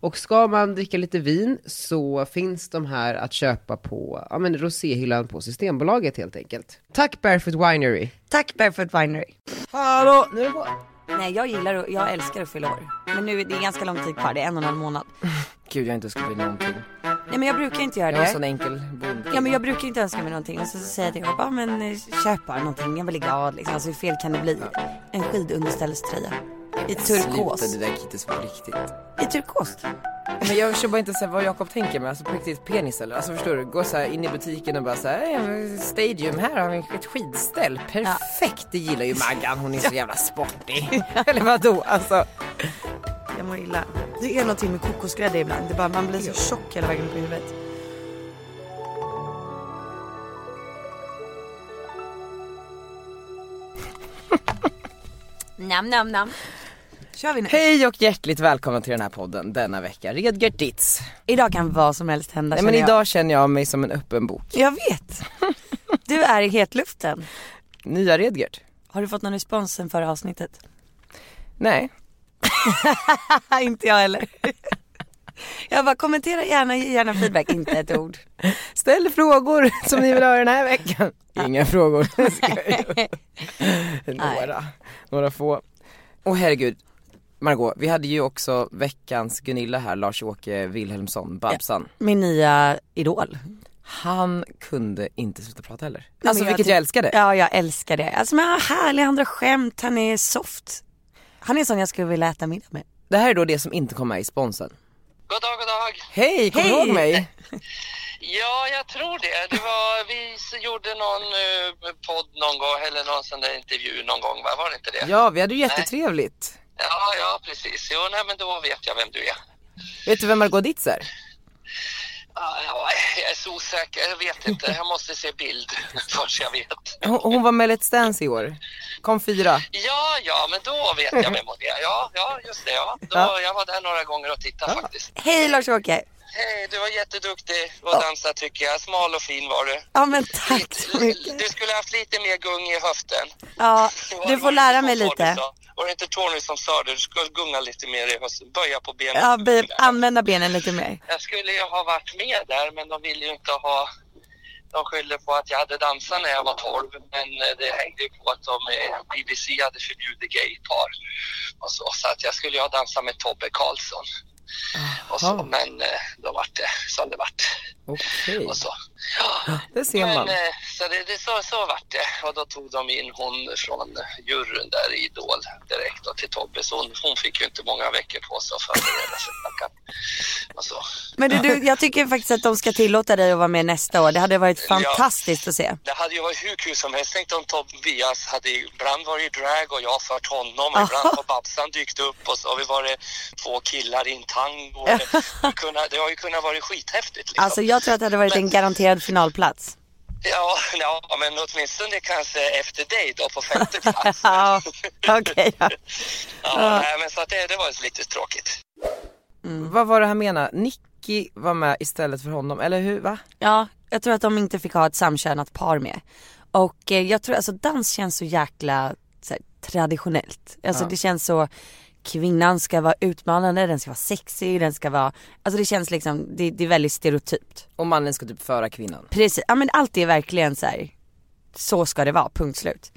Och 0.00 0.16
ska 0.16 0.46
man 0.46 0.74
dricka 0.74 0.98
lite 0.98 1.18
vin 1.18 1.58
så 1.66 2.26
finns 2.26 2.68
de 2.68 2.86
här 2.86 3.14
att 3.14 3.32
köpa 3.32 3.76
på 3.76 4.26
ja, 4.30 4.38
men 4.38 4.58
roséhyllan 4.58 5.28
på 5.28 5.40
Systembolaget 5.40 6.16
helt 6.16 6.36
enkelt. 6.36 6.80
Tack 6.92 7.20
Barefoot 7.22 7.54
Winery! 7.54 8.08
Tack 8.28 8.54
Barefoot 8.54 8.94
Winery. 8.94 9.24
Hallå! 9.70 10.26
Nu 10.34 10.40
är 10.40 10.44
det 10.44 10.50
på. 10.50 10.66
Nej 11.18 11.32
jag 11.32 11.46
gillar 11.46 11.74
och 11.74 11.84
jag 11.88 12.12
älskar 12.12 12.42
att 12.42 12.48
fylla 12.48 12.68
år. 12.72 12.88
Men 13.06 13.26
nu 13.26 13.40
är 13.40 13.44
det 13.44 13.58
ganska 13.62 13.84
lång 13.84 14.04
tid 14.04 14.16
kvar, 14.16 14.34
det 14.34 14.40
är 14.40 14.46
en 14.46 14.56
och 14.56 14.62
en 14.62 14.68
halv 14.68 14.78
månad. 14.78 15.02
Gud 15.72 15.86
jag 15.86 15.90
har 15.90 15.94
inte 15.94 16.10
skrivit 16.10 16.38
någonting. 16.38 16.74
Nej 17.02 17.38
men 17.38 17.42
jag 17.42 17.56
brukar 17.56 17.80
inte 17.80 18.00
göra 18.00 18.10
Jag 18.10 18.18
är 18.18 18.22
en 18.22 18.26
det. 18.26 18.32
sån 18.32 18.44
enkel 18.44 18.80
bonde. 18.92 19.30
Ja 19.34 19.40
men 19.40 19.52
jag 19.52 19.62
brukar 19.62 19.88
inte 19.88 20.00
önska 20.00 20.18
mig 20.18 20.30
någonting 20.30 20.60
och 20.60 20.66
så 20.66 20.78
säger 20.78 21.06
jag 21.06 21.12
till 21.14 21.22
Jakob, 21.22 21.36
ja 21.38 21.50
men 21.50 21.82
eh, 21.82 21.98
köp 22.24 22.46
bara 22.46 22.58
någonting, 22.58 22.96
jag 22.96 23.06
blir 23.06 23.20
glad 23.20 23.54
liksom. 23.54 23.74
Alltså 23.74 23.88
hur 23.88 23.94
fel 23.94 24.16
kan 24.22 24.32
det 24.32 24.38
bli? 24.42 24.58
En 25.12 25.22
skidunderställströja. 25.22 26.32
I 26.88 26.94
turkos. 26.94 27.60
Sluta, 27.60 27.78
det 27.78 27.86
där 27.86 27.96
kittet 27.96 28.26
på 28.26 28.32
riktigt. 28.42 28.74
I 29.22 29.26
turkos. 29.26 29.76
Men 30.48 30.56
jag 30.56 30.72
förstår 30.72 30.88
bara 30.88 30.98
inte 30.98 31.12
så 31.12 31.24
här, 31.24 31.32
vad 31.32 31.44
Jakob 31.44 31.70
tänker 31.70 32.00
med, 32.00 32.08
alltså 32.08 32.24
på 32.24 32.32
riktigt 32.32 32.64
penis 32.64 33.00
eller? 33.00 33.16
Alltså 33.16 33.32
förstår 33.32 33.56
du? 33.56 33.64
Gå 33.64 33.84
så 33.84 33.96
här 33.96 34.04
in 34.04 34.24
i 34.24 34.28
butiken 34.28 34.76
och 34.76 34.82
bara 34.82 34.96
så 34.96 35.08
här, 35.08 35.32
"Ja, 35.32 35.42
men 35.42 35.78
Stadium, 35.78 36.38
här 36.38 36.60
har 36.60 36.70
vi 36.70 36.78
ett 36.78 37.06
skidställ. 37.06 37.80
Perfekt, 37.92 38.66
det 38.70 38.78
gillar 38.78 39.04
ju 39.04 39.14
Maggan, 39.14 39.58
hon 39.58 39.74
är 39.74 39.78
så 39.78 39.94
jävla 39.94 40.14
sportig. 40.16 41.02
eller 41.26 41.40
vadå? 41.40 41.82
Alltså. 41.86 42.24
Jag 43.38 43.46
mår 43.46 43.58
illa. 43.58 43.84
Det 44.20 44.38
är 44.38 44.40
någonting 44.42 44.70
med 44.70 44.80
kokosgrädde 44.80 45.38
ibland. 45.38 45.68
Det 45.68 45.74
bara, 45.74 45.88
man 45.88 46.06
blir 46.06 46.20
så 46.20 46.32
tjock 46.32 46.76
hela 46.76 46.86
vägen 46.86 47.04
i 47.16 47.20
huvudet. 47.20 47.54
nam 55.56 55.90
nam 55.90 56.12
nam. 56.12 56.30
Kör 57.18 57.34
vi 57.34 57.42
nu. 57.42 57.48
Hej 57.48 57.86
och 57.86 58.02
hjärtligt 58.02 58.40
välkomna 58.40 58.80
till 58.80 58.90
den 58.90 59.00
här 59.00 59.08
podden 59.08 59.52
denna 59.52 59.80
vecka. 59.80 60.14
Redgert 60.14 60.58
Ditz. 60.58 61.00
Idag 61.26 61.52
kan 61.52 61.72
vad 61.72 61.96
som 61.96 62.08
helst 62.08 62.32
hända 62.32 62.56
Nej 62.56 62.64
men 62.64 62.72
känner 62.72 62.80
jag. 62.80 62.88
idag 62.88 63.06
känner 63.06 63.34
jag 63.34 63.50
mig 63.50 63.66
som 63.66 63.84
en 63.84 63.90
öppen 63.90 64.26
bok. 64.26 64.42
Jag 64.52 64.70
vet. 64.70 65.22
Du 66.06 66.22
är 66.22 66.42
i 66.42 66.48
hetluften. 66.48 67.24
Nya 67.84 68.18
Redgert? 68.18 68.60
Har 68.88 69.00
du 69.00 69.08
fått 69.08 69.22
någon 69.22 69.32
respons 69.32 69.72
sen 69.72 69.90
förra 69.90 70.10
avsnittet? 70.10 70.50
Nej. 71.56 71.88
inte 73.60 73.86
jag 73.86 73.96
heller. 73.96 74.24
Jag 75.68 75.84
bara 75.84 75.94
kommentera 75.94 76.44
gärna, 76.44 76.76
ge 76.76 76.92
gärna 76.92 77.14
feedback, 77.14 77.50
inte 77.50 77.72
ett 77.72 77.96
ord. 77.96 78.18
Ställ 78.74 79.10
frågor 79.14 79.88
som 79.88 80.00
ni 80.00 80.12
vill 80.12 80.22
ha 80.22 80.36
den 80.36 80.48
här 80.48 80.64
veckan. 80.64 81.12
Inga 81.46 81.66
frågor. 81.66 82.06
Några, 84.14 84.64
några 85.10 85.30
få. 85.30 85.62
Åh 86.24 86.36
herregud. 86.36 86.76
Margot, 87.38 87.74
vi 87.76 87.88
hade 87.88 88.08
ju 88.08 88.20
också 88.20 88.68
veckans 88.72 89.40
Gunilla 89.40 89.78
här, 89.78 89.96
Lars-Åke 89.96 90.66
Wilhelmsson, 90.66 91.38
Babsan. 91.38 91.88
Min 91.98 92.20
nya 92.20 92.78
idol. 92.94 93.38
Han 93.82 94.44
kunde 94.60 95.08
inte 95.14 95.42
sluta 95.42 95.62
prata 95.62 95.84
heller. 95.84 96.06
men 96.20 96.28
Alltså 96.28 96.44
jag 96.44 96.50
vilket 96.50 96.66
jag 96.66 96.76
älskade. 96.76 97.10
Ja, 97.12 97.34
jag 97.34 97.48
älskar 97.52 97.96
det. 97.96 98.10
Alltså 98.10 98.34
men 98.36 98.44
han 98.44 98.52
har 98.60 98.76
härliga 98.76 99.06
andra 99.06 99.24
skämt, 99.24 99.80
han 99.80 99.98
är 99.98 100.16
soft. 100.16 100.84
Han 101.40 101.58
är 101.58 101.64
sån 101.64 101.78
jag 101.78 101.88
skulle 101.88 102.06
vilja 102.06 102.28
äta 102.28 102.46
middag 102.46 102.66
med. 102.70 102.82
Det 103.08 103.16
här 103.18 103.30
är 103.30 103.34
då 103.34 103.44
det 103.44 103.58
som 103.58 103.72
inte 103.72 103.94
kom 103.94 104.08
med 104.08 104.20
i 104.20 104.24
sponsen. 104.24 104.70
God 105.26 105.42
dag, 105.42 105.58
god 105.58 105.68
dag. 105.68 105.94
Hej, 106.12 106.50
kommer 106.50 106.68
du 106.68 106.74
Hej! 106.74 106.78
ihåg 106.78 106.94
mig? 106.94 107.28
Ja, 108.20 108.68
jag 108.76 108.86
tror 108.88 109.18
det. 109.18 109.56
det 109.56 109.62
var, 109.62 110.08
vi 110.08 110.20
gjorde 110.66 110.88
någon 111.04 111.24
eh, 111.44 111.94
podd 112.06 112.28
någon 112.42 112.58
gång, 112.58 112.78
eller 112.88 113.04
någon 113.12 113.24
sån 113.24 113.40
där 113.40 113.56
intervju 113.56 114.04
någon 114.04 114.20
gång, 114.20 114.38
va? 114.44 114.50
var 114.58 114.70
det 114.70 114.76
inte 114.76 114.90
det? 114.90 115.04
Ja, 115.12 115.30
vi 115.30 115.40
hade 115.40 115.54
ju 115.54 115.60
jättetrevligt. 115.60 116.58
Ja, 116.78 117.14
ja, 117.18 117.40
precis. 117.44 117.88
Jo, 117.92 117.98
nej, 118.10 118.22
men 118.26 118.36
då 118.36 118.60
vet 118.60 118.86
jag 118.86 118.94
vem 118.94 119.08
du 119.12 119.18
är. 119.28 119.36
Vet 120.06 120.20
du 120.20 120.26
vem 120.26 120.38
Margot 120.38 120.64
Ditz 120.64 120.86
är? 120.86 121.02
Ja, 122.34 122.58
ja, 122.66 122.88
jag 123.16 123.30
är 123.30 123.34
så 123.34 123.54
osäker, 123.54 124.00
jag 124.08 124.16
vet 124.16 124.48
inte. 124.48 124.72
Jag 124.76 124.86
måste 124.86 125.14
se 125.16 125.32
bild 125.32 125.70
först 126.08 126.40
jag 126.40 126.50
vet. 126.50 126.66
Hon, 127.04 127.20
hon 127.22 127.42
var 127.42 127.52
med 127.52 127.70
Let's 127.70 127.90
Dance 127.90 128.24
i 128.24 128.28
år. 128.28 128.56
Kom 129.02 129.20
fyra. 129.20 129.60
Ja, 129.70 130.18
ja, 130.22 130.46
men 130.50 130.60
då 130.64 130.94
vet 130.96 131.12
jag 131.12 131.30
vem 131.30 131.46
hon 131.46 131.56
är. 131.60 131.82
Ja, 131.82 132.10
ja, 132.14 132.38
just 132.46 132.64
det. 132.64 132.72
Ja. 132.72 132.98
Då, 133.00 133.06
Ja. 133.10 133.40
Jag 133.40 133.54
var 133.54 133.66
där 133.66 133.80
några 133.80 134.04
gånger 134.04 134.32
och 134.32 134.40
tittade 134.40 134.74
faktiskt. 134.74 135.12
Hej 135.14 135.48
Lars-Åke. 135.48 136.02
Hej, 136.32 136.68
du 136.70 136.78
var 136.78 136.88
jätteduktig 136.88 137.72
att 137.84 138.00
dansa 138.00 138.32
tycker 138.32 138.64
jag. 138.64 138.80
Smal 138.80 139.14
och 139.14 139.22
fin 139.22 139.48
var 139.48 139.64
du. 139.64 139.80
Ja 139.92 140.06
men 140.06 140.24
tack 140.48 140.74
så 140.74 140.98
mycket. 141.00 141.38
Du 141.38 141.44
skulle 141.44 141.72
haft 141.72 141.92
lite 141.92 142.18
mer 142.20 142.36
gung 142.36 142.66
i 142.66 142.80
höften. 142.80 143.28
Ja, 143.56 143.90
du 144.26 144.38
får 144.38 144.52
lära 144.52 144.82
mig 144.82 144.96
lite. 144.96 145.34
sa? 145.36 145.54
Var 145.78 145.84
det 145.86 145.90
inte 145.90 146.06
Tony 146.06 146.40
som 146.40 146.56
sa 146.56 146.82
det? 146.82 146.92
Du 146.92 146.98
ska 146.98 147.20
gunga 147.40 147.60
lite 147.60 147.86
mer 147.86 148.06
i 148.14 148.18
hösten. 148.20 148.50
Böja 148.52 148.80
på 148.80 148.92
benen. 148.92 149.22
Ja, 149.22 149.36
be, 149.36 149.66
använda 149.78 150.22
benen 150.22 150.52
lite 150.52 150.72
mer. 150.72 150.98
Jag 151.08 151.20
skulle 151.20 151.52
ju 151.52 151.62
ha 151.74 151.84
varit 151.92 152.10
med 152.22 152.40
där 152.54 152.70
men 152.76 152.88
de 152.88 153.02
ville 153.02 153.24
ju 153.26 153.32
inte 153.32 153.52
ha 153.52 153.88
de 154.72 154.84
skyllde 154.84 155.18
på 155.18 155.32
att 155.34 155.50
jag 155.50 155.58
hade 155.58 155.76
dansat 155.76 156.22
när 156.22 156.28
jag 156.28 156.44
var 156.44 156.54
12 156.54 156.88
men 157.14 157.28
eh, 157.44 157.54
det 157.58 157.70
hängde 157.80 158.02
ju 158.02 158.10
på 158.18 158.30
att 158.30 158.42
de, 158.50 158.56
eh, 158.74 158.96
BBC 159.12 159.44
hade 159.66 159.80
förbjudit 159.88 160.30
gaypar. 160.36 160.90
Och 161.62 161.70
så, 161.76 161.84
så 162.00 162.08
att 162.08 162.22
jag 162.26 162.34
skulle 162.34 162.56
ju 162.56 162.62
ha 162.66 162.68
dansat 162.78 163.04
med 163.04 163.18
Tobbe 163.18 163.48
Karlsson. 163.52 164.06
Och 165.08 165.20
så, 165.20 165.34
men 165.50 165.80
eh, 165.80 166.00
då 166.18 166.32
vart 166.32 166.54
det 166.54 166.70
som 166.88 167.10
det 167.10 167.16
vart. 167.16 167.42
Okej, 167.86 168.46
Och 168.46 168.56
så. 168.56 168.74
Ja. 169.18 169.58
det 169.74 169.84
ser 169.84 170.06
man. 170.06 170.14
Men, 170.14 170.28
eh, 170.28 170.52
så 170.78 170.88
det, 170.88 171.04
det, 171.06 171.18
så, 171.20 171.40
så 171.42 171.66
vart 171.66 171.90
det. 171.90 172.28
Och 172.28 172.34
då 172.34 172.44
tog 172.44 172.70
de 172.70 172.90
in 172.90 173.10
hon 173.14 173.34
från 173.56 173.88
juryn 174.26 174.70
där 174.70 174.94
i 174.94 175.04
Idol 175.04 175.40
direkt 175.68 176.04
då, 176.04 176.14
till 176.14 176.28
Tobbe. 176.28 176.62
Så 176.62 176.76
hon, 176.76 176.92
hon 177.02 177.16
fick 177.16 177.40
ju 177.40 177.46
inte 177.46 177.62
många 177.64 177.90
veckor 177.90 178.20
på 178.28 178.40
sig 178.40 178.54
att 178.54 178.62
förbereda 178.62 179.16
sig. 179.18 179.32
Och 180.54 180.64
så. 180.64 180.82
Men 181.16 181.30
du, 181.30 181.38
du, 181.38 181.66
jag 181.66 181.78
tycker 181.78 182.06
faktiskt 182.06 182.30
att 182.30 182.42
de 182.42 182.56
ska 182.56 182.72
tillåta 182.72 183.16
dig 183.16 183.32
att 183.32 183.38
vara 183.38 183.48
med 183.48 183.66
nästa 183.66 184.02
år. 184.02 184.12
Det 184.12 184.20
hade 184.20 184.38
varit 184.38 184.60
fantastiskt 184.60 185.48
att 185.48 185.54
se. 185.54 185.76
Det 185.84 185.92
hade 185.92 186.14
ju 186.14 186.22
varit 186.22 186.44
hur 186.44 186.56
kul 186.56 186.76
som 186.76 186.94
helst. 186.94 187.10
Tänk 187.14 187.32
om 187.32 187.44
Tobias 187.44 188.26
hade 188.26 188.50
ibland 188.50 189.06
varit 189.06 189.32
drag 189.32 189.72
och 189.72 189.82
jag 189.82 190.02
fört 190.02 190.26
honom. 190.26 190.74
Och 190.74 190.80
ibland 190.82 191.08
har 191.16 191.24
Babsan 191.28 191.70
dykt 191.70 191.98
upp 191.98 192.28
och 192.28 192.38
så 192.38 192.48
har 192.48 192.56
vi 192.56 192.64
varit 192.64 192.98
två 193.44 193.60
killar 193.60 194.08
i 194.08 194.16
en 194.16 194.22
tango. 194.38 194.84
Det, 195.90 195.98
har 195.98 196.10
ju 196.10 196.16
kunnat 196.16 196.42
vara 196.42 196.60
skithäftigt. 196.60 197.28
Liksom. 197.28 197.44
Alltså 197.44 197.62
jag 197.62 197.82
tror 197.82 197.94
att 197.94 198.00
det 198.00 198.06
hade 198.06 198.16
varit 198.16 198.36
en 198.36 198.50
garanterad 198.50 199.02
finalplats. 199.02 199.76
Ja, 200.22 200.56
ja, 200.78 201.16
men 201.20 201.32
åtminstone 201.32 202.00
kanske 202.00 202.40
efter 202.60 202.84
dig 202.84 203.12
då 203.16 203.28
på 203.28 203.42
femte 203.42 203.80
plats. 203.92 204.20
Ja, 204.22 204.62
okej. 205.08 205.52
ja. 205.58 205.70
Ja, 206.42 206.80
nej, 206.82 206.98
men 207.00 207.10
så 207.10 207.20
att 207.20 207.28
det, 207.28 207.46
det 207.46 207.56
var 207.56 207.82
lite 207.82 208.04
tråkigt. 208.04 208.60
Vad 209.42 209.86
var 209.86 210.00
det 210.00 210.06
han 210.06 210.18
menade? 210.18 210.50
Nicky 210.52 211.28
var 211.34 211.54
med 211.54 211.76
istället 211.80 212.22
för 212.22 212.30
honom, 212.30 212.60
eller 212.60 212.80
hur? 212.80 213.00
Va? 213.00 213.18
Ja, 213.38 213.66
jag 213.90 214.02
tror 214.02 214.14
att 214.14 214.20
de 214.20 214.38
inte 214.38 214.58
fick 214.58 214.74
ha 214.74 214.86
ett 214.86 214.94
samkönat 214.94 215.52
par 215.52 215.78
med. 215.78 216.00
Och 216.50 216.92
eh, 216.92 217.02
jag 217.02 217.22
tror, 217.22 217.36
alltså 217.36 217.52
dans 217.52 217.90
känns 217.90 218.16
så 218.16 218.24
jäkla 218.24 218.94
så 219.22 219.34
här, 219.34 219.42
traditionellt. 219.60 220.56
Alltså 220.66 220.84
det 220.84 220.96
känns 220.96 221.24
så, 221.24 221.48
kvinnan 222.08 222.60
ska 222.60 222.80
vara 222.80 222.94
utmanande, 223.00 223.66
den 223.66 223.80
ska 223.80 223.90
vara 223.90 223.96
sexig, 223.96 224.60
den 224.60 224.72
ska 224.72 224.90
vara, 224.90 225.12
alltså 225.42 225.58
det 225.58 225.64
känns 225.64 225.90
liksom, 225.90 226.36
det, 226.36 226.50
det 226.50 226.64
är 226.64 226.68
väldigt 226.68 226.92
stereotypt. 226.92 227.68
Och 227.76 227.86
mannen 227.86 228.14
ska 228.14 228.26
typ 228.26 228.42
föra 228.42 228.70
kvinnan. 228.70 229.06
Precis, 229.10 229.44
ja 229.48 229.54
men 229.54 229.68
allt 229.72 229.96
är 229.96 230.06
verkligen 230.06 230.56
så 230.56 230.66
här. 230.66 230.90
så 231.54 231.86
ska 231.86 232.04
det 232.04 232.12
vara, 232.12 232.30
punkt 232.34 232.58
slut. 232.58 232.92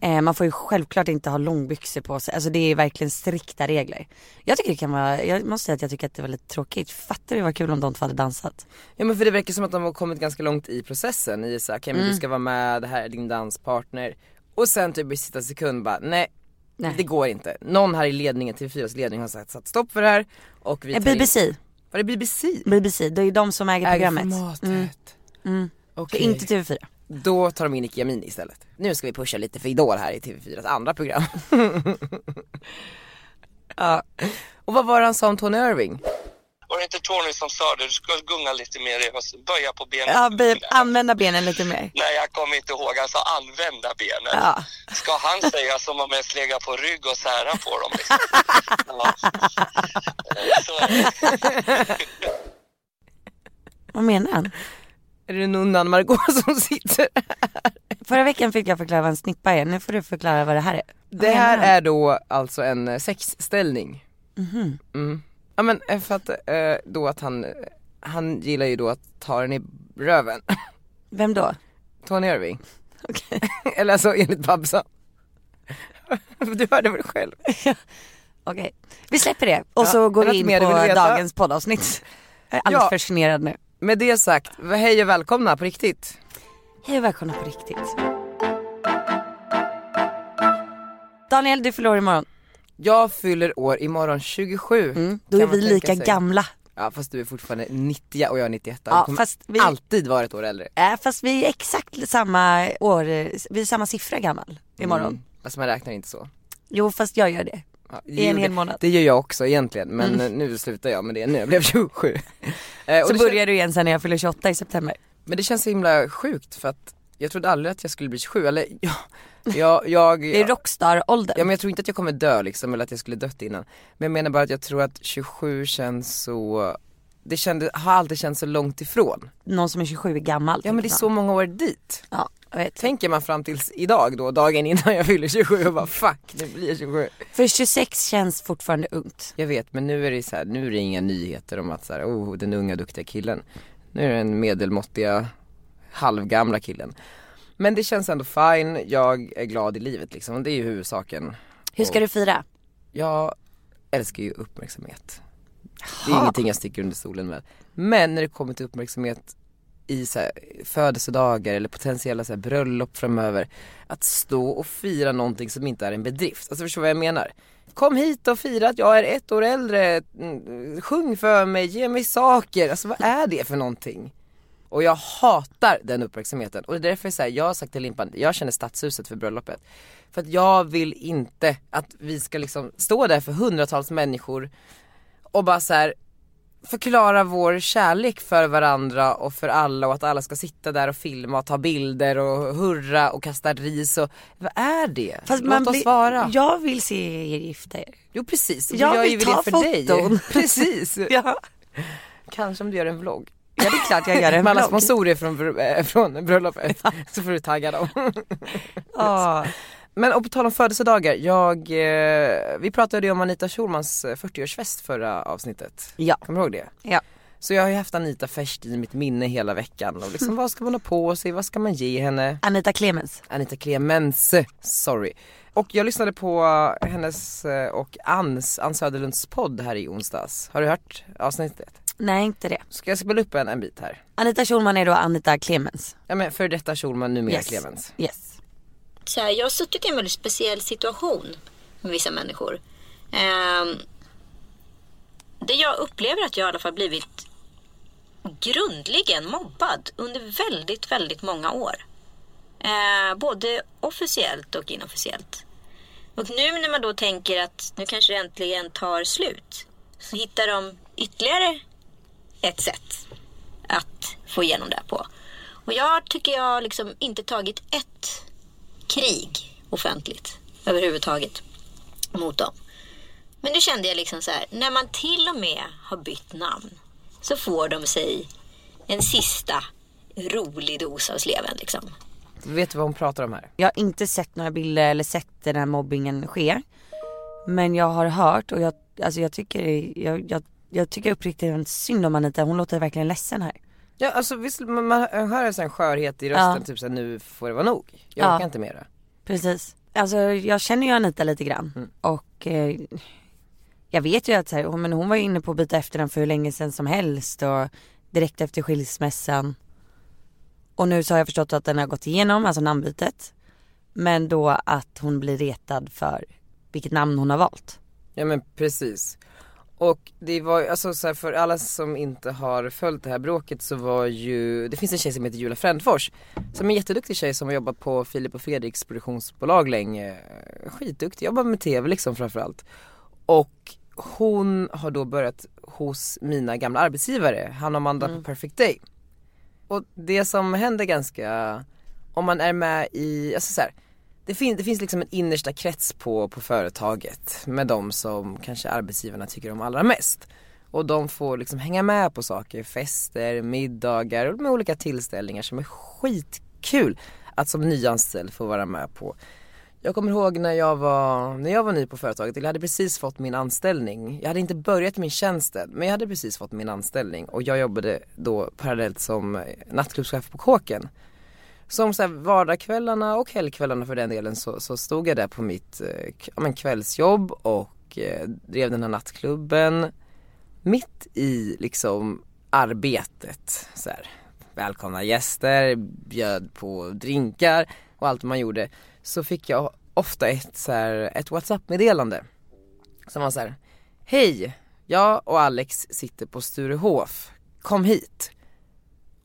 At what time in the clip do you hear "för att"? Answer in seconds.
66.00-66.28, 116.54-116.94, 180.12-180.26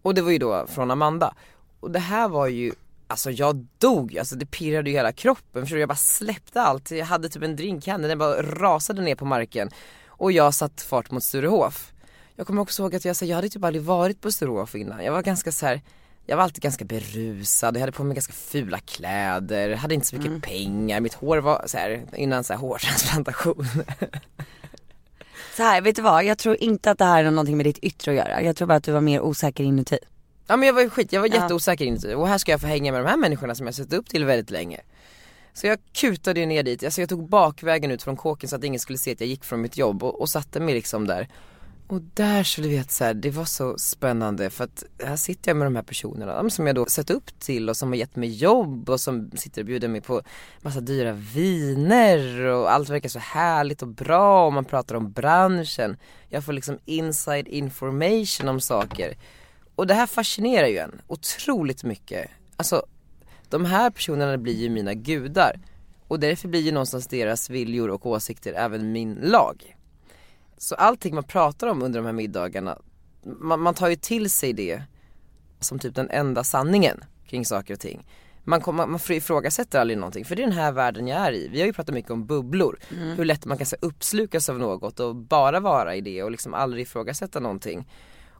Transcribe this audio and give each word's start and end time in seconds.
Och 0.02 0.14
det 0.14 0.22
var 0.22 0.32
ju 0.32 0.38
då 0.38 0.68
från 0.68 0.92
Amanda. 0.92 1.34
Och 1.80 1.92
det 1.92 2.00
här 2.00 2.28
var 2.28 2.48
ju, 2.48 2.72
alltså 3.08 3.32
jag 3.32 3.68
dog, 3.78 4.18
alltså 4.18 4.36
det 4.36 4.46
pirrade 4.46 4.90
ju 4.90 4.96
hela 4.96 5.12
kroppen 5.12 5.68
för 5.68 5.78
jag 5.78 5.90
bara 5.90 5.96
släppte 5.96 6.62
allt. 6.62 6.92
Jag 6.92 7.06
hade 7.06 7.30
typ 7.30 7.44
en 7.44 7.56
drink 7.56 7.88
i 7.88 7.92
handen, 7.92 8.10
den 8.10 8.18
bara 8.18 8.42
rasade 8.42 9.02
ner 9.02 9.16
på 9.16 9.26
marken. 9.26 9.70
Och 10.08 10.32
jag 10.32 10.54
satt 10.54 10.82
fart 10.82 11.12
mot 11.12 11.24
Sturehof. 11.24 11.92
Jag 12.36 12.48
kommer 12.48 12.62
också 12.62 12.84
ihåg 12.84 12.96
att 12.96 13.06
jag, 13.06 13.16
så, 13.16 13.26
jag 13.26 13.36
hade 13.36 13.50
typ 13.50 13.64
aldrig 13.64 13.84
varit 13.84 14.22
på 14.22 14.32
Sturehof 14.32 14.76
innan. 14.76 15.04
Jag 15.04 15.12
var 15.12 15.22
ganska 15.22 15.52
så 15.52 15.66
här. 15.66 15.82
Jag 16.30 16.38
var 16.38 16.44
alltid 16.44 16.64
ganska 16.64 16.86
berusad, 16.86 17.76
jag 17.76 17.80
hade 17.80 17.92
på 17.92 18.04
mig 18.04 18.16
ganska 18.16 18.34
fula 18.34 18.80
kläder, 18.80 19.76
hade 19.76 19.96
inte 19.96 20.08
så 20.08 20.16
mycket 20.16 20.44
pengar, 20.44 21.00
mitt 21.00 21.14
hår 21.14 21.38
var 21.38 21.64
så 21.68 21.78
här 21.78 22.04
innan 22.16 22.44
så 22.44 22.54
här 22.54 22.60
hårtransplantation. 22.60 23.66
Så 25.56 25.64
här, 25.64 25.82
vet 25.82 25.96
du 25.96 26.02
vad? 26.02 26.26
Jag 26.26 26.38
tror 26.38 26.56
inte 26.56 26.92
att 26.92 26.98
det 26.98 27.06
här 27.06 27.24
har 27.24 27.32
någonting 27.32 27.58
med 27.58 27.66
ditt 27.66 27.78
yttre 27.78 28.12
att 28.12 28.18
göra. 28.18 28.42
Jag 28.42 28.56
tror 28.56 28.68
bara 28.68 28.76
att 28.76 28.84
du 28.84 28.92
var 28.92 29.02
mer 29.02 29.22
osäker 29.22 29.64
inuti. 29.64 29.98
Ja 30.48 30.58
men 30.58 30.68
jag 30.68 30.74
var 30.74 30.90
skit, 30.90 31.14
jag 31.14 31.22
var 31.22 31.28
Ja. 31.28 31.36
jätteosäker 31.36 31.86
inuti 31.86 32.14
och 32.14 32.28
här 32.28 32.38
ska 32.38 32.52
jag 32.52 32.62
få 32.62 32.68
hänga 32.68 32.92
med 32.92 33.02
de 33.02 33.10
här 33.10 33.18
människorna 33.18 33.56
som 33.56 33.66
jag 33.66 33.76
sett 33.76 33.94
upp 33.94 34.10
till 34.10 34.26
väldigt 34.26 34.50
länge. 34.52 34.80
Så 35.54 35.68
jag 35.68 35.80
kutade 35.94 36.40
ju 36.40 36.46
ner 36.46 36.64
dit, 36.64 36.84
alltså 36.84 37.02
jag 37.02 37.10
tog 37.10 37.30
bakvägen 37.30 37.92
ut 37.92 38.04
från 38.04 38.18
kåken 38.18 38.50
så 38.50 38.56
att 38.56 38.64
ingen 38.64 38.80
skulle 38.80 38.98
se 38.98 39.12
att 39.12 39.20
jag 39.20 39.30
gick 39.30 39.44
från 39.44 39.62
mitt 39.62 39.78
jobb 39.78 40.04
och, 40.04 40.22
och 40.22 40.30
satte 40.30 40.60
mig 40.60 40.74
liksom 40.74 41.08
där. 41.08 41.28
Och 41.88 42.02
där 42.02 42.44
så 42.44 42.62
du 42.62 42.70
vet 42.70 42.92
så 42.92 43.04
här, 43.04 43.14
det 43.14 43.30
var 43.30 43.46
så 43.46 43.78
spännande 43.78 44.50
för 44.50 44.64
att 44.64 44.84
här 45.04 45.16
sitter 45.16 45.50
jag 45.50 45.58
med 45.58 45.66
de 45.68 45.76
här 45.76 45.84
personerna 45.84 46.32
ja, 46.44 46.50
som 46.50 46.68
jag 46.68 46.76
då 46.76 46.86
sett 46.86 47.10
upp 47.10 47.40
till 47.40 47.70
och 47.70 47.78
som 47.78 47.90
har 47.90 47.96
gett 47.96 48.16
mig 48.16 48.30
jobb 48.30 48.90
och 48.90 49.00
som 49.00 49.32
sitter 49.36 49.62
och 49.62 49.66
bjuder 49.66 49.88
mig 49.88 50.02
på 50.02 50.22
massa 50.62 50.80
dyra 50.82 51.12
viner 51.12 52.40
och 52.46 52.72
allt 52.72 52.90
verkar 52.90 53.10
så 53.10 53.20
härligt 53.20 53.82
och 53.82 53.88
bra 53.88 54.46
och 54.46 54.54
man 54.54 54.66
pratar 54.66 54.96
om 54.96 55.12
branschen. 55.12 55.98
Jag 56.30 56.44
får 56.46 56.54
liksom 56.54 56.78
inside 56.86 57.48
information 57.48 58.48
om 58.48 58.62
saker. 58.62 59.18
Och 59.78 59.88
det 59.88 59.94
här 59.94 60.06
fascinerar 60.06 60.68
ju 60.68 60.78
en 60.78 61.02
otroligt 61.08 61.84
mycket. 61.84 62.30
Alltså 62.56 62.86
de 63.50 63.66
här 63.66 63.90
personerna 63.90 64.38
blir 64.38 64.56
ju 64.56 64.70
mina 64.70 64.94
gudar. 64.94 65.60
Och 66.08 66.20
därför 66.20 66.48
blir 66.48 66.62
ju 66.62 66.72
någonstans 66.72 67.08
deras 67.08 67.50
viljor 67.50 67.90
och 67.90 68.06
åsikter 68.06 68.54
även 68.54 68.92
min 68.92 69.14
lag. 69.14 69.78
Så 70.58 70.76
allting 70.76 71.16
man 71.16 71.24
pratar 71.24 71.68
om 71.68 71.82
under 71.82 72.00
de 72.00 72.06
här 72.06 72.14
middagarna, 72.14 72.78
man, 73.24 73.60
man 73.60 73.74
tar 73.74 73.90
ju 73.90 73.96
till 73.96 74.30
sig 74.30 74.54
det 74.54 74.82
som 75.60 75.80
typ 75.80 75.96
den 75.96 76.10
enda 76.10 76.44
sanningen 76.44 77.04
kring 77.28 77.46
saker 77.46 77.74
och 77.74 77.80
ting. 77.80 78.08
Man, 78.44 78.62
kom, 78.62 78.76
man, 78.76 78.92
man 78.92 79.00
ifrågasätter 79.10 79.80
aldrig 79.80 79.98
någonting, 79.98 80.26
för 80.26 80.36
det 80.36 80.44
är 80.44 80.48
den 80.48 80.58
här 80.58 80.72
världen 80.72 81.08
jag 81.08 81.20
är 81.20 81.32
i. 81.32 81.48
Vi 81.48 81.60
har 81.60 81.68
ju 81.68 81.74
pratat 81.74 81.96
mycket 81.96 82.12
om 82.12 82.26
bubblor, 82.26 82.80
hur 82.90 83.26
lätt 83.26 83.46
man 83.46 83.58
kan 83.58 83.66
så, 83.66 83.76
uppslukas 83.82 84.50
av 84.50 84.60
något 84.60 85.00
och 85.00 85.16
bara 85.16 85.60
vara 85.60 85.96
i 85.96 86.02
det 86.02 86.24
och 86.24 86.32
liksom 86.32 86.54
aldrig 86.54 86.84
ifrågasätta 86.84 87.40
någonting. 87.40 87.88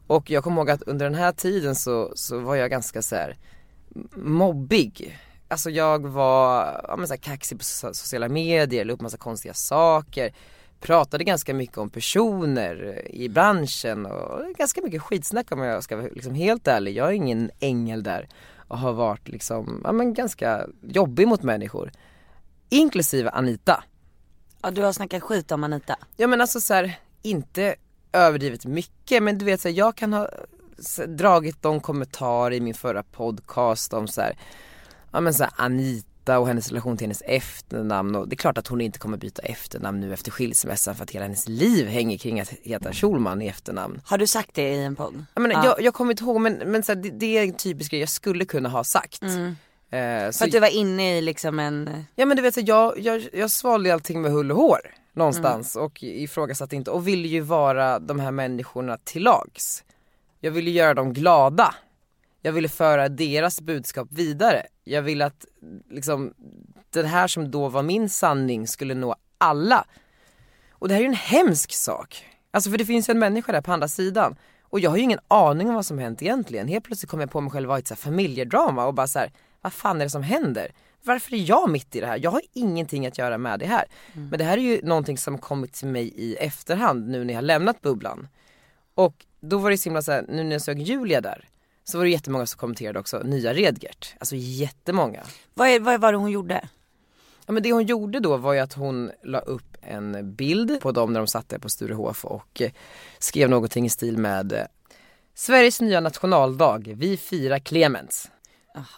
Och 0.08 0.30
jag 0.30 0.44
kommer 0.44 0.56
ihåg 0.56 0.70
att 0.70 0.82
under 0.82 1.06
den 1.06 1.14
här 1.14 1.32
tiden 1.32 1.74
så, 1.74 2.12
så 2.14 2.38
var 2.38 2.56
jag 2.56 2.70
ganska 2.70 3.02
så 3.02 3.16
här 3.16 3.36
mobbig. 4.14 5.18
Alltså 5.48 5.70
jag 5.70 6.06
var, 6.06 6.80
ja 6.88 6.96
men 6.96 7.06
så 7.08 7.12
här 7.14 7.18
kaxig 7.20 7.58
på 7.58 7.62
so- 7.62 7.92
sociala 7.92 8.28
medier, 8.28 8.84
la 8.84 8.92
upp 8.92 9.00
massa 9.00 9.16
konstiga 9.16 9.54
saker. 9.54 10.34
Pratade 10.80 11.24
ganska 11.24 11.54
mycket 11.54 11.78
om 11.78 11.90
personer 11.90 13.06
i 13.10 13.28
branschen 13.28 14.06
och 14.06 14.54
ganska 14.58 14.82
mycket 14.82 15.02
skitsnack 15.02 15.52
om 15.52 15.58
jag 15.58 15.82
ska 15.82 15.96
vara 15.96 16.08
liksom 16.12 16.34
helt 16.34 16.68
ärlig. 16.68 16.96
Jag 16.96 17.08
är 17.08 17.12
ingen 17.12 17.50
ängel 17.60 18.02
där 18.02 18.28
och 18.68 18.78
har 18.78 18.92
varit 18.92 19.28
liksom, 19.28 19.80
ja 19.84 19.92
men 19.92 20.14
ganska 20.14 20.66
jobbig 20.82 21.28
mot 21.28 21.42
människor. 21.42 21.92
Inklusive 22.68 23.30
Anita. 23.30 23.84
Ja 24.62 24.70
du 24.70 24.82
har 24.82 24.92
snackat 24.92 25.22
skit 25.22 25.52
om 25.52 25.64
Anita. 25.64 25.96
Ja 26.16 26.26
men 26.26 26.40
alltså 26.40 26.60
så 26.60 26.74
här, 26.74 26.98
inte 27.22 27.76
överdrivet 28.18 28.64
mycket 28.66 29.22
men 29.22 29.38
du 29.38 29.44
vet 29.44 29.60
så 29.60 29.68
här, 29.68 29.76
jag 29.76 29.96
kan 29.96 30.12
ha 30.12 30.28
dragit 31.06 31.62
de 31.62 31.80
kommentarer 31.80 32.54
i 32.56 32.60
min 32.60 32.74
förra 32.74 33.02
podcast 33.02 33.92
om 33.92 34.08
så 34.08 34.20
här, 34.20 34.36
ja 35.12 35.20
men 35.20 35.34
så 35.34 35.42
här, 35.44 35.52
Anita 35.56 36.38
och 36.38 36.46
hennes 36.46 36.68
relation 36.68 36.96
till 36.96 37.04
hennes 37.06 37.22
efternamn 37.26 38.14
och 38.14 38.28
det 38.28 38.34
är 38.34 38.36
klart 38.36 38.58
att 38.58 38.66
hon 38.66 38.80
inte 38.80 38.98
kommer 38.98 39.16
byta 39.16 39.42
efternamn 39.42 40.00
nu 40.00 40.12
efter 40.12 40.30
skilsmässan 40.30 40.94
för 40.94 41.02
att 41.02 41.10
hela 41.10 41.24
hennes 41.24 41.48
liv 41.48 41.86
hänger 41.86 42.18
kring 42.18 42.40
att 42.40 42.48
heta 42.62 42.92
Schulman 42.92 43.42
i 43.42 43.46
efternamn. 43.46 44.00
Har 44.04 44.18
du 44.18 44.26
sagt 44.26 44.50
det 44.54 44.68
i 44.74 44.84
en 44.84 44.96
podd? 44.96 45.24
Jag, 45.34 45.42
menar, 45.42 45.64
jag, 45.64 45.82
jag 45.82 45.94
kommer 45.94 46.10
inte 46.10 46.24
ihåg 46.24 46.40
men, 46.40 46.54
men 46.54 46.82
så 46.82 46.92
här, 46.92 47.02
det, 47.02 47.10
det 47.10 47.38
är 47.38 47.42
en 47.42 47.52
typisk 47.52 47.90
grej 47.90 48.00
jag 48.00 48.08
skulle 48.08 48.44
kunna 48.44 48.68
ha 48.68 48.84
sagt. 48.84 49.22
Eh, 49.22 49.28
För 49.90 50.32
så- 50.32 50.44
att 50.44 50.50
du 50.52 50.60
var 50.60 50.68
inne 50.76 51.18
i 51.18 51.20
liksom 51.20 51.58
en, 51.58 52.04
Ja 52.14 52.26
men 52.26 52.36
du 52.36 52.42
vet 52.42 52.54
så 52.54 52.60
jag, 52.64 52.98
jag, 52.98 53.28
jag 53.32 53.50
svalde 53.50 53.94
allting 53.94 54.22
med 54.22 54.30
hull 54.32 54.50
och 54.50 54.56
hår 54.56 54.80
någonstans 55.18 55.76
och 55.76 56.02
ifrågasatte 56.02 56.76
inte 56.76 56.90
och 56.90 57.08
ville 57.08 57.28
ju 57.28 57.40
vara 57.40 57.98
de 57.98 58.20
här 58.20 58.30
människorna 58.30 58.98
till 59.04 59.22
lags. 59.22 59.84
Jag 60.40 60.50
ville 60.50 60.70
göra 60.70 60.94
dem 60.94 61.12
glada. 61.12 61.74
Jag 62.42 62.52
ville 62.52 62.68
föra 62.68 63.08
deras 63.08 63.60
budskap 63.60 64.08
vidare. 64.10 64.66
Jag 64.84 65.02
ville 65.02 65.26
att 65.26 65.46
liksom 65.90 66.34
det 66.90 67.06
här 67.06 67.26
som 67.26 67.50
då 67.50 67.68
var 67.68 67.82
min 67.82 68.08
sanning 68.08 68.66
skulle 68.66 68.94
nå 68.94 69.16
alla. 69.38 69.84
Och 70.70 70.88
det 70.88 70.94
här 70.94 71.00
är 71.00 71.04
ju 71.04 71.08
en 71.08 71.14
hemsk 71.14 71.72
sak. 71.72 72.24
Alltså 72.50 72.70
för 72.70 72.78
det 72.78 72.86
finns 72.86 73.08
ju 73.08 73.12
en 73.12 73.18
människa 73.18 73.52
där 73.52 73.60
på 73.60 73.72
andra 73.72 73.88
sidan. 73.88 74.36
Och 74.62 74.80
jag 74.80 74.90
har 74.90 74.96
ju 74.96 75.02
ingen 75.02 75.20
aning 75.28 75.68
om 75.68 75.74
vad 75.74 75.86
som 75.86 75.98
hänt 75.98 76.22
egentligen. 76.22 76.68
Helt 76.68 76.84
plötsligt 76.84 77.10
kom 77.10 77.20
jag 77.20 77.30
på 77.30 77.40
mig 77.40 77.50
själv 77.50 77.68
vara 77.68 77.78
ett 77.78 77.86
så 77.86 77.94
här 77.94 77.98
familjedrama 77.98 78.86
och 78.86 78.94
bara 78.94 79.06
så 79.06 79.18
här, 79.18 79.32
vad 79.60 79.72
fan 79.72 80.00
är 80.00 80.04
det 80.04 80.10
som 80.10 80.22
händer? 80.22 80.72
Varför 81.08 81.34
är 81.34 81.48
jag 81.48 81.70
mitt 81.70 81.96
i 81.96 82.00
det 82.00 82.06
här? 82.06 82.20
Jag 82.22 82.30
har 82.30 82.42
ingenting 82.52 83.06
att 83.06 83.18
göra 83.18 83.38
med 83.38 83.60
det 83.60 83.66
här. 83.66 83.84
Men 84.12 84.38
det 84.38 84.44
här 84.44 84.58
är 84.58 84.62
ju 84.62 84.80
någonting 84.82 85.18
som 85.18 85.38
kommit 85.38 85.72
till 85.72 85.88
mig 85.88 86.12
i 86.16 86.36
efterhand 86.36 87.08
nu 87.08 87.24
när 87.24 87.34
jag 87.34 87.38
har 87.38 87.42
lämnat 87.42 87.80
bubblan. 87.80 88.28
Och 88.94 89.26
då 89.40 89.58
var 89.58 89.70
det 89.70 89.78
så 89.78 89.84
himla 89.84 90.02
så 90.02 90.12
här, 90.12 90.24
nu 90.28 90.44
när 90.44 90.52
jag 90.52 90.62
såg 90.62 90.78
Julia 90.78 91.20
där 91.20 91.48
så 91.84 91.98
var 91.98 92.04
det 92.04 92.10
jättemånga 92.10 92.46
som 92.46 92.58
kommenterade 92.58 92.98
också 92.98 93.18
nya 93.18 93.54
Redgert. 93.54 94.14
Alltså 94.18 94.36
jättemånga. 94.36 95.22
vad, 95.54 95.68
är, 95.68 95.80
vad 95.80 96.00
var 96.00 96.12
det 96.12 96.18
hon 96.18 96.30
gjorde? 96.30 96.68
Ja 97.46 97.52
men 97.52 97.62
det 97.62 97.72
hon 97.72 97.86
gjorde 97.86 98.20
då 98.20 98.36
var 98.36 98.52
ju 98.52 98.58
att 98.58 98.72
hon 98.72 99.10
la 99.24 99.38
upp 99.38 99.76
en 99.82 100.34
bild 100.34 100.80
på 100.80 100.92
dem 100.92 101.12
när 101.12 101.20
de 101.20 101.26
satt 101.26 101.48
där 101.48 101.58
på 101.58 101.68
Sturehof 101.68 102.24
och 102.24 102.62
eh, 102.62 102.70
skrev 103.18 103.50
någonting 103.50 103.86
i 103.86 103.90
stil 103.90 104.18
med 104.18 104.52
eh, 104.52 104.62
Sveriges 105.34 105.80
nya 105.80 106.00
nationaldag, 106.00 106.94
vi 106.96 107.16
firar 107.16 107.58
Clemens. 107.58 108.30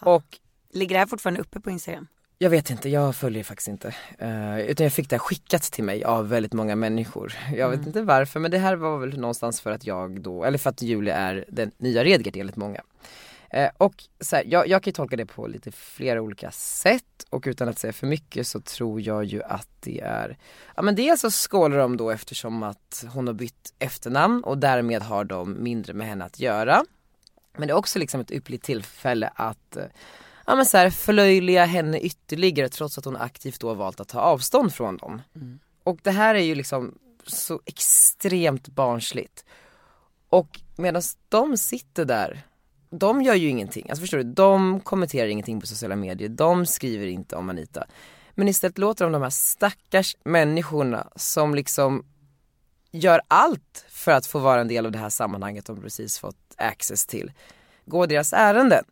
Och 0.01 0.39
Ligger 0.73 0.95
det 0.95 0.99
här 0.99 1.05
fortfarande 1.05 1.41
uppe 1.41 1.59
på 1.59 1.71
Instagram? 1.71 2.07
jag 2.41 2.49
vet 2.49 2.69
inte, 2.69 2.89
jag 2.89 3.15
följer 3.15 3.43
faktiskt 3.43 3.67
inte. 3.67 3.95
Eh, 4.17 4.59
utan 4.59 4.83
jag 4.83 4.93
fick 4.93 5.09
det 5.09 5.15
här 5.15 5.19
skickat 5.19 5.61
till 5.61 5.83
mig 5.83 6.03
av 6.03 6.29
väldigt 6.29 6.53
många 6.53 6.75
människor. 6.75 7.33
Jag 7.55 7.69
vet 7.69 7.85
inte 7.85 8.01
varför 8.01 8.39
men 8.39 8.51
det 8.51 8.57
här 8.57 8.75
var 8.75 8.97
väl 8.97 9.19
någonstans 9.19 9.61
för 9.61 9.71
att 9.71 9.85
jag 9.85 10.21
då, 10.21 10.43
eller 10.43 10.57
för 10.57 10.69
att 10.69 10.81
Julia 10.81 11.15
är 11.15 11.45
den 11.47 11.71
nya 11.77 12.03
Redgert 12.03 12.35
enligt 12.35 12.55
många. 12.55 12.81
Eh, 13.49 13.69
och 13.77 14.03
så 14.19 14.35
här, 14.35 14.43
jag, 14.47 14.67
jag 14.67 14.83
kan 14.83 14.91
ju 14.91 14.93
tolka 14.93 15.15
det 15.15 15.25
på 15.25 15.47
lite 15.47 15.71
flera 15.71 16.21
olika 16.21 16.51
sätt 16.51 17.25
och 17.29 17.43
utan 17.47 17.67
att 17.67 17.79
säga 17.79 17.93
för 17.93 18.07
mycket 18.07 18.47
så 18.47 18.59
tror 18.61 19.01
jag 19.01 19.23
ju 19.23 19.43
att 19.43 19.69
det 19.79 20.01
är, 20.01 20.37
ja 20.75 20.81
men 20.81 20.95
dels 20.95 21.21
så 21.21 21.31
skålar 21.31 21.77
de 21.77 21.97
då 21.97 22.09
eftersom 22.09 22.63
att 22.63 23.05
hon 23.13 23.27
har 23.27 23.33
bytt 23.33 23.73
efternamn 23.79 24.43
och 24.43 24.57
därmed 24.57 25.01
har 25.01 25.23
de 25.23 25.63
mindre 25.63 25.93
med 25.93 26.07
henne 26.07 26.25
att 26.25 26.39
göra. 26.39 26.83
Men 27.57 27.67
det 27.67 27.71
är 27.71 27.77
också 27.77 27.99
liksom 27.99 28.21
ett 28.21 28.31
ypperligt 28.31 28.63
tillfälle 28.63 29.31
att 29.35 29.77
eh, 29.77 29.83
ja 30.51 30.55
men 30.55 30.65
så 30.65 30.77
här, 30.77 30.89
förlöjliga 30.89 31.65
henne 31.65 31.99
ytterligare 31.99 32.69
trots 32.69 32.97
att 32.97 33.05
hon 33.05 33.15
aktivt 33.15 33.59
då 33.59 33.67
har 33.67 33.75
valt 33.75 33.99
att 33.99 34.07
ta 34.07 34.19
avstånd 34.19 34.73
från 34.73 34.97
dem. 34.97 35.21
Och 35.83 35.99
det 36.03 36.11
här 36.11 36.35
är 36.35 36.39
ju 36.39 36.55
liksom 36.55 36.97
så 37.27 37.61
extremt 37.65 38.67
barnsligt. 38.67 39.45
Och 40.29 40.59
medan 40.77 41.01
de 41.29 41.57
sitter 41.57 42.05
där, 42.05 42.41
de 42.89 43.21
gör 43.21 43.35
ju 43.35 43.47
ingenting, 43.47 43.89
alltså 43.89 44.01
förstår 44.01 44.17
du, 44.17 44.23
de 44.23 44.79
kommenterar 44.79 45.27
ingenting 45.27 45.61
på 45.61 45.67
sociala 45.67 45.95
medier, 45.95 46.29
de 46.29 46.65
skriver 46.65 47.07
inte 47.07 47.35
om 47.35 47.49
Anita. 47.49 47.85
Men 48.31 48.47
istället 48.47 48.77
låter 48.77 49.05
de 49.05 49.11
de 49.11 49.21
här 49.21 49.29
stackars 49.29 50.17
människorna 50.23 51.07
som 51.15 51.55
liksom 51.55 52.05
gör 52.91 53.21
allt 53.27 53.85
för 53.89 54.11
att 54.11 54.25
få 54.25 54.39
vara 54.39 54.61
en 54.61 54.67
del 54.67 54.85
av 54.85 54.91
det 54.91 54.99
här 54.99 55.09
sammanhanget 55.09 55.65
de 55.65 55.81
precis 55.81 56.19
fått 56.19 56.55
access 56.57 57.05
till, 57.05 57.31
gå 57.85 58.05
deras 58.05 58.33
ärenden. 58.33 58.83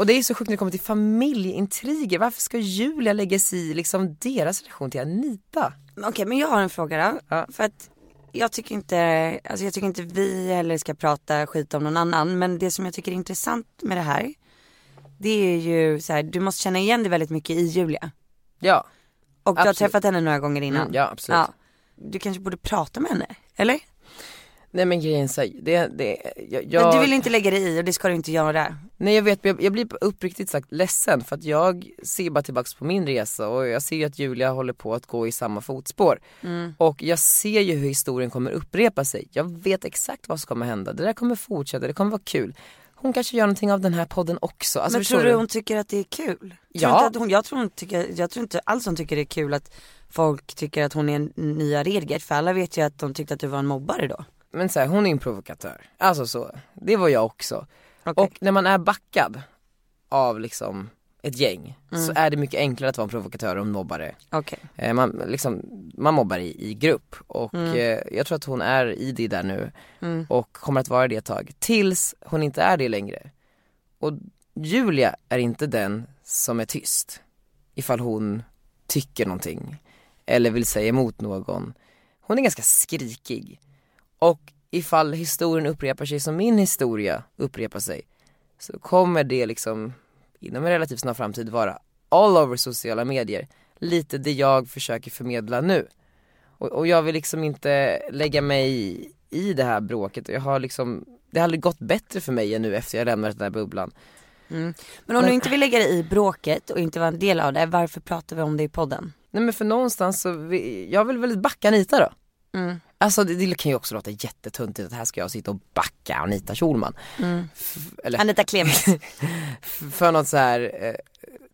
Och 0.00 0.06
det 0.06 0.12
är 0.12 0.22
så 0.22 0.34
sjukt 0.34 0.48
när 0.48 0.52
det 0.54 0.58
kommer 0.58 0.70
till 0.70 0.80
familjeintriger, 0.80 2.18
varför 2.18 2.40
ska 2.40 2.58
Julia 2.58 3.12
lägga 3.12 3.38
sig 3.38 3.70
i 3.70 3.74
liksom 3.74 4.16
deras 4.20 4.62
relation 4.62 4.90
till 4.90 5.00
Anita? 5.00 5.72
Okej 6.04 6.24
men 6.26 6.38
jag 6.38 6.48
har 6.48 6.60
en 6.62 6.70
fråga 6.70 7.12
då. 7.12 7.20
Ja. 7.28 7.46
För 7.52 7.64
att 7.64 7.90
jag 8.32 8.52
tycker 8.52 8.74
inte, 8.74 9.40
alltså 9.50 9.64
jag 9.64 9.74
tycker 9.74 9.86
inte 9.86 10.02
vi 10.02 10.48
heller 10.52 10.78
ska 10.78 10.94
prata 10.94 11.46
skit 11.46 11.74
om 11.74 11.84
någon 11.84 11.96
annan. 11.96 12.38
Men 12.38 12.58
det 12.58 12.70
som 12.70 12.84
jag 12.84 12.94
tycker 12.94 13.12
är 13.12 13.16
intressant 13.16 13.66
med 13.82 13.96
det 13.96 14.02
här. 14.02 14.34
Det 15.18 15.28
är 15.28 15.56
ju 15.58 16.00
så 16.00 16.12
här, 16.12 16.22
du 16.22 16.40
måste 16.40 16.62
känna 16.62 16.78
igen 16.78 17.02
dig 17.02 17.10
väldigt 17.10 17.30
mycket 17.30 17.56
i 17.56 17.60
Julia. 17.66 18.10
Ja, 18.60 18.86
Och 19.42 19.54
du 19.54 19.60
har 19.60 19.68
Absolut. 19.68 19.78
träffat 19.78 20.04
henne 20.04 20.20
några 20.20 20.38
gånger 20.38 20.62
innan. 20.62 20.82
mm, 20.82 20.94
ja 20.94 21.08
absolut. 21.12 21.38
Ja. 21.38 21.54
Du 21.96 22.18
kanske 22.18 22.40
borde 22.40 22.56
prata 22.56 23.00
med 23.00 23.10
henne, 23.10 23.26
eller? 23.56 23.78
Nej 24.70 24.84
men 24.84 25.00
grejen 25.00 25.28
så 25.28 25.40
det, 25.62 25.86
det, 25.86 26.16
jag, 26.50 26.62
Men 26.62 26.70
jag, 26.70 26.94
du 26.94 27.00
vill 27.00 27.12
inte 27.12 27.30
lägga 27.30 27.50
dig 27.50 27.62
i 27.62 27.80
och 27.80 27.84
det 27.84 27.92
ska 27.92 28.08
du 28.08 28.14
inte 28.14 28.32
göra. 28.32 28.76
Nej 28.96 29.14
jag 29.14 29.22
vet, 29.22 29.38
jag, 29.42 29.62
jag 29.62 29.72
blir 29.72 29.88
uppriktigt 30.00 30.50
sagt 30.50 30.72
ledsen 30.72 31.24
för 31.24 31.36
att 31.36 31.44
jag 31.44 31.90
ser 32.02 32.30
bara 32.30 32.42
tillbaks 32.42 32.74
på 32.74 32.84
min 32.84 33.06
resa 33.06 33.48
och 33.48 33.68
jag 33.68 33.82
ser 33.82 33.96
ju 33.96 34.04
att 34.04 34.18
Julia 34.18 34.50
håller 34.50 34.72
på 34.72 34.94
att 34.94 35.06
gå 35.06 35.26
i 35.26 35.32
samma 35.32 35.60
fotspår. 35.60 36.20
Och 36.76 37.02
jag 37.02 37.18
ser 37.18 37.60
ju 37.60 37.74
hur 37.74 37.88
historien 37.88 38.30
kommer 38.30 38.50
upprepa 38.50 39.04
sig. 39.04 39.28
Jag 39.32 39.62
vet 39.62 39.84
exakt 39.84 40.28
vad 40.28 40.40
som 40.40 40.46
kommer 40.48 40.66
hända, 40.66 40.92
det 40.92 41.02
där 41.02 41.12
kommer 41.12 41.34
fortsätta, 41.34 41.86
det 41.86 41.92
kommer 41.92 42.10
vara 42.10 42.22
kul. 42.24 42.54
Hon 42.94 43.12
kanske 43.12 43.36
gör 43.36 43.46
någonting 43.46 43.72
av 43.72 43.80
den 43.80 43.94
här 43.94 44.04
podden 44.04 44.38
också. 44.42 44.80
Alltså, 44.80 44.98
men 44.98 45.04
tror 45.04 45.22
du 45.22 45.34
hon 45.34 45.46
tycker 45.46 45.76
att 45.76 45.88
det 45.88 45.98
är 45.98 46.02
kul? 46.04 46.38
Tror 46.38 46.52
Ja. 46.72 47.06
Att 47.06 47.16
hon, 47.16 47.30
jag, 47.30 47.44
tror 47.44 47.58
hon 47.58 47.70
tycker, 47.70 48.06
jag 48.16 48.30
tror 48.30 48.42
inte 48.42 48.60
alls 48.64 48.86
hon 48.86 48.96
tycker 48.96 49.16
det 49.16 49.22
är 49.22 49.26
kul 49.26 49.54
att 49.54 49.72
folk 50.10 50.54
tycker 50.54 50.84
att 50.84 50.92
hon 50.92 51.08
är 51.08 51.16
en 51.16 51.32
nya 51.36 51.82
Redgert. 51.82 52.22
För 52.22 52.34
alla 52.34 52.52
vet 52.52 52.76
ju 52.76 52.82
att 52.82 52.98
de 52.98 53.14
tyckte 53.14 53.34
att 53.34 53.40
du 53.40 53.46
var 53.46 53.58
en 53.58 53.66
mobbare 53.66 54.06
då. 54.08 54.24
Men 54.52 54.68
så 54.68 54.80
här, 54.80 54.86
hon 54.86 55.06
är 55.06 55.10
en 55.10 55.18
provokatör. 55.18 55.90
Alltså 55.98 56.26
så, 56.26 56.50
det 56.74 56.96
var 56.96 57.08
jag 57.08 57.24
också. 57.26 57.66
Okej. 58.04 58.24
Och 58.24 58.38
när 58.40 58.52
man 58.52 58.66
är 58.66 58.78
backad 58.78 59.42
av 60.08 60.40
liksom 60.40 60.90
ett 61.22 61.36
gäng 61.36 61.78
så 62.06 62.12
är 62.14 62.30
det 62.30 62.36
mycket 62.36 62.58
enklare 62.60 62.90
att 62.90 62.98
vara 62.98 63.04
en 63.04 63.08
provokatör 63.10 63.56
och 63.56 63.62
en 63.62 63.72
mobbare. 63.72 64.14
Okej. 64.30 64.58
Eh, 64.76 64.94
Man, 64.94 65.22
liksom, 65.26 65.62
man 65.94 66.14
mobbar 66.14 66.38
i, 66.38 66.70
i 66.70 66.74
grupp 66.74 67.16
och 67.26 67.54
eh, 67.54 68.00
jag 68.12 68.26
tror 68.26 68.36
att 68.36 68.44
hon 68.44 68.60
är 68.60 68.86
i 68.86 69.12
det 69.12 69.28
där 69.28 69.42
nu 69.42 69.72
och 70.28 70.52
kommer 70.52 70.80
att 70.80 70.88
vara 70.88 71.08
det 71.08 71.16
ett 71.16 71.24
tag. 71.24 71.50
Tills 71.58 72.14
hon 72.20 72.42
inte 72.42 72.62
är 72.62 72.76
det 72.76 72.88
längre. 72.88 73.30
Och 73.98 74.12
Julia 74.54 75.16
är 75.28 75.38
inte 75.38 75.66
den 75.66 76.06
som 76.24 76.60
är 76.60 76.64
tyst 76.64 77.22
ifall 77.74 78.00
hon 78.00 78.42
tycker 78.86 79.26
någonting 79.26 79.82
eller 80.26 80.50
vill 80.50 80.66
säga 80.66 80.88
emot 80.88 81.20
någon. 81.20 81.74
Hon 82.20 82.38
är 82.38 82.42
ganska 82.42 82.62
skrikig. 82.62 83.60
Och 84.20 84.52
ifall 84.70 85.12
historien 85.12 85.66
upprepar 85.66 86.04
sig 86.04 86.20
som 86.20 86.36
min 86.36 86.58
historia 86.58 87.22
upprepar 87.36 87.80
sig 87.80 88.02
så 88.58 88.78
kommer 88.78 89.24
det 89.24 89.46
liksom 89.46 89.92
inom 90.40 90.64
en 90.64 90.70
relativt 90.70 91.00
snar 91.00 91.14
framtid 91.14 91.48
vara 91.48 91.78
all 92.08 92.36
over 92.36 92.56
sociala 92.56 93.04
medier. 93.04 93.48
Lite 93.78 94.18
det 94.18 94.32
jag 94.32 94.68
försöker 94.68 95.10
förmedla 95.10 95.60
nu. 95.60 95.88
Och, 96.58 96.72
och 96.72 96.86
jag 96.86 97.02
vill 97.02 97.14
liksom 97.14 97.44
inte 97.44 98.02
lägga 98.10 98.42
mig 98.42 98.70
i, 98.70 99.12
i 99.30 99.52
det 99.52 99.64
här 99.64 99.80
bråket. 99.80 100.28
Jag 100.28 100.40
har 100.40 100.58
liksom, 100.60 101.04
det 101.30 101.38
har 101.38 101.44
aldrig 101.44 101.60
gått 101.60 101.78
bättre 101.78 102.20
för 102.20 102.32
mig 102.32 102.54
än 102.54 102.62
nu 102.62 102.76
efter 102.76 102.98
jag 102.98 103.04
lämnat 103.04 103.38
den 103.38 103.42
här 103.42 103.50
bubblan. 103.50 103.90
Men 105.06 105.16
om 105.16 105.24
du 105.24 105.32
inte 105.32 105.48
vill 105.48 105.60
lägga 105.60 105.78
dig 105.78 105.98
i 105.98 106.02
bråket 106.02 106.70
och 106.70 106.78
inte 106.78 106.98
vara 106.98 107.08
en 107.08 107.18
del 107.18 107.40
av 107.40 107.52
det, 107.52 107.66
varför 107.66 108.00
pratar 108.00 108.36
vi 108.36 108.42
om 108.42 108.56
det 108.56 108.62
i 108.62 108.68
podden? 108.68 109.12
Nej 109.30 109.42
men 109.42 109.52
för 109.52 109.64
någonstans 109.64 110.20
så, 110.20 110.32
vi, 110.32 110.88
jag 110.92 111.04
vill 111.04 111.18
väl 111.18 111.38
backa 111.38 111.68
Anita 111.68 111.98
då. 111.98 112.12
Alltså 113.02 113.24
det, 113.24 113.34
det 113.34 113.54
kan 113.54 113.70
ju 113.70 113.76
också 113.76 113.94
låta 113.94 114.10
jättetöntigt 114.10 114.86
att 114.86 114.92
här 114.92 115.04
ska 115.04 115.20
jag 115.20 115.30
sitta 115.30 115.50
och 115.50 115.58
backa 115.74 116.16
Anita 116.16 116.54
Schulman. 116.54 116.94
F- 117.54 117.76
eller 118.04 118.20
Anita 118.20 118.44
Klemens. 118.44 118.84
för 119.92 120.12
något 120.12 120.28
så 120.28 120.36
här 120.36 120.60
eh, 120.84 120.94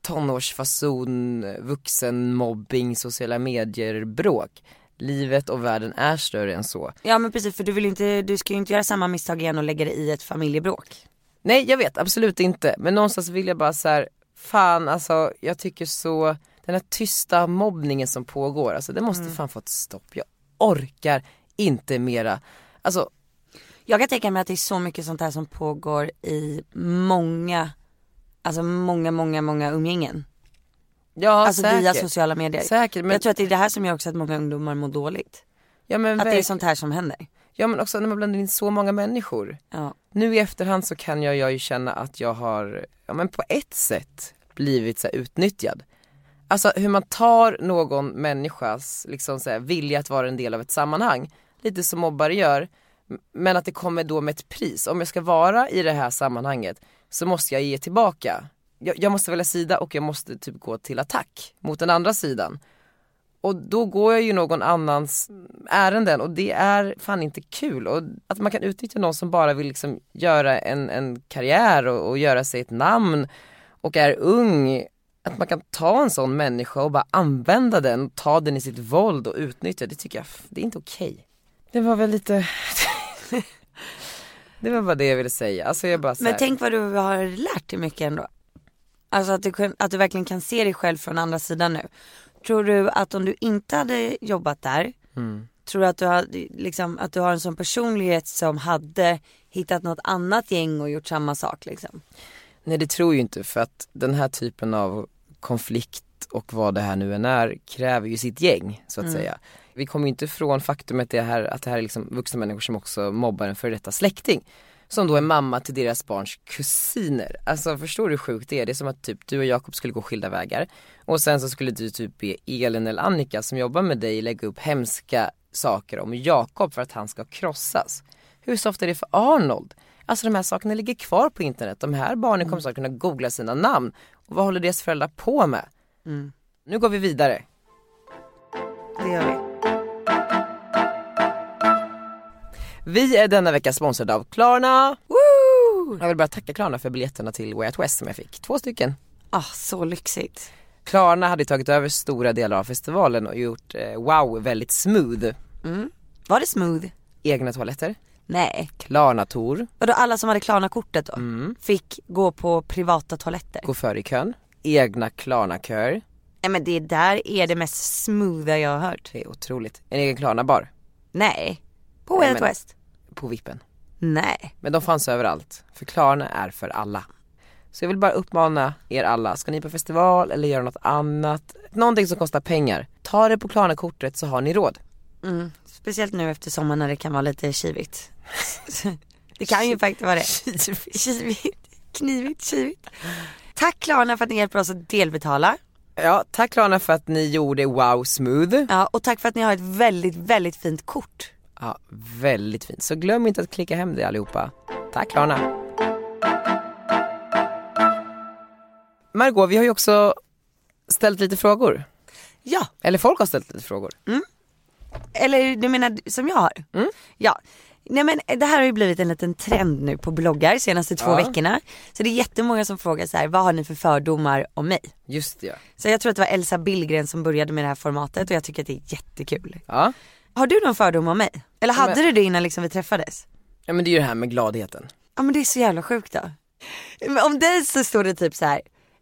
tonårsfason, 0.02 1.44
vuxenmobbing, 1.60 2.96
sociala 2.96 3.38
medier 3.38 4.04
bråk. 4.04 4.62
Livet 4.98 5.48
och 5.48 5.64
världen 5.64 5.92
är 5.96 6.16
större 6.16 6.54
än 6.54 6.64
så. 6.64 6.92
ja 7.02 7.18
men 7.18 7.32
precis 7.32 7.56
för 7.56 7.64
du 7.64 7.72
vill 7.72 7.86
inte, 7.86 8.22
du 8.22 8.36
ska 8.38 8.52
ju 8.52 8.58
inte 8.58 8.72
göra 8.72 8.84
samma 8.84 9.08
misstag 9.08 9.42
igen 9.42 9.58
och 9.58 9.64
lägga 9.64 9.84
dig 9.84 9.94
i 9.94 10.10
ett 10.10 10.22
familjebråk. 10.22 11.06
Nej 11.42 11.64
jag 11.70 11.76
vet 11.76 11.98
absolut 11.98 12.40
inte 12.40 12.74
men 12.78 12.94
någonstans 12.94 13.28
vill 13.28 13.46
jag 13.46 13.56
bara 13.56 13.72
så 13.72 13.88
här, 13.88 14.08
fan 14.36 14.88
alltså 14.88 15.32
jag 15.40 15.58
tycker 15.58 15.86
så, 15.86 16.36
den 16.64 16.74
här 16.74 16.82
tysta 16.88 17.46
mobbningen 17.46 18.08
som 18.08 18.24
pågår, 18.24 18.74
alltså 18.74 18.92
det 18.92 19.00
måste 19.00 19.24
fan 19.30 19.48
få 19.48 19.58
ett 19.58 19.68
stopp. 19.68 20.06
Jag 20.12 20.24
orkar 20.58 21.22
inte 21.56 21.98
mera. 21.98 22.40
Alltså 22.82 23.10
Jag 23.84 24.00
kan 24.00 24.08
tänka 24.08 24.30
mig 24.30 24.40
att 24.40 24.46
det 24.46 24.52
är 24.54 24.56
så 24.56 24.78
mycket 24.78 25.04
sånt 25.04 25.20
här 25.20 25.30
som 25.30 25.46
pågår 25.46 26.10
i 26.22 26.62
många, 27.08 27.70
alltså 28.42 28.62
många, 28.62 29.10
många, 29.10 29.42
många 29.42 29.70
umgängen. 29.70 30.24
ja 31.14 31.30
alltså 31.46 31.62
säkert. 31.62 31.80
via 31.80 31.94
sociala 31.94 32.34
medier. 32.34 32.62
Säkert 32.62 33.02
men, 33.04 33.10
Jag 33.12 33.22
tror 33.22 33.30
att 33.30 33.36
det 33.36 33.42
är 33.42 33.48
det 33.48 33.56
här 33.56 33.68
som 33.68 33.84
gör 33.84 33.94
också 33.94 34.08
att 34.08 34.14
många 34.16 34.36
ungdomar 34.36 34.74
mår 34.74 34.88
dåligt. 34.88 35.44
ja, 35.86 35.98
men 35.98 36.20
Att 36.20 36.24
det 36.26 36.30
är 36.30 36.34
verk- 36.36 36.46
sånt 36.46 36.62
här 36.62 36.74
som 36.74 36.92
händer. 36.92 37.26
ja 37.52 37.66
men 37.66 37.80
också 37.80 38.00
när 38.00 38.08
man 38.08 38.16
blandar 38.16 38.38
in 38.38 38.48
så 38.48 38.70
många 38.70 38.92
människor. 38.92 39.58
Ja. 39.70 39.94
Nu 40.12 40.34
i 40.34 40.38
efterhand 40.38 40.84
så 40.86 40.96
kan 40.96 41.22
jag, 41.22 41.36
jag 41.36 41.52
ju 41.52 41.58
känna 41.58 41.92
att 41.92 42.20
jag 42.20 42.34
har, 42.34 42.86
ja 43.06 43.14
men 43.14 43.28
på 43.28 43.42
ett 43.48 43.74
sätt 43.74 44.34
blivit 44.54 44.98
så 44.98 45.08
här 45.08 45.14
utnyttjad. 45.14 45.82
Alltså 46.48 46.72
hur 46.76 46.88
man 46.88 47.02
tar 47.02 47.56
någon 47.60 48.06
människas 48.08 49.06
liksom 49.08 49.40
så 49.40 49.50
här, 49.50 49.58
vilja 49.60 49.98
att 50.00 50.10
vara 50.10 50.28
en 50.28 50.36
del 50.36 50.54
av 50.54 50.60
ett 50.60 50.70
sammanhang, 50.70 51.32
lite 51.66 51.82
som 51.82 52.00
mobbare 52.00 52.34
gör, 52.34 52.68
men 53.32 53.56
att 53.56 53.64
det 53.64 53.72
kommer 53.72 54.04
då 54.04 54.20
med 54.20 54.32
ett 54.32 54.48
pris. 54.48 54.86
Om 54.86 54.98
jag 54.98 55.08
ska 55.08 55.20
vara 55.20 55.68
i 55.68 55.82
det 55.82 55.92
här 55.92 56.10
sammanhanget 56.10 56.80
så 57.10 57.26
måste 57.26 57.54
jag 57.54 57.62
ge 57.62 57.78
tillbaka. 57.78 58.44
Jag, 58.78 58.98
jag 58.98 59.12
måste 59.12 59.30
välja 59.30 59.44
sida 59.44 59.78
och 59.78 59.94
jag 59.94 60.02
måste 60.02 60.38
typ 60.38 60.60
gå 60.60 60.78
till 60.78 60.98
attack 60.98 61.54
mot 61.60 61.78
den 61.78 61.90
andra 61.90 62.14
sidan. 62.14 62.58
Och 63.40 63.56
då 63.56 63.84
går 63.84 64.12
jag 64.12 64.22
ju 64.22 64.32
någon 64.32 64.62
annans 64.62 65.30
ärenden 65.70 66.20
och 66.20 66.30
det 66.30 66.52
är 66.52 66.94
fan 66.98 67.22
inte 67.22 67.40
kul. 67.40 67.86
Och 67.86 68.02
att 68.26 68.38
man 68.38 68.52
kan 68.52 68.62
utnyttja 68.62 68.98
någon 68.98 69.14
som 69.14 69.30
bara 69.30 69.54
vill 69.54 69.66
liksom 69.66 70.00
göra 70.12 70.58
en, 70.58 70.90
en 70.90 71.20
karriär 71.28 71.86
och, 71.86 72.08
och 72.08 72.18
göra 72.18 72.44
sig 72.44 72.60
ett 72.60 72.70
namn 72.70 73.28
och 73.68 73.96
är 73.96 74.16
ung. 74.18 74.84
Att 75.22 75.38
man 75.38 75.46
kan 75.46 75.60
ta 75.70 76.02
en 76.02 76.10
sån 76.10 76.36
människa 76.36 76.82
och 76.82 76.90
bara 76.90 77.06
använda 77.10 77.80
den, 77.80 78.10
ta 78.10 78.40
den 78.40 78.56
i 78.56 78.60
sitt 78.60 78.78
våld 78.78 79.26
och 79.26 79.34
utnyttja, 79.36 79.86
det 79.86 79.94
tycker 79.94 80.18
jag, 80.18 80.26
det 80.48 80.60
är 80.60 80.64
inte 80.64 80.78
okej. 80.78 81.25
Det 81.76 81.82
var 81.82 81.96
väl 81.96 82.10
lite 82.10 82.48
Det 84.60 84.70
var 84.70 84.82
bara 84.82 84.94
det 84.94 85.04
jag 85.04 85.16
ville 85.16 85.30
säga. 85.30 85.66
Alltså 85.66 85.88
jag 85.88 86.00
bara 86.00 86.14
så 86.14 86.24
Men 86.24 86.34
tänk 86.38 86.60
vad 86.60 86.72
du 86.72 86.78
har 86.78 87.24
lärt 87.24 87.68
dig 87.68 87.78
mycket 87.78 88.00
ändå. 88.00 88.26
Alltså 89.08 89.32
att 89.32 89.42
du, 89.42 89.74
att 89.78 89.90
du 89.90 89.96
verkligen 89.96 90.24
kan 90.24 90.40
se 90.40 90.64
dig 90.64 90.74
själv 90.74 90.96
från 90.96 91.18
andra 91.18 91.38
sidan 91.38 91.72
nu. 91.72 91.88
Tror 92.46 92.64
du 92.64 92.90
att 92.90 93.14
om 93.14 93.24
du 93.24 93.34
inte 93.40 93.76
hade 93.76 94.16
jobbat 94.20 94.62
där, 94.62 94.92
Mm. 95.16 95.48
tror 95.64 95.82
du 95.82 95.88
att 95.88 95.96
du, 95.96 96.06
hade, 96.06 96.38
liksom, 96.50 96.98
att 96.98 97.12
du 97.12 97.20
har 97.20 97.32
en 97.32 97.40
sån 97.40 97.56
personlighet 97.56 98.26
som 98.26 98.58
hade 98.58 99.20
hittat 99.50 99.82
något 99.82 99.98
annat 100.04 100.50
gäng 100.50 100.80
och 100.80 100.90
gjort 100.90 101.06
samma 101.06 101.34
sak 101.34 101.66
liksom? 101.66 102.00
Nej 102.64 102.78
det 102.78 102.90
tror 102.90 103.14
jag 103.14 103.20
inte 103.20 103.44
för 103.44 103.60
att 103.60 103.88
den 103.92 104.14
här 104.14 104.28
typen 104.28 104.74
av 104.74 105.08
konflikt 105.40 106.04
och 106.30 106.52
vad 106.52 106.74
det 106.74 106.80
här 106.80 106.96
nu 106.96 107.14
än 107.14 107.24
är 107.24 107.58
kräver 107.64 108.08
ju 108.08 108.16
sitt 108.16 108.40
gäng 108.40 108.84
så 108.88 109.00
att 109.00 109.12
säga. 109.12 109.38
Vi 109.76 109.86
kommer 109.86 110.06
ju 110.06 110.08
inte 110.08 110.24
ifrån 110.24 110.60
faktumet 110.60 111.10
det 111.10 111.20
här, 111.20 111.42
att 111.42 111.62
det 111.62 111.70
här 111.70 111.78
är 111.78 111.82
liksom 111.82 112.08
vuxna 112.10 112.40
människor 112.40 112.60
som 112.60 112.76
också 112.76 113.12
mobbar 113.12 113.46
en 113.48 113.56
före 113.56 113.70
detta 113.70 113.92
släkting. 113.92 114.44
Som 114.88 115.06
då 115.06 115.16
är 115.16 115.20
mamma 115.20 115.60
till 115.60 115.74
deras 115.74 116.06
barns 116.06 116.40
kusiner. 116.44 117.36
Alltså 117.44 117.78
förstår 117.78 118.08
du 118.08 118.12
hur 118.12 118.18
sjukt 118.18 118.48
det 118.48 118.60
är? 118.60 118.66
Det 118.66 118.72
är 118.72 118.74
som 118.74 118.88
att 118.88 119.02
typ 119.02 119.26
du 119.26 119.38
och 119.38 119.44
Jakob 119.44 119.74
skulle 119.74 119.92
gå 119.92 120.02
skilda 120.02 120.28
vägar 120.28 120.68
och 121.04 121.20
sen 121.20 121.40
så 121.40 121.48
skulle 121.48 121.70
du 121.70 121.90
typ 121.90 122.18
be 122.18 122.36
Elin 122.46 122.86
eller 122.86 123.02
Annika 123.02 123.42
som 123.42 123.58
jobbar 123.58 123.82
med 123.82 123.98
dig 123.98 124.22
lägga 124.22 124.48
upp 124.48 124.58
hemska 124.58 125.30
saker 125.52 126.00
om 126.00 126.14
Jakob 126.14 126.74
för 126.74 126.82
att 126.82 126.92
han 126.92 127.08
ska 127.08 127.24
krossas. 127.24 128.02
Hur 128.40 128.56
soft 128.56 128.82
är 128.82 128.86
det 128.86 128.94
för 128.94 129.08
Arnold? 129.10 129.74
Alltså 130.06 130.26
de 130.26 130.34
här 130.34 130.42
sakerna 130.42 130.74
ligger 130.74 130.94
kvar 130.94 131.30
på 131.30 131.42
internet. 131.42 131.80
De 131.80 131.94
här 131.94 132.16
barnen 132.16 132.48
kommer 132.48 132.60
snart 132.60 132.74
kunna 132.74 132.88
googla 132.88 133.30
sina 133.30 133.54
namn. 133.54 133.92
Och 134.12 134.36
vad 134.36 134.44
håller 134.44 134.60
deras 134.60 134.82
föräldrar 134.82 135.10
på 135.16 135.46
med? 135.46 135.68
Nu 136.66 136.78
går 136.78 136.88
vi 136.88 136.98
vidare. 136.98 137.42
Det 139.02 139.12
gör 139.12 139.40
vi. 139.40 139.45
Vi 142.88 143.16
är 143.16 143.28
denna 143.28 143.52
vecka 143.52 143.72
sponsrade 143.72 144.14
av 144.14 144.24
Klarna. 144.24 144.96
Woo! 145.06 145.98
Jag 146.00 146.08
vill 146.08 146.16
bara 146.16 146.28
tacka 146.28 146.54
Klarna 146.54 146.78
för 146.78 146.90
biljetterna 146.90 147.32
till 147.32 147.54
Way 147.54 147.66
Out 147.66 147.78
West 147.78 147.98
som 147.98 148.06
jag 148.06 148.16
fick. 148.16 148.40
Två 148.40 148.58
stycken. 148.58 148.94
Ah, 149.30 149.42
så 149.42 149.84
lyxigt. 149.84 150.52
Klarna 150.84 151.28
hade 151.28 151.44
tagit 151.44 151.68
över 151.68 151.88
stora 151.88 152.32
delar 152.32 152.56
av 152.58 152.64
festivalen 152.64 153.26
och 153.26 153.36
gjort 153.38 153.74
eh, 153.74 154.00
wow 154.02 154.42
väldigt 154.42 154.70
smooth. 154.70 155.26
Var 156.28 156.40
det 156.40 156.46
smooth? 156.46 156.86
Egna 157.22 157.52
toaletter, 157.52 157.94
Nej. 158.26 158.70
Klarna-tour, 158.78 159.66
Och 159.78 159.86
då 159.86 159.92
alla 159.92 160.18
som 160.18 160.28
hade 160.28 160.40
Klarna-kortet 160.40 161.06
då 161.06 161.20
fick 161.60 162.00
gå 162.06 162.32
på 162.32 162.62
privata 162.62 163.16
toaletter? 163.16 163.60
gå 163.64 163.74
före 163.74 163.98
i 163.98 164.02
kön, 164.02 164.32
egna 164.62 165.10
Klarna-köer. 165.10 166.00
Nej 166.42 166.50
men 166.50 166.64
det 166.64 166.80
där 166.80 167.28
är 167.28 167.46
det 167.46 167.56
mest 167.56 168.04
smootha 168.04 168.58
jag 168.58 168.70
har 168.70 168.78
hört. 168.78 169.10
Det 169.12 169.22
är 169.22 169.28
otroligt. 169.28 169.82
En 169.90 170.00
egen 170.00 170.16
Klarna-bar 170.16 170.72
Nej. 171.12 171.62
På 172.04 172.16
Way 172.16 172.30
Out 172.32 172.42
West? 172.42 172.75
På 173.16 173.26
vippen. 173.26 173.62
Nej. 173.98 174.54
Men 174.60 174.72
de 174.72 174.82
fanns 174.82 175.08
överallt, 175.08 175.64
för 175.74 175.84
Klarna 175.84 176.28
är 176.28 176.50
för 176.50 176.68
alla. 176.68 177.04
Så 177.72 177.84
jag 177.84 177.88
vill 177.88 177.98
bara 177.98 178.12
uppmana 178.12 178.74
er 178.88 179.04
alla, 179.04 179.36
ska 179.36 179.50
ni 179.50 179.60
på 179.60 179.70
festival 179.70 180.30
eller 180.30 180.48
göra 180.48 180.62
något 180.62 180.76
annat, 180.80 181.56
någonting 181.70 182.06
som 182.06 182.18
kostar 182.18 182.40
pengar, 182.40 182.86
ta 183.02 183.28
det 183.28 183.38
på 183.38 183.48
Klarna-kortet 183.48 184.16
så 184.16 184.26
har 184.26 184.40
ni 184.40 184.52
råd. 184.52 184.78
Speciellt 185.66 186.12
nu 186.12 186.30
efter 186.30 186.50
sommaren 186.50 186.78
när 186.78 186.88
det 186.88 186.96
kan 186.96 187.12
vara 187.12 187.22
lite 187.22 187.52
kivigt. 187.52 188.10
det 189.38 189.46
kan 189.46 189.68
ju 189.68 189.78
faktiskt 189.78 190.02
vara 190.02 190.14
det. 190.14 190.58
Kivigt. 190.98 191.68
Knivigt, 191.92 192.44
kivigt. 192.44 192.86
Tack 193.54 193.80
Klarna 193.80 194.16
för 194.16 194.24
att 194.24 194.30
ni 194.30 194.36
hjälper 194.36 194.58
oss 194.58 194.70
att 194.70 194.88
delbetala. 194.88 195.56
Ja, 195.94 196.24
tack 196.30 196.50
Klarna 196.50 196.78
för 196.78 196.92
att 196.92 197.08
ni 197.08 197.30
gjorde 197.30 197.66
wow 197.66 198.04
smooth. 198.04 198.64
Ja, 198.68 198.86
och 198.86 199.02
tack 199.02 199.20
för 199.20 199.28
att 199.28 199.34
ni 199.34 199.42
har 199.42 199.52
ett 199.52 199.60
väldigt, 199.60 200.16
väldigt 200.16 200.56
fint 200.56 200.86
kort. 200.86 201.32
Ja, 201.60 201.78
väldigt 202.20 202.64
fint. 202.64 202.82
Så 202.82 202.94
glöm 202.94 203.26
inte 203.26 203.40
att 203.40 203.50
klicka 203.50 203.76
hem 203.76 203.94
det 203.94 204.04
allihopa. 204.04 204.50
Tack 204.92 205.10
Klarna. 205.10 205.62
Margot, 209.14 209.50
vi 209.50 209.56
har 209.56 209.64
ju 209.64 209.70
också 209.70 210.14
ställt 210.88 211.20
lite 211.20 211.36
frågor. 211.36 211.84
Ja, 212.42 212.66
Eller 212.82 212.98
folk 212.98 213.18
har 213.18 213.26
ställt 213.26 213.52
lite 213.54 213.64
frågor. 213.66 213.90
eller 215.12 215.56
du 215.56 215.68
menar 215.68 216.10
som 216.10 216.28
jag 216.28 216.36
har? 216.36 216.52
Ja. 217.18 217.38
Nej 217.90 218.04
men 218.04 218.20
det 218.38 218.46
här 218.46 218.58
har 218.58 218.64
ju 218.64 218.72
blivit 218.72 219.00
en 219.00 219.08
liten 219.08 219.34
trend 219.34 219.82
nu 219.82 219.98
på 219.98 220.10
bloggar 220.10 220.58
senaste 220.58 220.96
två 220.96 221.10
Ja. 221.10 221.16
veckorna. 221.16 221.60
Så 221.92 222.02
det 222.02 222.08
är 222.08 222.12
jättemånga 222.14 222.64
som 222.64 222.78
frågar 222.78 223.06
så 223.06 223.16
här, 223.16 223.28
vad 223.28 223.42
har 223.44 223.52
ni 223.52 223.64
för 223.64 223.74
fördomar 223.74 224.46
om 224.54 224.68
mig? 224.68 224.80
Just 225.06 225.40
det 225.40 225.46
ja. 225.46 225.54
Så 225.76 225.88
jag 225.88 226.00
tror 226.00 226.10
att 226.10 226.16
det 226.16 226.22
var 226.22 226.28
Elsa 226.28 226.58
Billgren 226.58 227.06
som 227.06 227.22
började 227.22 227.52
med 227.52 227.64
det 227.64 227.68
här 227.68 227.74
formatet 227.74 228.30
och 228.30 228.36
jag 228.36 228.44
tycker 228.44 228.62
att 228.62 228.66
det 228.66 228.72
är 228.72 228.82
jättekul. 228.86 229.60
Ja, 229.66 229.92
Har 230.36 230.46
du 230.46 230.60
någon 230.64 230.74
fördom 230.74 231.08
om 231.08 231.18
mig? 231.18 231.30
Eller 231.60 231.74
hade 231.74 231.94
men- 231.94 232.04
du 232.04 232.12
det 232.12 232.22
innan 232.22 232.42
liksom 232.42 232.62
vi 232.62 232.68
träffades? 232.68 233.26
ja 233.64 233.72
men 233.72 233.84
det 233.84 233.90
är 233.90 233.92
ju 233.92 233.98
det 233.98 234.04
här 234.04 234.14
med 234.14 234.30
gladheten. 234.30 234.86
Ja 235.16 235.22
men 235.22 235.32
det 235.32 235.40
är 235.40 235.44
så 235.44 235.58
jävla 235.58 235.82
sjukt 235.82 236.12
då. 236.12 236.30
Men 237.08 237.18
om 237.18 237.38
dig 237.38 237.64
så 237.64 237.84
står 237.84 238.04
det 238.04 238.14
typ 238.14 238.34
så 238.34 238.44
här 238.46 238.60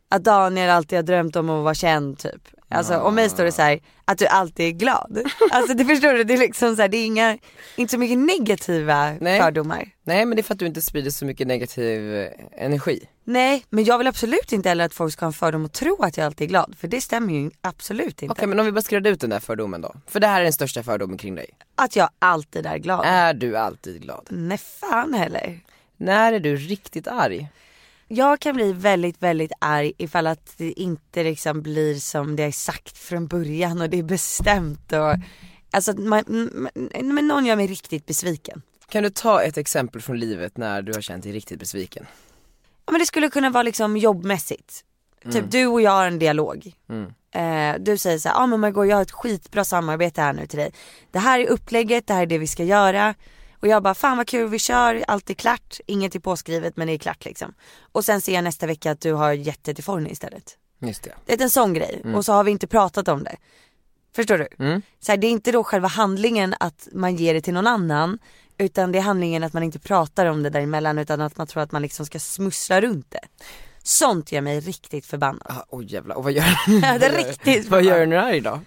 att 0.09 0.25
Daniel 0.25 0.71
alltid 0.71 0.99
har 0.99 1.03
drömt 1.03 1.37
om 1.37 1.51
att 1.51 1.65
vara 1.65 1.75
känd 1.75 2.19
typ. 2.19 2.49
Alltså 2.75 2.97
om 2.99 3.15
mig 3.15 3.31
står 3.31 3.45
det 3.45 3.53
så 3.53 3.63
här 3.63 3.81
att 4.05 4.19
du 4.19 4.27
alltid 4.27 4.67
är 4.67 4.71
glad. 4.71 5.23
Alltså 5.51 5.75
det 5.75 5.85
förstår 5.85 6.13
du, 6.13 6.25
det 6.25 6.35
är 6.35 6.39
liksom 6.39 6.77
så 6.77 6.83
här, 6.83 6.89
det 6.89 6.97
är 6.97 7.07
inga, 7.07 7.39
inte 7.77 7.91
så 7.91 7.99
mycket 7.99 8.19
negativa 8.19 9.17
Nej. 9.21 9.41
fördomar. 9.41 9.91
Nej 10.03 10.27
men 10.27 10.37
det 10.37 10.41
är 10.41 10.43
för 10.43 10.55
att 10.55 10.59
du 10.59 10.67
inte 10.67 10.83
sprider 10.83 11.11
så 11.11 11.25
mycket 11.25 11.47
negativ 11.47 12.15
eh, 12.15 12.29
energi. 12.53 13.09
Nej 13.25 13.65
men 13.71 13.85
jag 13.85 13.99
vill 13.99 14.07
absolut 14.07 14.53
inte 14.53 14.69
heller 14.69 14.85
att 14.85 14.95
folk 14.95 15.13
ska 15.13 15.25
ha 15.25 15.29
en 15.29 15.33
fördom 15.33 15.65
och 15.65 15.73
tro 15.73 16.03
att 16.03 16.17
jag 16.17 16.27
alltid 16.27 16.45
är 16.45 16.49
glad. 16.49 16.75
För 16.79 16.89
det 16.89 17.01
stämmer 17.01 17.35
ju 17.35 17.51
absolut 17.61 18.23
inte. 18.23 18.33
Okej 18.33 18.49
men 18.49 18.61
om 18.61 18.67
vi 18.67 18.73
bara 18.73 18.83
ska 18.83 18.97
reda 18.97 19.11
ut 19.11 19.21
den 19.21 19.31
där 19.31 19.41
fördomen 19.41 19.81
då. 19.81 19.95
För 20.07 20.21
det 20.21 20.27
här 20.27 20.41
är 20.41 20.45
den 20.45 20.53
största 20.53 20.83
fördomen 20.83 21.19
kring 21.19 21.35
dig. 21.35 21.51
Att 21.75 21.97
jag 21.97 22.09
alltid 22.19 22.67
är 22.67 22.79
glad. 22.79 23.03
Är 23.05 23.35
du 23.35 23.57
alltid 23.57 24.03
glad? 24.03 24.27
Nej 24.31 24.59
fan 24.59 25.15
heller. 25.15 25.61
När 25.97 26.33
är 26.33 26.41
du 26.41 26.57
riktigt 26.57 27.09
arg? 27.09 27.49
Jag 28.09 28.41
kan 28.41 28.55
bli 28.57 28.73
väldigt, 28.73 29.23
väldigt 29.23 29.53
arg 29.59 29.93
ifall 29.99 30.27
att 30.27 30.55
det 30.57 30.73
inte 30.73 31.23
liksom 31.25 31.63
blir 31.63 31.95
som 31.95 32.37
det 32.37 32.43
är 32.43 32.51
sagt 32.53 32.99
från 32.99 33.27
början 33.27 33.81
och 33.81 33.91
det 33.91 33.99
är 33.99 34.03
bestämt 34.03 34.93
och 34.93 35.15
Alltså 35.71 35.93
man, 36.01 36.25
m- 36.29 36.69
m- 36.75 37.15
men 37.15 37.29
någon 37.29 37.47
gör 37.47 37.57
mig 37.57 37.67
riktigt 37.67 38.07
besviken. 38.07 38.63
Kan 38.89 39.03
du 39.03 39.11
ta 39.11 39.43
ett 39.43 39.57
exempel 39.59 40.01
från 40.01 40.19
livet 40.19 40.57
när 40.57 40.83
du 40.83 40.93
har 40.93 41.01
känt 41.01 41.23
dig 41.23 41.33
riktigt 41.33 41.59
besviken? 41.61 42.07
Ja 42.87 42.93
men 42.93 42.99
det 42.99 43.07
skulle 43.07 43.29
kunna 43.31 43.51
vara 43.51 43.63
liksom 43.63 43.97
jobbmässigt. 43.97 44.85
Typ 45.33 45.51
du 45.51 45.67
och 45.67 45.81
jag 45.81 45.91
har 45.91 46.07
en 46.07 46.19
dialog. 46.19 46.73
Eh, 47.35 47.75
du 47.81 47.99
säger 47.99 48.19
så 48.19 48.29
här, 48.29 48.37
ja 48.37 48.43
ah, 48.43 48.47
men 48.47 48.61
Margot 48.61 48.89
jag 48.89 48.97
har 48.97 49.03
ett 49.03 49.11
skitbra 49.13 49.65
samarbete 49.65 50.21
här 50.21 50.33
nu 50.33 50.47
till 50.47 50.59
dig. 50.59 50.73
Det 51.11 51.19
här 51.19 51.41
är 51.41 51.47
upplägget, 51.47 52.07
det 52.07 52.15
här 52.15 52.23
är 52.23 52.27
det 52.27 52.39
vi 52.39 52.47
ska 52.47 52.65
göra. 52.65 53.15
Och 53.65 53.69
jag 53.69 53.83
bara, 53.83 53.95
fan 53.95 54.17
vad 54.17 54.27
kul 54.27 54.49
vi 54.49 54.59
kör, 54.59 55.05
allt 55.09 55.31
är 55.31 55.35
klart, 55.35 55.81
inget 55.87 56.15
är 56.15 56.19
påskrivet 56.19 56.77
men 56.77 56.87
det 56.87 56.93
är 56.93 56.99
klart 56.99 57.25
liksom. 57.25 57.55
Och 57.93 58.05
sen 58.05 58.21
ser 58.21 58.35
jag 58.35 58.45
nästa 58.45 58.67
vecka 58.67 58.91
att 58.91 59.01
du 59.01 59.13
har 59.13 59.33
gett 59.33 59.65
det 59.65 59.75
till 59.75 59.85
Forni 59.85 60.11
istället. 60.11 60.59
Just 60.79 61.03
det. 61.03 61.13
Det 61.27 61.33
är 61.33 61.43
en 61.43 61.51
sån 61.51 61.75
grej 61.75 62.03
och 62.15 62.25
så 62.25 62.33
har 62.33 62.45
vi 62.45 62.51
inte 62.51 62.67
pratat 62.67 63.09
om 63.09 63.25
det. 63.25 63.37
Förstår 64.17 64.39
du? 64.39 64.81
Så 65.01 65.13
här, 65.13 65.17
det 65.17 65.27
är 65.27 65.31
inte 65.31 65.53
då 65.53 65.65
själva 65.65 65.89
handlingen 65.89 66.55
att 66.61 66.89
man 66.93 67.17
ger 67.17 67.35
det 67.35 67.41
till 67.41 67.55
någon 67.55 67.67
annan 67.67 68.19
utan 68.59 68.93
det 68.93 68.99
är 68.99 69.03
handlingen 69.03 69.43
att 69.45 69.53
man 69.53 69.63
inte 69.63 69.79
pratar 69.79 70.27
om 70.27 70.43
det 70.43 70.51
däremellan 70.51 70.99
utan 70.99 71.21
att 71.21 71.37
man 71.37 71.47
tror 71.47 71.63
att 71.63 71.73
man 71.73 71.83
liksom 71.83 72.07
ska 72.07 72.19
smussla 72.19 72.81
runt 72.81 73.11
det. 73.11 73.21
Sånt 73.83 74.33
gör 74.33 74.41
mig 74.41 74.61
riktigt 74.61 75.07
förbannad. 75.07 75.47
Ah, 75.49 75.65
Oj 75.69 75.93
jävlar, 75.93 76.17
och 76.17 76.25
vad 76.25 76.33
gör 76.33 76.45
du? 76.67 77.09
Riktigt 77.17 77.69
Vad 77.69 77.85
gör 77.85 78.01
du 78.01 78.07
när 78.07 78.17
du 78.17 78.23
är 78.23 78.27
arg 78.27 78.41
då? 78.41 78.61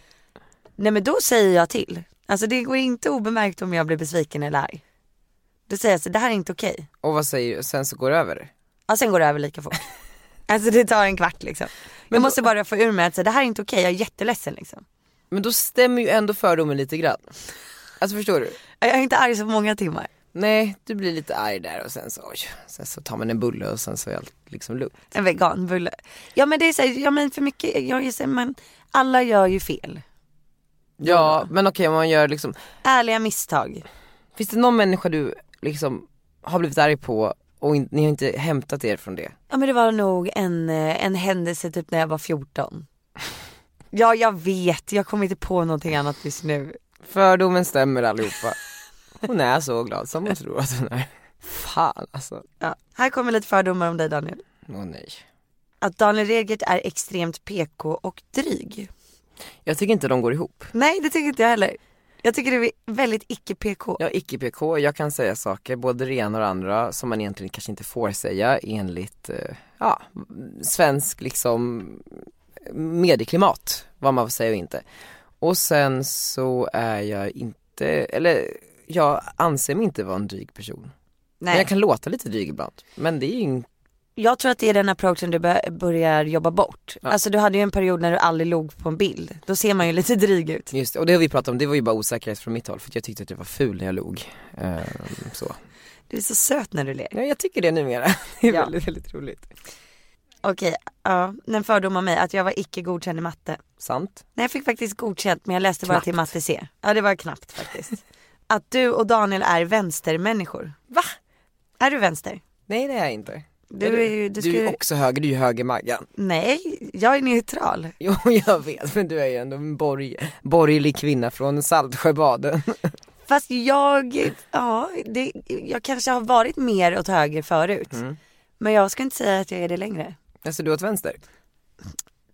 Nej 0.75 0.91
men 0.91 1.03
då 1.03 1.17
säger 1.21 1.55
jag 1.55 1.69
till. 1.69 2.03
Alltså 2.29 2.47
det 2.47 2.63
går 2.63 2.75
inte 2.75 3.09
obemärkt 3.09 3.61
om 3.61 3.73
jag 3.73 3.87
blir 3.87 3.97
besviken 3.97 4.43
eller 4.43 4.59
arg. 4.59 4.83
Då 5.69 5.77
säger 5.77 5.93
jag 5.93 6.01
så 6.01 6.09
det 6.09 6.19
här 6.19 6.29
är 6.29 6.33
inte 6.33 6.51
okej. 6.51 6.89
Och 7.01 7.13
vad 7.13 7.25
säger 7.25 7.57
du? 7.57 7.63
Sen 7.63 7.85
så 7.85 7.95
går 7.95 8.11
det 8.11 8.17
över? 8.17 8.51
Ja 8.87 8.97
sen 8.97 9.11
går 9.11 9.19
det 9.19 9.25
över 9.25 9.39
lika 9.39 9.61
fort. 9.61 9.81
alltså 10.45 10.71
det 10.71 10.85
tar 10.85 11.05
en 11.05 11.17
kvart 11.17 11.43
liksom. 11.43 11.67
Jag 12.09 12.21
måste 12.21 12.41
bara 12.41 12.65
få 12.65 12.75
ur 12.75 12.91
mig 12.91 13.05
att 13.05 13.15
så, 13.15 13.23
det 13.23 13.31
här 13.31 13.41
är 13.41 13.45
inte 13.45 13.61
okej, 13.61 13.81
jag 13.81 13.91
är 13.91 13.95
jätteledsen 13.95 14.53
liksom. 14.53 14.85
Men 15.29 15.41
då 15.41 15.51
stämmer 15.51 16.01
ju 16.01 16.09
ändå 16.09 16.33
fördomen 16.33 16.77
lite 16.77 16.97
grann. 16.97 17.17
Alltså 17.99 18.17
förstår 18.17 18.39
du? 18.39 18.53
Jag 18.79 18.89
är 18.89 18.97
inte 18.97 19.17
arg 19.17 19.35
så 19.35 19.45
många 19.45 19.75
timmar. 19.75 20.07
Nej, 20.31 20.75
du 20.83 20.95
blir 20.95 21.13
lite 21.13 21.35
arg 21.35 21.59
där 21.59 21.83
och 21.85 21.91
sen 21.91 22.11
så, 22.11 22.21
oj, 22.23 22.37
sen 22.67 22.85
så 22.85 23.01
tar 23.01 23.17
man 23.17 23.29
en 23.29 23.39
bulle 23.39 23.69
och 23.69 23.79
sen 23.79 23.97
så 23.97 24.09
är 24.09 24.15
allt 24.15 24.33
liksom 24.45 24.77
lugnt. 24.77 24.93
En 25.13 25.23
veganbulle. 25.23 25.91
Ja 26.33 26.45
men 26.45 26.59
det 26.59 26.65
är 26.65 26.73
så 26.73 26.81
här, 26.81 26.89
ja 26.89 27.11
men 27.11 27.31
för 27.31 27.41
mycket, 27.41 27.83
jag 27.83 28.05
är 28.05 28.11
så 28.11 28.23
här, 28.23 28.27
men 28.27 28.55
alla 28.91 29.23
gör 29.23 29.47
ju 29.47 29.59
fel. 29.59 30.01
Ja, 30.97 31.47
men 31.49 31.67
okej 31.67 31.87
om 31.87 31.93
man 31.93 32.09
gör 32.09 32.27
liksom, 32.27 32.53
Ärliga 32.83 33.19
misstag. 33.19 33.83
finns 34.35 34.49
det 34.49 34.57
någon 34.57 34.75
människa 34.75 35.09
du 35.09 35.35
liksom 35.61 36.07
har 36.41 36.59
blivit 36.59 36.77
arg 36.77 36.97
på 36.97 37.33
och 37.59 37.75
in, 37.75 37.87
ni 37.91 38.01
har 38.01 38.09
inte 38.09 38.37
hämtat 38.37 38.83
er 38.83 38.97
från 38.97 39.15
det? 39.15 39.31
Ja 39.49 39.57
men 39.57 39.67
det 39.67 39.73
var 39.73 39.91
nog 39.91 40.29
en, 40.35 40.69
en 40.69 41.15
händelse 41.15 41.71
typ 41.71 41.91
när 41.91 41.99
jag 41.99 42.07
var 42.07 42.17
14. 42.17 42.87
Ja 43.89 44.15
jag 44.15 44.39
vet, 44.39 44.91
jag 44.91 45.07
kommer 45.07 45.23
inte 45.23 45.35
på 45.35 45.65
någonting 45.65 45.95
annat 45.95 46.25
just 46.25 46.43
nu. 46.43 46.75
Fördomen 47.03 47.65
stämmer 47.65 48.03
allihopa. 48.03 48.53
Hon 49.21 49.41
är 49.41 49.59
så 49.59 49.83
glad 49.83 50.09
som 50.09 50.25
hon 50.25 50.35
tror 50.35 50.59
att 50.59 50.79
hon 50.79 50.87
är. 50.87 51.07
Fan 51.39 52.05
alltså. 52.11 52.43
Ja. 52.59 52.75
Här 52.93 53.09
kommer 53.09 53.31
lite 53.31 53.47
fördomar 53.47 53.89
om 53.89 53.97
dig 53.97 54.09
Daniel. 54.09 54.41
Åh 54.69 54.85
nej. 54.85 55.09
Att 55.79 55.97
Daniel 55.97 56.27
Redgert 56.27 56.61
är 56.67 56.81
extremt 56.83 57.45
PK 57.45 57.89
och 58.01 58.23
dryg. 58.35 58.89
Jag 59.63 59.77
tycker 59.77 59.93
inte 59.93 60.07
de 60.07 60.21
går 60.21 60.33
ihop. 60.33 60.63
Nej 60.71 60.99
det 61.01 61.09
tycker 61.09 61.27
inte 61.27 61.41
jag 61.41 61.49
heller. 61.49 61.77
Jag 62.21 62.33
tycker 62.33 62.51
det 62.51 62.65
är 62.65 62.71
väldigt 62.85 63.23
icke 63.27 63.55
PK. 63.55 63.97
Jag 63.99 64.11
är 64.11 64.15
icke-PK, 64.15 64.79
jag 64.79 64.95
kan 64.95 65.11
säga 65.11 65.35
saker, 65.35 65.75
både 65.75 66.05
det 66.05 66.13
ena 66.13 66.37
och 66.37 66.41
det 66.41 66.47
andra, 66.47 66.91
som 66.91 67.09
man 67.09 67.21
egentligen 67.21 67.49
kanske 67.49 67.71
inte 67.71 67.83
får 67.83 68.11
säga 68.11 68.57
enligt, 68.57 69.29
eh, 69.29 69.55
ja, 69.77 70.01
svensk 70.61 71.21
liksom 71.21 71.85
medieklimat, 72.73 73.87
vad 73.99 74.13
man 74.13 74.25
får 74.25 74.31
säga 74.31 74.51
och 74.51 74.57
inte. 74.57 74.81
Och 75.39 75.57
sen 75.57 76.03
så 76.03 76.69
är 76.73 77.01
jag 77.01 77.31
inte, 77.31 77.87
eller 77.87 78.57
jag 78.87 79.21
anser 79.35 79.75
mig 79.75 79.83
inte 79.83 80.03
vara 80.03 80.15
en 80.15 80.27
dryg 80.27 80.53
person. 80.53 80.91
Men 81.39 81.51
Nej. 81.51 81.57
jag 81.57 81.67
kan 81.67 81.79
låta 81.79 82.09
lite 82.09 82.29
dryg 82.29 82.49
ibland, 82.49 82.73
men 82.95 83.19
det 83.19 83.25
är 83.25 83.35
ju 83.35 83.41
inte, 83.41 83.69
Jag 84.19 84.39
tror 84.39 84.51
att 84.51 84.57
det 84.57 84.69
är 84.69 84.73
den 84.73 84.89
approachen 84.89 85.31
du 85.31 85.39
bör, 85.39 85.71
börjar 85.71 86.23
jobba 86.25 86.51
bort. 86.51 86.97
Alltså 87.01 87.29
du 87.29 87.37
hade 87.37 87.57
ju 87.57 87.61
en 87.61 87.71
period 87.71 88.01
när 88.01 88.11
du 88.11 88.17
aldrig 88.17 88.47
låg 88.47 88.77
på 88.77 88.89
en 88.89 88.97
bild. 88.97 89.37
Då 89.45 89.55
ser 89.55 89.73
man 89.73 89.87
ju 89.87 89.93
lite 89.93 90.15
dryg 90.15 90.49
ut. 90.49 90.73
just 90.73 90.93
det, 90.93 90.99
och 90.99 91.05
det 91.05 91.13
har 91.13 91.19
vi 91.19 91.29
pratat 91.29 91.47
om, 91.47 91.57
det 91.57 91.65
var 91.65 91.75
ju 91.75 91.81
bara 91.81 91.95
osäkerhet 91.95 92.39
från 92.39 92.53
mitt 92.53 92.67
håll 92.67 92.79
för 92.79 92.91
jag 92.93 93.03
tyckte 93.03 93.23
att 93.23 93.29
jag 93.29 93.37
var 93.37 93.45
ful 93.45 93.77
när 93.77 93.85
jag 93.85 93.95
log. 93.95 94.23
Ehm, 94.57 94.79
så. 95.33 95.55
Du 96.07 96.17
är 96.17 96.21
så 96.21 96.35
söt 96.35 96.73
när 96.73 96.85
du 96.85 96.93
ler. 96.93 97.07
Ja, 97.11 97.21
jag 97.21 97.37
tycker 97.37 97.61
det 97.61 97.71
numera, 97.71 98.05
det 98.41 98.47
är 98.47 98.53
Ja. 98.53 98.61
väldigt, 98.61 98.87
väldigt 98.87 99.13
roligt. 99.13 99.45
Okej, 100.41 100.75
ja. 101.03 101.33
En 101.47 101.63
fördom 101.63 101.95
om 101.97 102.05
mig, 102.05 102.17
att 102.17 102.33
jag 102.33 102.43
var 102.43 102.59
icke 102.59 102.81
godkänd 102.81 103.17
i 103.19 103.21
matte. 103.21 103.57
Sant? 103.77 104.25
Nej 104.33 104.43
jag 104.43 104.51
fick 104.51 104.65
faktiskt 104.65 104.97
godkänt 104.97 105.45
men 105.45 105.53
jag 105.53 105.61
läste 105.61 105.85
bara 105.85 105.93
Knappt. 105.93 106.03
till 106.03 106.15
matte 106.15 106.41
C. 106.41 106.67
Ja 106.81 106.93
det 106.93 107.01
var 107.01 107.15
knappt 107.15 107.51
faktiskt. 107.51 107.91
Att 108.47 108.71
du 108.71 108.91
och 108.91 109.07
Daniel 109.07 109.41
är 109.45 109.65
vänstermänniskor. 109.65 110.73
Va? 110.87 111.01
Är 111.79 111.91
du 111.91 111.97
vänster? 111.97 112.41
Nej 112.65 112.87
det 112.87 112.93
är 112.93 112.97
jag 113.03 113.13
inte. 113.13 113.43
Du 113.69 113.85
Är 113.85 114.09
ju, 114.09 114.29
du 114.29 114.41
du 114.41 114.57
är 114.57 114.61
ju- 114.61 114.67
också 114.67 114.95
höger, 114.95 115.21
du 115.21 115.27
är 115.27 115.31
ju 115.31 115.37
höger 115.37 115.63
Maggan. 115.63 116.05
Nej, 116.15 116.59
jag 116.93 117.15
är 117.15 117.21
neutral. 117.21 117.87
Jo 117.99 118.13
jag 118.45 118.65
vet 118.65 118.95
men 118.95 119.07
du 119.07 119.19
är 119.21 119.25
ju 119.25 119.35
ändå 119.35 119.55
en 119.55 119.77
borg, 119.77 120.15
borgerlig 120.41 120.95
kvinna 120.97 121.31
från 121.31 121.63
Saltsjöbaden. 121.63 122.61
Fast 123.27 123.51
jag, 123.51 124.31
ja, 124.51 124.89
det, 125.05 125.31
jag 125.65 125.83
kanske 125.83 126.11
har 126.11 126.21
varit 126.21 126.57
mer 126.57 126.99
åt 126.99 127.07
höger 127.07 127.41
förut. 127.41 127.93
Mm. 127.93 128.17
Men 128.57 128.73
jag 128.73 128.91
ska 128.91 129.03
inte 129.03 129.15
säga 129.15 129.39
att 129.39 129.51
jag 129.51 129.61
är 129.61 129.69
det 129.69 129.77
längre. 129.77 130.15
Alltså 130.45 130.63
du 130.63 130.73
åt 130.73 130.81
vänster? 130.81 131.13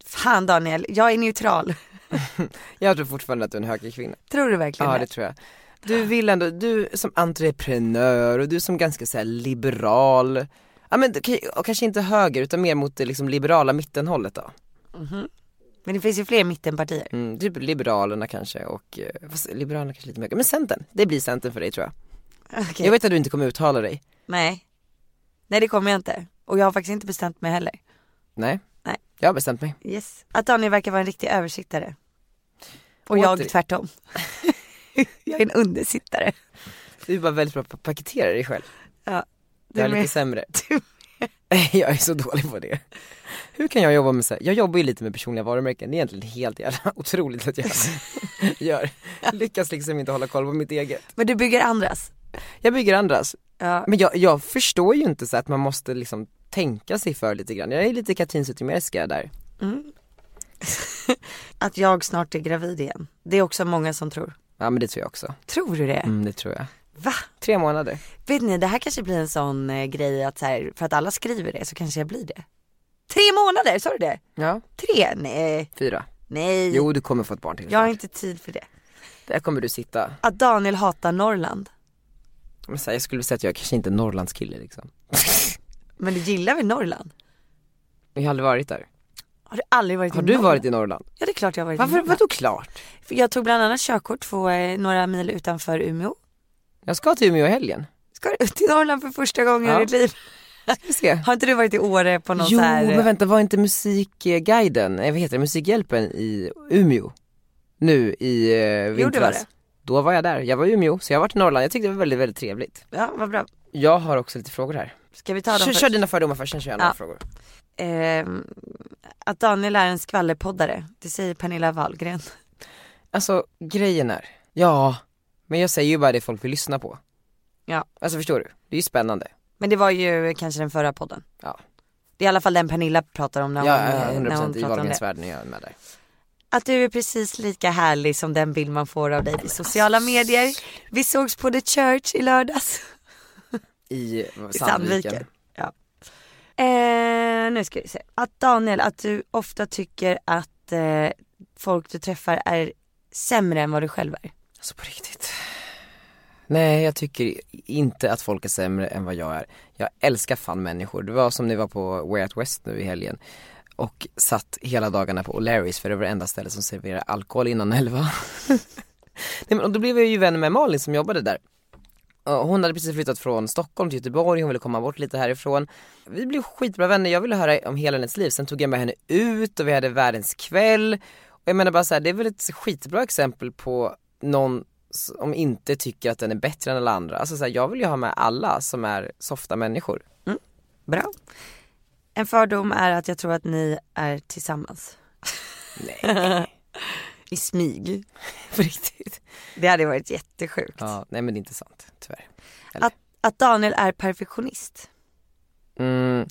Fan 0.05 0.45
Daniel, 0.45 0.85
jag 0.89 1.11
är 1.11 1.17
neutral. 1.17 1.73
Jag 2.79 2.95
tror 2.95 3.05
fortfarande 3.05 3.45
att 3.45 3.51
du 3.51 3.57
är 3.57 3.61
en 3.61 3.67
högerkvinna. 3.67 4.15
Tror 4.31 4.49
du 4.49 4.57
verkligen 4.57 4.91
Ja 4.91 4.97
det? 4.97 5.03
det 5.03 5.07
tror 5.07 5.25
jag. 5.25 5.35
Du 5.85 6.03
vill 6.05 6.29
ändå, 6.29 6.49
du 6.49 6.89
som 6.93 7.11
entreprenör 7.15 8.39
och 8.39 8.49
du 8.49 8.59
som 8.59 8.77
ganska 8.77 9.05
så 9.05 9.23
liberal, 9.23 10.45
ja 10.93 10.97
men 10.97 11.13
och 11.55 11.65
kanske 11.65 11.85
inte 11.85 12.01
höger 12.01 12.41
utan 12.41 12.61
mer 12.61 12.75
mot 12.75 12.95
det 12.95 13.05
liksom 13.05 13.29
liberala 13.29 13.73
mittenhållet 13.73 14.33
då. 14.33 14.51
Men 15.83 15.95
det 15.95 16.01
finns 16.01 16.19
ju 16.19 16.25
fler 16.25 16.43
mittenpartier. 16.43 17.07
Mm, 17.11 17.39
typ 17.39 17.57
Liberalerna 17.57 18.27
kanske 18.27 18.65
och, 18.65 18.99
eh, 18.99 19.29
fast 19.29 19.53
Liberalerna 19.53 19.93
kanske 19.93 20.07
lite 20.07 20.19
mer, 20.19 20.29
men 20.31 20.43
Centern, 20.43 20.83
det 20.91 21.05
blir 21.05 21.19
Centern 21.19 21.51
för 21.51 21.59
dig 21.59 21.71
tror 21.71 21.85
jag. 21.85 21.93
Okej. 22.61 22.85
Jag 22.85 22.91
vet 22.91 23.05
att 23.05 23.11
du 23.11 23.17
inte 23.17 23.29
kommer 23.29 23.45
uttala 23.45 23.81
dig. 23.81 24.03
Nej. 24.25 24.65
Nej 25.47 25.59
det 25.59 25.67
kommer 25.67 25.91
jag 25.91 25.97
inte. 25.99 26.25
Och 26.45 26.59
jag 26.59 26.65
har 26.65 26.71
faktiskt 26.71 26.91
inte 26.91 27.07
bestämt 27.07 27.41
mig 27.41 27.51
heller. 27.51 27.79
Nej. 28.33 28.59
Nej. 28.83 28.97
Jag 29.19 29.29
har 29.29 29.33
bestämt 29.33 29.61
mig. 29.61 29.75
Yes. 29.81 30.25
Att 30.31 30.45
Daniel 30.45 30.71
verkar 30.71 30.91
vara 30.91 30.99
en 30.99 31.05
riktig 31.05 31.27
översittare. 31.27 31.95
Och 33.07 33.17
jag 33.17 33.39
Åter- 33.39 33.49
tvärtom. 33.49 33.87
jag 35.23 35.41
är 35.41 35.45
en 35.45 35.51
undersittare. 35.51 36.31
Du 37.05 37.15
är 37.15 37.19
bara 37.19 37.31
väldigt 37.31 37.53
bra 37.53 37.63
på 37.63 37.75
att 37.75 37.83
paketera 37.83 38.29
dig 38.29 38.45
själv. 38.45 38.63
Ja. 39.03 39.25
Jag 39.73 39.85
är 39.85 39.89
med. 39.89 40.01
lite 40.01 40.13
sämre. 40.13 40.45
jag 41.71 41.89
är 41.89 41.95
så 41.97 42.13
dålig 42.13 42.51
på 42.51 42.59
det. 42.59 42.79
Hur 43.53 43.67
kan 43.67 43.81
jag 43.81 43.93
jobba 43.93 44.11
med 44.11 44.25
så 44.25 44.33
här? 44.33 44.43
jag 44.43 44.55
jobbar 44.55 44.77
ju 44.77 44.83
lite 44.83 45.03
med 45.03 45.13
personliga 45.13 45.43
varumärken, 45.43 45.91
det 45.91 45.95
är 45.95 45.97
egentligen 45.97 46.27
helt 46.27 46.59
jävla 46.59 46.77
otroligt 46.95 47.47
att 47.47 47.57
jag 47.57 47.67
gör. 48.59 48.89
Lyckas 49.33 49.71
liksom 49.71 49.99
inte 49.99 50.11
hålla 50.11 50.27
koll 50.27 50.45
på 50.45 50.53
mitt 50.53 50.71
eget. 50.71 51.01
Men 51.15 51.27
du 51.27 51.35
bygger 51.35 51.61
andras. 51.61 52.11
Jag 52.61 52.73
bygger 52.73 52.93
andras, 52.93 53.35
Ja. 53.57 53.83
men 53.87 53.99
jag, 53.99 54.15
jag 54.15 54.43
förstår 54.43 54.95
ju 54.95 55.03
inte 55.03 55.27
så 55.27 55.37
att 55.37 55.47
man 55.47 55.59
måste 55.59 55.93
liksom 55.93 56.27
tänka 56.49 56.99
sig 56.99 57.13
för 57.13 57.35
lite 57.35 57.55
grann. 57.55 57.71
Jag 57.71 57.85
är 57.85 57.93
lite 57.93 58.15
Katrin 58.15 58.45
Zytomierska 58.45 59.07
där. 59.07 59.31
Att 61.57 61.77
jag 61.77 62.03
snart 62.03 62.35
är 62.35 62.39
gravid 62.39 62.79
igen. 62.81 63.07
Det 63.23 63.37
är 63.37 63.41
också 63.41 63.65
många 63.65 63.93
som 63.93 64.09
tror. 64.11 64.33
Ja 64.57 64.69
men 64.69 64.79
det 64.79 64.87
tror 64.87 65.01
jag 65.01 65.07
också. 65.07 65.33
Tror 65.45 65.75
du 65.75 65.87
det? 65.87 65.93
Mm, 65.93 66.25
det 66.25 66.33
tror 66.33 66.53
jag. 66.53 66.65
Va? 66.95 67.13
Tre 67.39 67.57
månader. 67.57 67.97
Vet 68.27 68.41
ni, 68.41 68.57
det 68.57 68.67
här 68.67 68.79
kanske 68.79 69.03
blir 69.03 69.17
en 69.17 69.29
sån 69.29 69.69
eh, 69.69 69.85
grej 69.85 70.23
att 70.23 70.37
så 70.37 70.45
här, 70.45 70.71
för 70.75 70.85
att 70.85 70.93
alla 70.93 71.11
skriver 71.11 71.51
det 71.53 71.65
så 71.65 71.75
kanske 71.75 71.99
jag 71.99 72.07
blir 72.07 72.25
det. 72.25 72.43
Tre 73.13 73.23
månader, 73.33 73.79
sa 73.79 73.89
du 73.89 73.97
det? 73.97 74.19
Ja, 74.35 74.61
Tre? 74.75 75.13
Nej, 75.15 75.71
fyra. 75.79 76.05
nej. 76.27 76.75
Jo 76.75 76.93
du 76.93 77.01
kommer 77.01 77.23
få 77.23 77.33
ett 77.33 77.41
barn 77.41 77.57
till 77.57 77.71
jag 77.71 77.79
har 77.79 77.87
inte 77.87 78.07
tid 78.07 78.41
för 78.41 78.51
det. 78.51 78.63
Där 79.27 79.39
kommer 79.39 79.61
du 79.61 79.69
sitta. 79.69 80.11
Att 80.21 80.33
Daniel 80.39 80.75
hatar 80.75 81.11
Norrland. 81.11 81.69
Men 82.67 82.77
så 82.77 82.89
här, 82.89 82.95
jag 82.95 83.01
skulle 83.01 83.23
säga 83.23 83.35
att 83.35 83.43
jag 83.43 83.55
kanske 83.55 83.75
inte 83.75 83.89
är 83.89 83.91
Norrlandskille 83.91 84.57
liksom. 84.57 84.89
Men 85.97 86.13
du 86.13 86.19
gillar 86.19 86.55
väl 86.55 86.65
Norrland? 86.65 87.13
Jag 88.13 88.21
har 88.23 88.29
aldrig 88.29 88.43
varit 88.43 88.67
där. 88.67 88.85
Har 89.43 89.57
du 89.57 89.63
aldrig 89.69 89.97
varit 89.99 90.15
Har 90.15 90.21
i 90.23 90.25
du 90.25 90.33
Norrland? 90.33 90.47
varit 90.51 90.65
i 90.65 90.69
Norrland? 90.69 91.05
Ja 91.19 91.25
det 91.25 91.31
är 91.31 91.33
klart 91.33 91.57
jag 91.57 91.61
har 91.61 91.65
varit 91.65 91.77
i 91.77 91.79
Varför, 91.79 91.91
Norrland. 91.91 92.09
vadå 92.19 92.27
klart? 92.27 92.69
För 93.01 93.15
Jag 93.15 93.31
tog 93.31 93.43
bland 93.43 93.63
annat 93.63 93.79
körkort 93.81 94.29
på 94.29 94.49
eh, 94.49 94.77
några 94.79 95.07
mil 95.07 95.29
utanför 95.29 95.79
Umeå. 95.79 96.15
Jag 96.85 96.95
ska 96.97 97.15
till 97.15 97.27
Umeå 97.27 97.45
i 97.45 97.49
helgen. 97.49 97.85
Ska 98.13 98.29
du 98.39 98.47
till 98.47 98.67
Norrland 98.69 99.01
för 99.01 99.09
första 99.09 99.43
gången 99.43 99.69
Ja. 99.69 99.81
i 99.81 99.85
ditt 99.85 99.91
liv? 99.91 100.13
Har 101.25 101.33
inte 101.33 101.45
du 101.45 101.53
varit 101.53 101.73
i 101.73 101.79
Åre 101.79 102.19
på 102.19 102.33
någon 102.33 102.47
Jo 102.49 102.59
här... 102.59 102.85
men 102.85 103.05
vänta, 103.05 103.25
var 103.25 103.39
inte 103.39 103.57
musikguiden, 103.57 104.99
eh, 104.99 105.11
vad 105.11 105.19
heter 105.19 105.35
det, 105.35 105.39
musikhjälpen 105.39 106.03
i 106.03 106.51
Umeå? 106.69 107.11
Nu 107.77 108.15
i 108.19 108.53
eh, 108.85 108.91
vintras. 108.91 109.03
Jo, 109.03 109.09
det 109.09 109.19
var 109.19 109.31
det. 109.31 109.45
Då 109.81 110.01
var 110.01 110.13
jag 110.13 110.23
där, 110.23 110.39
jag 110.39 110.57
var 110.57 110.65
i 110.65 110.71
Umeå, 110.71 110.99
så 110.99 111.13
jag 111.13 111.17
har 111.19 111.21
varit 111.21 111.35
i 111.35 111.39
Norrland, 111.39 111.63
jag 111.63 111.71
tyckte 111.71 111.87
det 111.87 111.93
var 111.93 111.99
väldigt, 111.99 112.19
väldigt 112.19 112.37
trevligt. 112.37 112.85
Ja, 112.89 113.13
vad 113.17 113.29
bra. 113.29 113.45
Jag 113.71 113.99
har 113.99 114.17
också 114.17 114.37
lite 114.37 114.51
frågor 114.51 114.73
här. 114.73 114.93
Ska 115.13 115.33
vi 115.33 115.41
ta 115.41 115.51
dem 115.51 115.59
Kör, 115.59 115.65
först? 115.65 115.79
kör 115.79 115.89
dina 115.89 116.07
fördomar 116.07 116.35
först, 116.35 116.51
sen 116.51 116.61
kör 116.61 116.71
jag 116.71 116.77
några 116.77 116.89
Ja. 116.89 116.93
frågor. 116.93 117.17
Ehm, 117.77 118.43
att 119.25 119.39
Daniel 119.39 119.75
är 119.75 119.85
en 119.85 119.99
skvallerpoddare, 119.99 120.85
det 120.99 121.09
säger 121.09 121.33
Pernilla 121.33 121.71
Wahlgren. 121.71 122.19
Alltså 123.11 123.43
grejen 123.59 124.11
är, 124.11 124.25
ja, 124.53 124.95
men 125.53 125.59
jag 125.59 125.69
säger 125.69 125.89
ju 125.89 125.97
bara 125.97 126.11
det 126.11 126.21
folk 126.21 126.43
vill 126.43 126.51
lyssna 126.51 126.79
på. 126.79 126.97
Ja. 127.65 127.85
Alltså 128.01 128.17
förstår 128.19 128.39
du? 128.39 128.45
Det 128.69 128.75
är 128.75 128.77
ju 128.77 128.81
spännande. 128.81 129.27
Men 129.57 129.69
det 129.69 129.75
var 129.75 129.89
ju 129.89 130.33
kanske 130.37 130.61
den 130.61 130.71
förra 130.71 130.93
podden. 130.93 131.23
Ja. 131.41 131.59
Det 132.17 132.23
är 132.23 132.25
i 132.25 132.29
alla 132.29 132.41
fall 132.41 132.53
den 132.53 132.67
Pernilla 132.67 133.01
pratar 133.01 133.41
om 133.41 133.53
när 133.53 133.65
Ja, 133.65 133.77
hon, 133.77 133.85
ja, 133.91 134.11
eh, 134.11 134.19
när 134.21 134.35
hon 134.35 134.53
100% 134.53 134.57
i 134.57 134.61
pratar 134.61 134.63
om 134.63 134.69
Wahlgrens 134.77 134.99
det. 134.99 135.05
värld 135.05 135.17
när 135.17 135.27
jag 135.27 135.41
är 135.41 135.45
med 135.45 135.61
där. 135.61 135.75
Att 136.49 136.65
du 136.65 136.73
är 136.83 136.89
precis 136.89 137.39
lika 137.39 137.69
härlig 137.71 138.15
som 138.15 138.33
den 138.33 138.53
bild 138.53 138.71
man 138.71 138.87
får 138.87 139.11
av 139.11 139.23
dig 139.23 139.35
i 139.43 139.49
sociala 139.49 139.99
medier. 139.99 140.55
Vi 140.91 141.03
sågs 141.03 141.35
på 141.35 141.51
The 141.51 141.61
Church 141.61 142.15
i 142.15 142.21
lördags. 142.21 142.81
I 143.89 144.19
I 144.21 144.25
Sandviken. 144.33 144.59
Sandviken. 144.59 145.25
Ja. 145.53 145.73
Eh, 146.63 147.51
nu 147.51 147.63
ska 147.63 147.81
vi 147.81 147.87
se. 147.87 148.01
Att 148.15 148.39
Daniel, 148.39 148.79
att 148.79 148.97
du 148.97 149.23
ofta 149.31 149.65
tycker 149.65 150.19
att 150.25 150.71
eh, 150.71 151.09
folk 151.57 151.89
du 151.89 151.99
träffar 151.99 152.41
är 152.45 152.73
sämre 153.11 153.61
än 153.61 153.71
vad 153.71 153.83
du 153.83 153.87
själv 153.87 154.15
är. 154.21 154.31
Alltså 154.63 154.75
på 154.75 154.83
riktigt. 154.83 155.31
Nej 156.47 156.83
jag 156.83 156.95
tycker 156.95 157.33
inte 157.51 158.11
att 158.11 158.21
folk 158.21 158.45
är 158.45 158.49
sämre 158.49 158.87
än 158.87 159.05
vad 159.05 159.15
jag 159.15 159.35
är. 159.35 159.45
Jag 159.77 159.89
älskar 159.99 160.35
fan 160.35 160.63
människor. 160.63 161.03
Det 161.03 161.11
var 161.11 161.29
som 161.29 161.47
ni 161.47 161.55
var 161.55 161.67
på 161.67 162.05
Way 162.05 162.21
Out 162.21 162.37
West 162.37 162.65
nu 162.65 162.79
i 162.79 162.83
helgen. 162.83 163.17
Och 163.75 164.07
satt 164.17 164.57
hela 164.61 164.89
dagarna 164.89 165.23
på 165.23 165.39
O'Larrys 165.39 165.81
för 165.81 165.89
det 165.89 165.95
var 165.95 166.03
det 166.03 166.09
enda 166.09 166.27
stället 166.27 166.53
som 166.53 166.63
serverar 166.63 167.03
alkohol 167.07 167.47
innan 167.47 167.73
elva. 167.73 168.11
Nej 168.47 168.57
men 169.47 169.59
och 169.59 169.71
då 169.71 169.79
blev 169.79 169.97
jag 169.97 170.07
ju 170.07 170.17
vän 170.17 170.39
med 170.39 170.51
Malin 170.51 170.79
som 170.79 170.95
jobbade 170.95 171.21
där. 171.21 171.37
Och 172.23 172.47
hon 172.47 172.63
hade 172.63 172.73
precis 172.73 172.93
flyttat 172.93 173.19
från 173.19 173.47
Stockholm 173.47 173.89
till 173.89 173.99
Göteborg, 173.99 174.41
hon 174.41 174.49
ville 174.49 174.59
komma 174.59 174.81
bort 174.81 174.99
lite 174.99 175.17
härifrån. 175.17 175.67
Vi 176.05 176.25
blev 176.25 176.41
skitbra 176.41 176.87
vänner, 176.87 177.09
jag 177.09 177.21
ville 177.21 177.35
höra 177.35 177.69
om 177.69 177.75
hela 177.75 177.97
hennes 177.97 178.17
liv. 178.17 178.29
Sen 178.29 178.45
tog 178.45 178.61
jag 178.61 178.69
med 178.69 178.79
henne 178.79 178.93
ut 179.07 179.59
och 179.59 179.67
vi 179.67 179.73
hade 179.73 179.89
världens 179.89 180.33
kväll. 180.33 180.93
Och 181.27 181.41
jag 181.45 181.55
menar 181.55 181.71
bara 181.71 181.83
så 181.83 181.93
här, 181.93 182.01
det 182.01 182.09
är 182.09 182.13
väl 182.13 182.27
ett 182.27 182.49
skitbra 182.53 183.03
exempel 183.03 183.51
på 183.51 183.95
någon 184.23 184.63
som 184.89 185.33
inte 185.33 185.75
tycker 185.75 186.11
att 186.11 186.19
den 186.19 186.31
är 186.31 186.35
bättre 186.35 186.71
än 186.71 186.77
alla 186.77 186.91
andra. 186.91 187.17
Alltså 187.17 187.37
så 187.37 187.43
här, 187.43 187.51
jag 187.51 187.67
vill 187.67 187.79
ju 187.79 187.85
ha 187.85 187.95
med 187.95 188.13
alla 188.15 188.61
som 188.61 188.85
är 188.85 189.11
softa 189.19 189.55
människor. 189.55 190.03
Bra. 190.85 191.03
En 192.13 192.27
fördom 192.27 192.71
är 192.71 192.91
att 192.91 193.07
jag 193.07 193.17
tror 193.17 193.31
att 193.31 193.43
ni 193.43 193.77
är 193.93 194.19
tillsammans. 194.19 194.97
Nej, 196.03 196.47
I 197.29 197.37
smyg. 197.37 198.05
på 198.55 198.61
riktigt. 198.61 199.21
Det 199.55 199.67
hade 199.67 199.85
varit 199.85 200.09
jättesjukt. 200.09 200.77
Ja, 200.79 201.05
nej 201.09 201.21
men 201.21 201.33
det 201.33 201.37
är 201.37 201.39
inte 201.39 201.53
sant, 201.53 201.87
tyvärr. 201.99 202.27
Att, 202.73 202.93
att 203.21 203.39
Daniel 203.39 203.73
är 203.77 203.91
perfektionist. 203.91 204.89
Mm, 205.79 206.27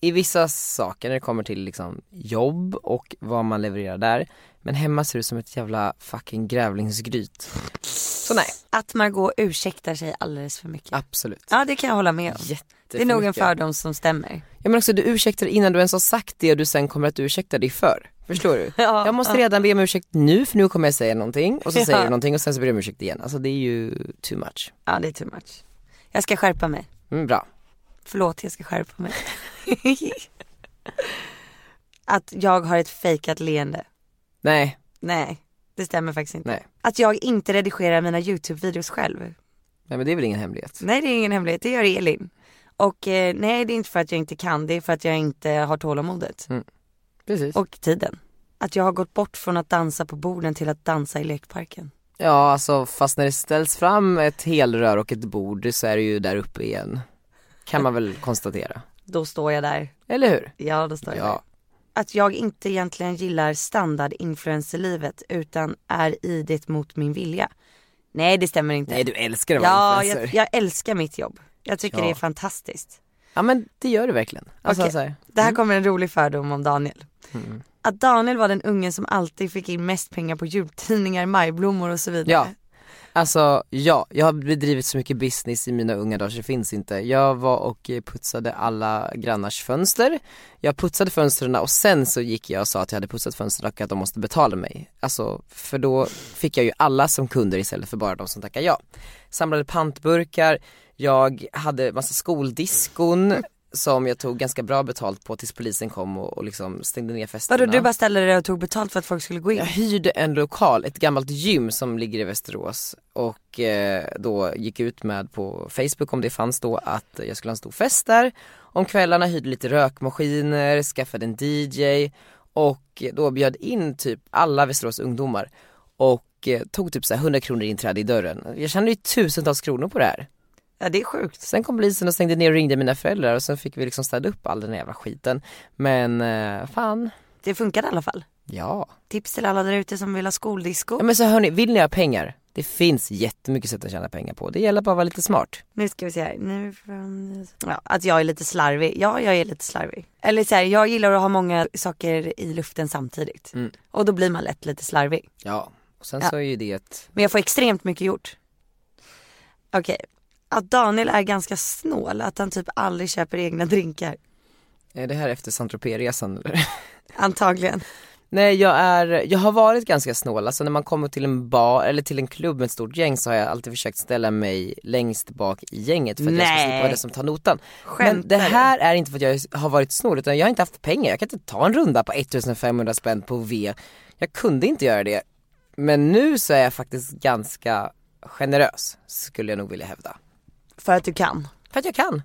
I 0.00 0.10
vissa 0.10 0.48
saker 0.48 1.08
när 1.08 1.14
det 1.14 1.20
kommer 1.20 1.42
till 1.42 1.60
liksom 1.60 2.00
jobb 2.10 2.74
och 2.74 3.16
vad 3.20 3.44
man 3.44 3.62
levererar 3.62 3.98
där. 3.98 4.28
Men 4.66 4.74
hemma 4.74 5.04
ser 5.04 5.18
det 5.18 5.20
ut 5.20 5.26
som 5.26 5.38
ett 5.38 5.56
jävla 5.56 5.92
fucking 5.98 6.48
grävlingsgryt. 6.48 7.50
Så 7.80 8.34
nej, 8.34 8.46
Att 8.70 8.94
Margot 8.94 9.32
ursäktar 9.36 9.94
sig 9.94 10.14
alldeles 10.20 10.58
för 10.60 10.68
mycket. 10.68 10.92
absolut. 10.92 11.44
Ja 11.50 11.64
det 11.64 11.76
kan 11.76 11.88
jag 11.88 11.94
hålla 11.96 12.12
med 12.12 12.32
om. 12.32 12.56
Det 12.88 13.00
är 13.02 13.04
nog 13.04 13.24
en 13.24 13.34
fördom 13.34 13.74
som 13.74 13.94
stämmer. 13.94 14.42
Ja 14.62 14.70
men 14.70 14.74
också 14.78 14.92
du 14.92 15.02
ursäktar 15.02 15.46
innan 15.46 15.72
du 15.72 15.78
ens 15.78 15.92
har 15.92 15.98
sagt 15.98 16.34
det 16.38 16.54
du 16.54 16.66
sen 16.66 16.88
kommer 16.88 17.08
att 17.08 17.18
ursäkta 17.18 17.58
dig 17.58 17.70
för. 17.70 18.10
Förstår 18.26 18.56
du? 18.56 18.72
Ja, 18.82 19.06
jag 19.06 19.14
måste 19.14 19.32
ja. 19.32 19.38
redan 19.38 19.62
be 19.62 19.72
om 19.72 19.78
ursäkt 19.78 20.08
nu 20.10 20.46
för 20.46 20.56
nu 20.58 20.68
kommer 20.68 20.88
jag 20.88 20.94
säga 20.94 21.14
någonting 21.14 21.58
och 21.64 21.72
så 21.72 21.78
Ja. 21.78 21.84
säger 21.86 21.98
du 21.98 22.04
någonting 22.04 22.34
och 22.34 22.40
sen 22.40 22.54
så 22.54 22.60
ber 22.60 22.66
jag 22.66 22.74
om 22.74 22.78
ursäkt 22.78 23.02
igen. 23.02 23.20
Alltså 23.22 23.38
det 23.38 23.48
är 23.48 23.58
ju 23.58 23.94
too 24.20 24.38
much. 24.38 24.72
Ja 24.84 24.98
det 25.02 25.08
är 25.08 25.12
too 25.12 25.28
much. 25.34 25.64
Jag 26.10 26.22
ska 26.22 26.36
skärpa 26.36 26.68
mig. 26.68 26.84
Mm, 27.10 27.26
bra. 27.26 27.46
Förlåt 28.04 28.42
jag 28.42 28.52
ska 28.52 28.64
skärpa 28.64 29.02
mig. 29.02 29.12
att 32.04 32.32
jag 32.36 32.60
har 32.60 32.78
ett 32.78 32.88
fejkat 32.88 33.40
leende. 33.40 33.84
Nej, 34.46 34.78
Nej, 35.00 35.40
det 35.74 35.84
stämmer 35.84 36.12
faktiskt 36.12 36.34
inte. 36.34 36.48
nej. 36.48 36.66
Att 36.80 36.98
jag 36.98 37.24
inte 37.24 37.52
redigerar 37.52 38.00
mina 38.00 38.20
YouTube-videos 38.20 38.90
själv. 38.90 39.20
Nej 39.20 39.98
men 39.98 40.06
det 40.06 40.12
är 40.12 40.16
väl 40.16 40.24
ingen 40.24 40.40
hemlighet. 40.40 40.78
Nej 40.82 41.00
det 41.00 41.08
är 41.08 41.18
ingen 41.18 41.32
hemlighet, 41.32 41.62
det 41.62 41.70
gör 41.70 41.98
Elin. 41.98 42.30
Och 42.76 43.08
eh, 43.08 43.34
nej 43.34 43.64
det 43.64 43.72
är 43.72 43.74
inte 43.74 43.90
för 43.90 44.00
att 44.00 44.12
jag 44.12 44.18
inte 44.18 44.36
kan, 44.36 44.66
det 44.66 44.74
är 44.74 44.80
för 44.80 44.92
att 44.92 45.04
jag 45.04 45.16
inte 45.18 45.50
har 45.50 45.76
tålamodet. 45.76 46.48
Precis. 47.26 47.56
Och 47.56 47.80
tiden. 47.80 48.18
Att 48.58 48.76
jag 48.76 48.84
har 48.84 48.92
gått 48.92 49.14
bort 49.14 49.36
från 49.36 49.56
att 49.56 49.68
dansa 49.68 50.04
på 50.04 50.16
borden 50.16 50.54
till 50.54 50.68
att 50.68 50.84
dansa 50.84 51.20
i 51.20 51.24
lekparken. 51.24 51.90
Ja 52.18 52.50
alltså 52.52 52.86
fast 52.86 53.18
när 53.18 53.24
det 53.24 53.32
ställs 53.32 53.76
fram 53.76 54.18
ett 54.18 54.42
helrör 54.42 54.96
och 54.96 55.12
ett 55.12 55.24
bord 55.24 55.68
så 55.72 55.86
är 55.86 55.96
det 55.96 56.02
ju 56.02 56.18
där 56.18 56.36
uppe 56.36 56.62
igen. 56.62 57.00
Kan 57.64 57.82
man 57.82 57.94
väl 57.94 58.14
konstatera. 58.14 58.82
Då 59.04 59.24
står 59.24 59.52
jag 59.52 59.62
där. 59.62 59.92
Eller 60.06 60.30
hur? 60.30 60.52
Ja 60.56 60.88
då 60.88 60.96
står 60.96 61.14
jag 61.14 61.26
där. 61.26 61.40
Ja. 61.96 62.00
Att 62.00 62.14
jag 62.14 62.32
inte 62.32 62.70
egentligen 62.70 63.16
gillar 63.16 63.54
standard 63.54 64.12
influencerlivet 64.18 65.22
utan 65.28 65.76
är 65.88 66.26
i 66.26 66.42
det 66.42 66.68
mot 66.68 66.96
min 66.96 67.12
vilja. 67.12 67.48
Nej 68.12 68.38
det 68.38 68.48
stämmer 68.48 68.74
inte. 68.74 68.92
Nej 68.94 69.04
du 69.04 69.12
älskar 69.12 69.56
att 69.56 69.62
vara 69.62 69.72
ja, 69.72 70.02
influencer. 70.02 70.36
jag, 70.36 70.48
jag 70.52 70.58
älskar 70.62 70.94
mitt 70.94 71.18
jobb. 71.18 71.38
Jag 71.62 71.78
tycker 71.78 71.98
Ja. 71.98 72.04
det 72.04 72.10
är 72.10 72.14
fantastiskt. 72.14 73.00
Ja 73.34 73.42
men 73.42 73.68
det 73.78 73.88
gör 73.88 74.06
det 74.06 74.12
verkligen. 74.12 74.48
Alltså, 74.62 74.90
så 74.90 74.98
här, 74.98 75.14
Det 75.26 75.42
här 75.42 75.52
kommer 75.52 75.76
en 75.76 75.84
rolig 75.84 76.10
fördom 76.10 76.52
om 76.52 76.62
Daniel. 76.62 77.04
Mm. 77.32 77.62
Att 77.82 78.00
Daniel 78.00 78.36
var 78.36 78.48
den 78.48 78.62
ungen 78.62 78.92
som 78.92 79.06
alltid 79.08 79.52
fick 79.52 79.68
in 79.68 79.86
mest 79.86 80.10
pengar 80.10 80.36
på 80.36 80.46
jultidningar, 80.46 81.26
majblommor 81.26 81.90
och 81.90 82.00
så 82.00 82.10
vidare. 82.10 82.32
Ja. 82.32 82.48
Alltså 83.16 83.62
ja, 83.70 84.06
jag 84.10 84.26
har 84.26 84.32
bedrivit 84.32 84.86
så 84.86 84.96
mycket 84.96 85.16
business 85.16 85.68
i 85.68 85.72
mina 85.72 85.94
unga 85.94 86.18
dagar 86.18 86.30
så 86.30 86.36
det 86.36 86.42
finns 86.42 86.72
inte. 86.72 86.94
Jag 86.94 87.34
var 87.34 87.56
och 87.56 87.90
eh, 87.90 88.00
putsade 88.00 88.52
alla 88.52 89.10
grannars 89.14 89.62
fönster. 89.62 90.18
Jag 90.60 90.76
putsade 90.76 91.10
fönstren 91.10 91.54
och 91.54 91.70
sen 91.70 92.06
så 92.06 92.20
gick 92.20 92.50
jag 92.50 92.60
och 92.60 92.68
sa 92.68 92.80
att 92.80 92.92
jag 92.92 92.96
hade 92.96 93.08
putsat 93.08 93.34
fönstren 93.34 93.68
och 93.68 93.80
att 93.80 93.88
de 93.88 93.98
måste 93.98 94.18
betala 94.18 94.56
mig. 94.56 94.90
Alltså 95.00 95.42
för 95.48 95.78
då 95.78 96.06
fick 96.34 96.56
jag 96.56 96.64
ju 96.64 96.72
alla 96.76 97.08
som 97.08 97.28
kunder 97.28 97.58
istället 97.58 97.88
för 97.88 97.96
bara 97.96 98.16
de 98.16 98.28
som 98.28 98.42
tackade 98.42 98.66
ja. 98.66 98.80
Samlade 99.30 99.64
pantburkar, 99.64 100.58
jag 100.96 101.46
hade 101.52 101.92
massa 101.92 102.14
skoldiskon 102.14 103.34
som 103.76 104.06
jag 104.06 104.18
tog 104.18 104.38
ganska 104.38 104.62
bra 104.62 104.82
betalt 104.82 105.24
på 105.24 105.36
tills 105.36 105.52
polisen 105.52 105.90
kom 105.90 106.18
och, 106.18 106.38
och 106.38 106.44
liksom 106.44 106.82
stängde 106.82 107.14
ner 107.14 107.26
festerna. 107.26 107.58
Vadå 107.58 107.72
du 107.72 107.80
bara 107.80 107.92
ställde 107.92 108.26
dig 108.26 108.36
och 108.36 108.44
tog 108.44 108.58
betalt 108.58 108.92
för 108.92 108.98
att 108.98 109.06
folk 109.06 109.22
skulle 109.22 109.40
gå 109.40 109.52
in? 109.52 109.58
Jag 109.58 109.66
hyrde 109.66 110.10
en 110.10 110.34
lokal, 110.34 110.84
ett 110.84 110.98
gammalt 110.98 111.30
gym 111.30 111.70
som 111.70 111.98
ligger 111.98 112.18
i 112.18 112.24
Västerås 112.24 112.96
och 113.12 113.60
eh, 113.60 114.04
då 114.18 114.52
gick 114.56 114.80
ut 114.80 115.02
med 115.02 115.32
på 115.32 115.68
Facebook 115.70 116.12
om 116.12 116.20
det 116.20 116.30
fanns 116.30 116.60
då 116.60 116.76
att 116.76 117.20
jag 117.26 117.36
skulle 117.36 117.50
ha 117.50 117.52
en 117.52 117.56
stor 117.56 117.70
fest 117.70 118.06
där. 118.06 118.32
Om 118.58 118.84
kvällarna 118.84 119.26
hyrde 119.26 119.48
lite 119.48 119.68
rökmaskiner, 119.68 120.82
skaffade 120.82 121.26
en 121.26 121.36
DJ 121.40 122.10
och 122.52 123.02
då 123.12 123.30
bjöd 123.30 123.56
in 123.56 123.96
typ 123.96 124.20
alla 124.30 124.66
Västerås 124.66 124.98
ungdomar 124.98 125.50
och 125.96 126.26
eh, 126.46 126.62
tog 126.70 126.92
typ 126.92 127.04
så 127.04 127.14
här 127.14 127.20
100 127.20 127.40
kronor 127.40 127.62
inträde 127.62 128.00
i 128.00 128.04
dörren. 128.04 128.46
Jag 128.56 128.70
tjänade 128.70 128.90
ju 128.90 128.96
tusentals 128.96 129.60
kronor 129.60 129.88
på 129.88 129.98
det 129.98 130.04
här. 130.04 130.28
Ja 130.78 130.88
det 130.88 131.00
är 131.00 131.04
sjukt. 131.04 131.40
Sen 131.42 131.62
kom 131.64 131.76
polisen 131.76 132.08
och 132.08 132.14
stängde 132.14 132.36
ner 132.36 132.50
och 132.50 132.54
ringde 132.54 132.76
mina 132.76 132.94
föräldrar 132.94 133.34
och 133.34 133.42
sen 133.42 133.56
fick 133.56 133.76
vi 133.76 133.84
liksom 133.84 134.04
städa 134.04 134.28
upp 134.28 134.46
all 134.46 134.60
den 134.60 134.72
jävla 134.72 134.94
skiten. 134.94 135.42
Men 135.76 136.20
eh, 136.20 136.66
fan, 136.66 137.10
Det 137.42 137.54
funkade 137.54 137.86
i 137.86 137.90
alla 137.90 138.02
fall. 138.02 138.24
ja. 138.44 138.86
Tips 139.08 139.32
till 139.34 139.44
alla 139.46 139.62
där 139.62 139.72
ute 139.72 139.98
som 139.98 140.14
vill 140.14 140.26
ha 140.26 140.32
skoldisco. 140.32 140.96
Ja 140.98 141.02
men 141.04 141.16
så 141.16 141.24
hörni, 141.24 141.50
vill 141.50 141.72
ni 141.72 141.80
ha 141.80 141.88
pengar? 141.88 142.36
Det 142.52 142.62
finns 142.62 143.10
jättemycket 143.10 143.70
sätt 143.70 143.84
att 143.84 143.90
tjäna 143.90 144.08
pengar 144.08 144.34
på. 144.34 144.50
Det 144.50 144.60
gäller 144.60 144.80
bara 144.82 144.90
att 144.90 144.96
vara 144.96 145.04
lite 145.04 145.22
smart. 145.22 145.56
Nu 145.72 145.88
ska 145.88 146.04
vi 146.06 146.12
se 146.12 146.22
här. 146.22 146.36
Nu 146.38 146.74
ja, 147.66 147.80
att 147.84 148.04
jag 148.04 148.20
är 148.20 148.24
lite 148.24 148.44
slarvig. 148.44 148.94
Ja, 149.00 149.20
jag 149.20 149.36
är 149.36 149.44
lite 149.44 149.64
slarvig. 149.64 150.06
Eller 150.22 150.44
så 150.44 150.54
här, 150.54 150.62
jag 150.62 150.88
gillar 150.88 151.12
att 151.12 151.20
ha 151.20 151.28
många 151.28 151.68
saker 151.74 152.40
i 152.40 152.54
luften 152.54 152.88
samtidigt. 152.88 153.52
Mm. 153.54 153.70
Och 153.90 154.04
då 154.04 154.12
blir 154.12 154.30
man 154.30 154.44
lätt 154.44 154.64
lite 154.64 154.84
slarvig. 154.84 155.28
Ja. 155.42 155.70
Och 155.98 156.06
sen 156.06 156.20
Ja. 156.24 156.30
så 156.30 156.36
är 156.36 156.40
ju 156.40 156.56
det 156.56 156.72
ett, 156.72 157.08
Men 157.12 157.22
jag 157.22 157.30
får 157.30 157.38
extremt 157.38 157.84
mycket 157.84 158.06
gjort. 158.06 158.36
Okej. 159.70 159.96
Att 160.48 160.70
Daniel 160.70 161.08
är 161.08 161.22
ganska 161.22 161.56
snål, 161.56 162.20
att 162.20 162.38
han 162.38 162.50
typ 162.50 162.68
aldrig 162.74 163.10
köper 163.10 163.38
egna 163.38 163.64
drinkar. 163.64 164.16
är 164.94 165.06
det 165.06 165.14
här 165.14 165.28
efter 165.28 165.50
saint 165.50 165.74
resan 165.84 166.38
eller? 166.38 166.68
Antagligen. 167.16 167.80
Nej 168.28 168.54
jag 168.54 168.76
är, 168.76 169.06
jag 169.32 169.38
har 169.38 169.52
varit 169.52 169.84
ganska 169.84 170.14
snål, 170.14 170.46
alltså 170.46 170.64
när 170.64 170.70
man 170.70 170.82
kommer 170.82 171.08
till 171.08 171.24
en 171.24 171.48
bar 171.48 171.84
eller 171.84 172.02
till 172.02 172.18
en 172.18 172.26
klubb 172.26 172.58
med 172.58 172.66
ett 172.66 172.72
stort 172.72 172.96
gäng 172.96 173.16
så 173.16 173.30
har 173.30 173.36
jag 173.36 173.48
alltid 173.48 173.72
försökt 173.72 173.98
ställa 173.98 174.30
mig 174.30 174.74
längst 174.82 175.30
bak 175.30 175.62
i 175.72 175.80
gänget 175.82 176.16
för 176.16 176.26
att 176.26 176.32
jag 176.32 176.46
ska 176.46 176.54
Nej. 176.54 176.64
slippa 176.64 176.78
vara 176.78 176.88
den 176.88 176.96
som 176.96 177.10
tar 177.10 177.22
notan. 177.22 177.58
Skämtar 177.84 178.14
Men 178.14 178.28
det 178.28 178.36
här 178.36 178.78
är 178.78 178.94
inte 178.94 179.10
för 179.10 179.18
att 179.18 179.22
jag 179.52 179.58
har 179.60 179.68
varit 179.68 179.92
snål 179.92 180.18
utan 180.18 180.38
jag 180.38 180.46
har 180.46 180.50
inte 180.50 180.62
haft 180.62 180.82
pengar, 180.82 181.10
jag 181.10 181.18
kan 181.18 181.28
inte 181.32 181.52
ta 181.52 181.66
en 181.66 181.74
runda 181.74 182.04
på 182.04 182.12
1500 182.12 182.94
spänn 182.94 183.22
på 183.22 183.36
V. 183.36 183.74
Jag 184.18 184.32
kunde 184.32 184.66
inte 184.66 184.84
göra 184.84 185.04
det. 185.04 185.22
Men 185.76 186.12
nu 186.12 186.38
så 186.38 186.52
är 186.52 186.62
jag 186.62 186.74
faktiskt 186.74 187.12
ganska 187.12 187.92
generös, 188.22 188.98
skulle 189.06 189.52
jag 189.52 189.58
nog 189.58 189.70
vilja 189.70 189.86
hävda. 189.86 190.16
För 190.86 190.92
att 190.92 191.04
du 191.04 191.12
kan. 191.12 191.48
För 191.72 191.78
att 191.78 191.84
jag 191.84 191.94
kan. 191.94 192.22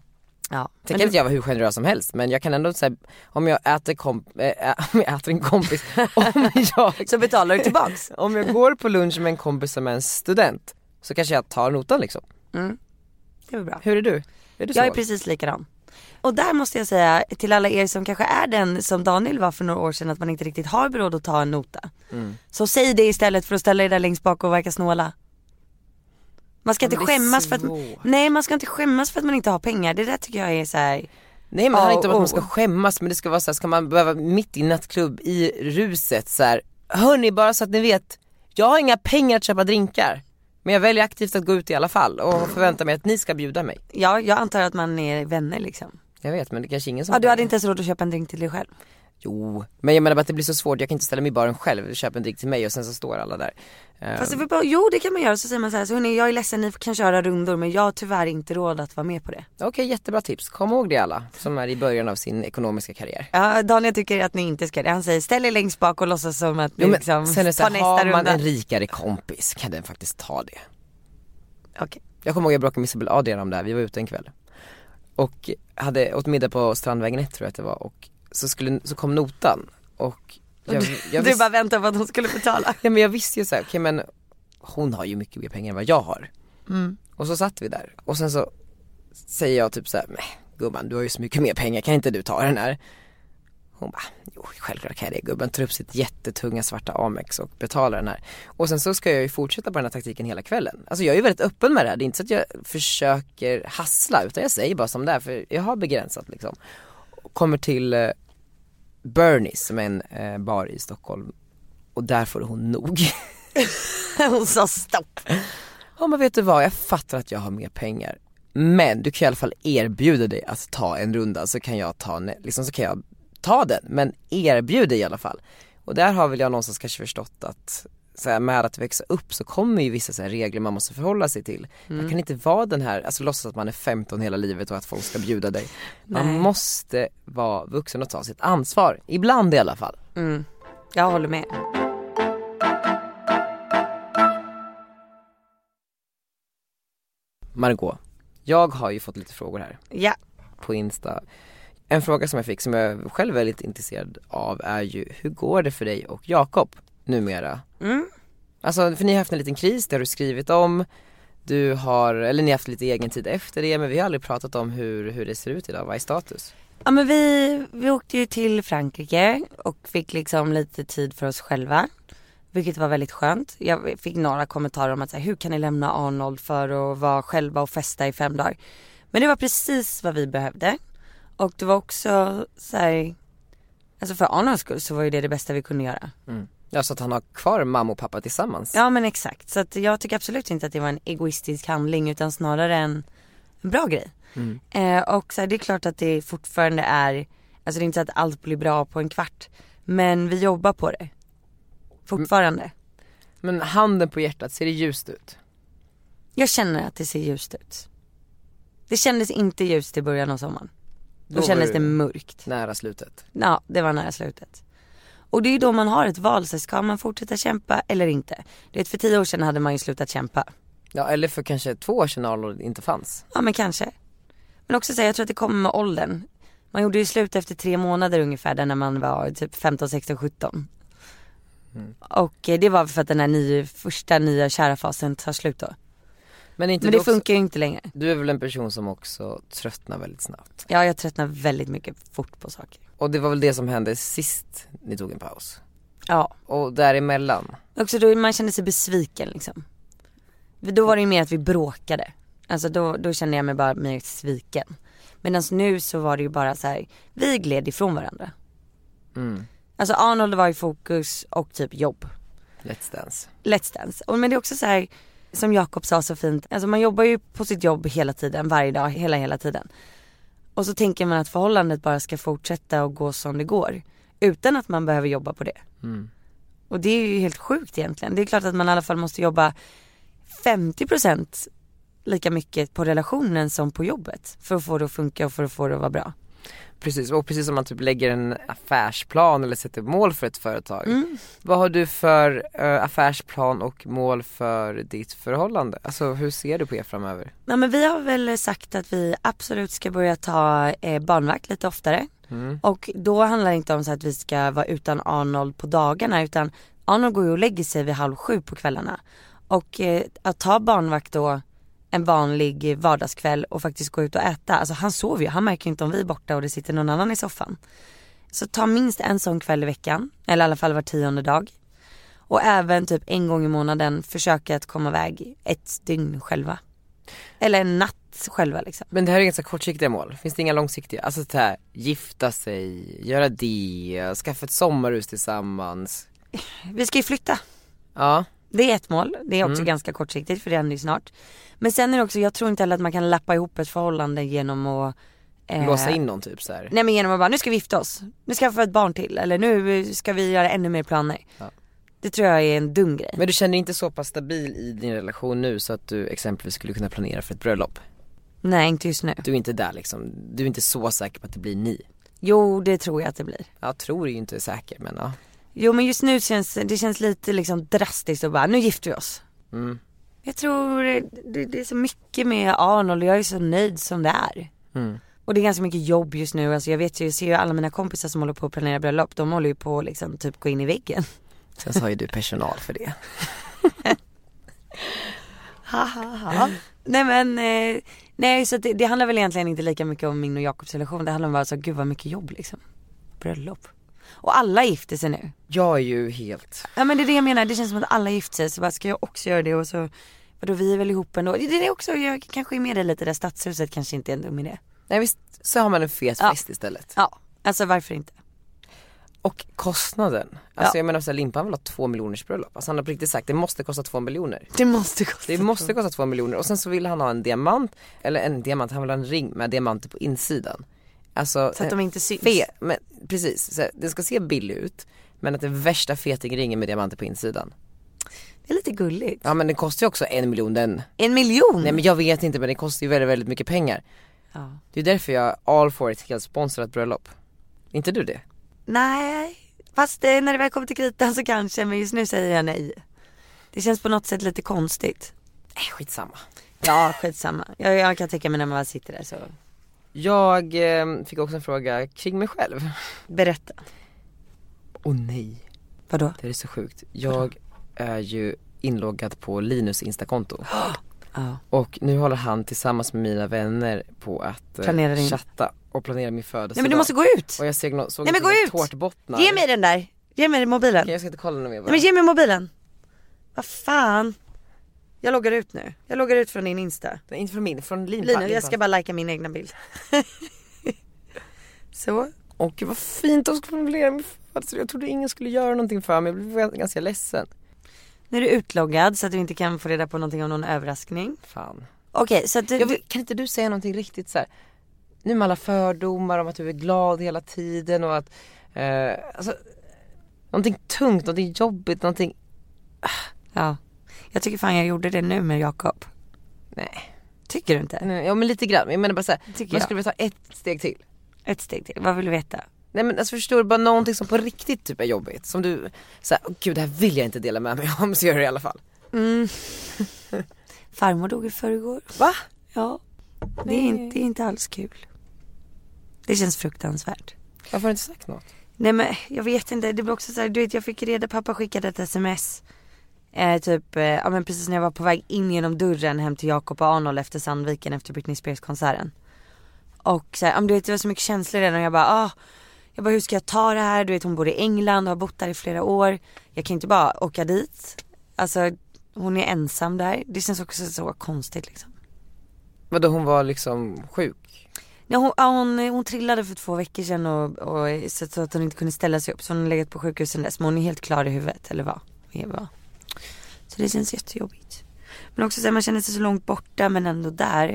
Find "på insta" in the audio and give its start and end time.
150.62-151.24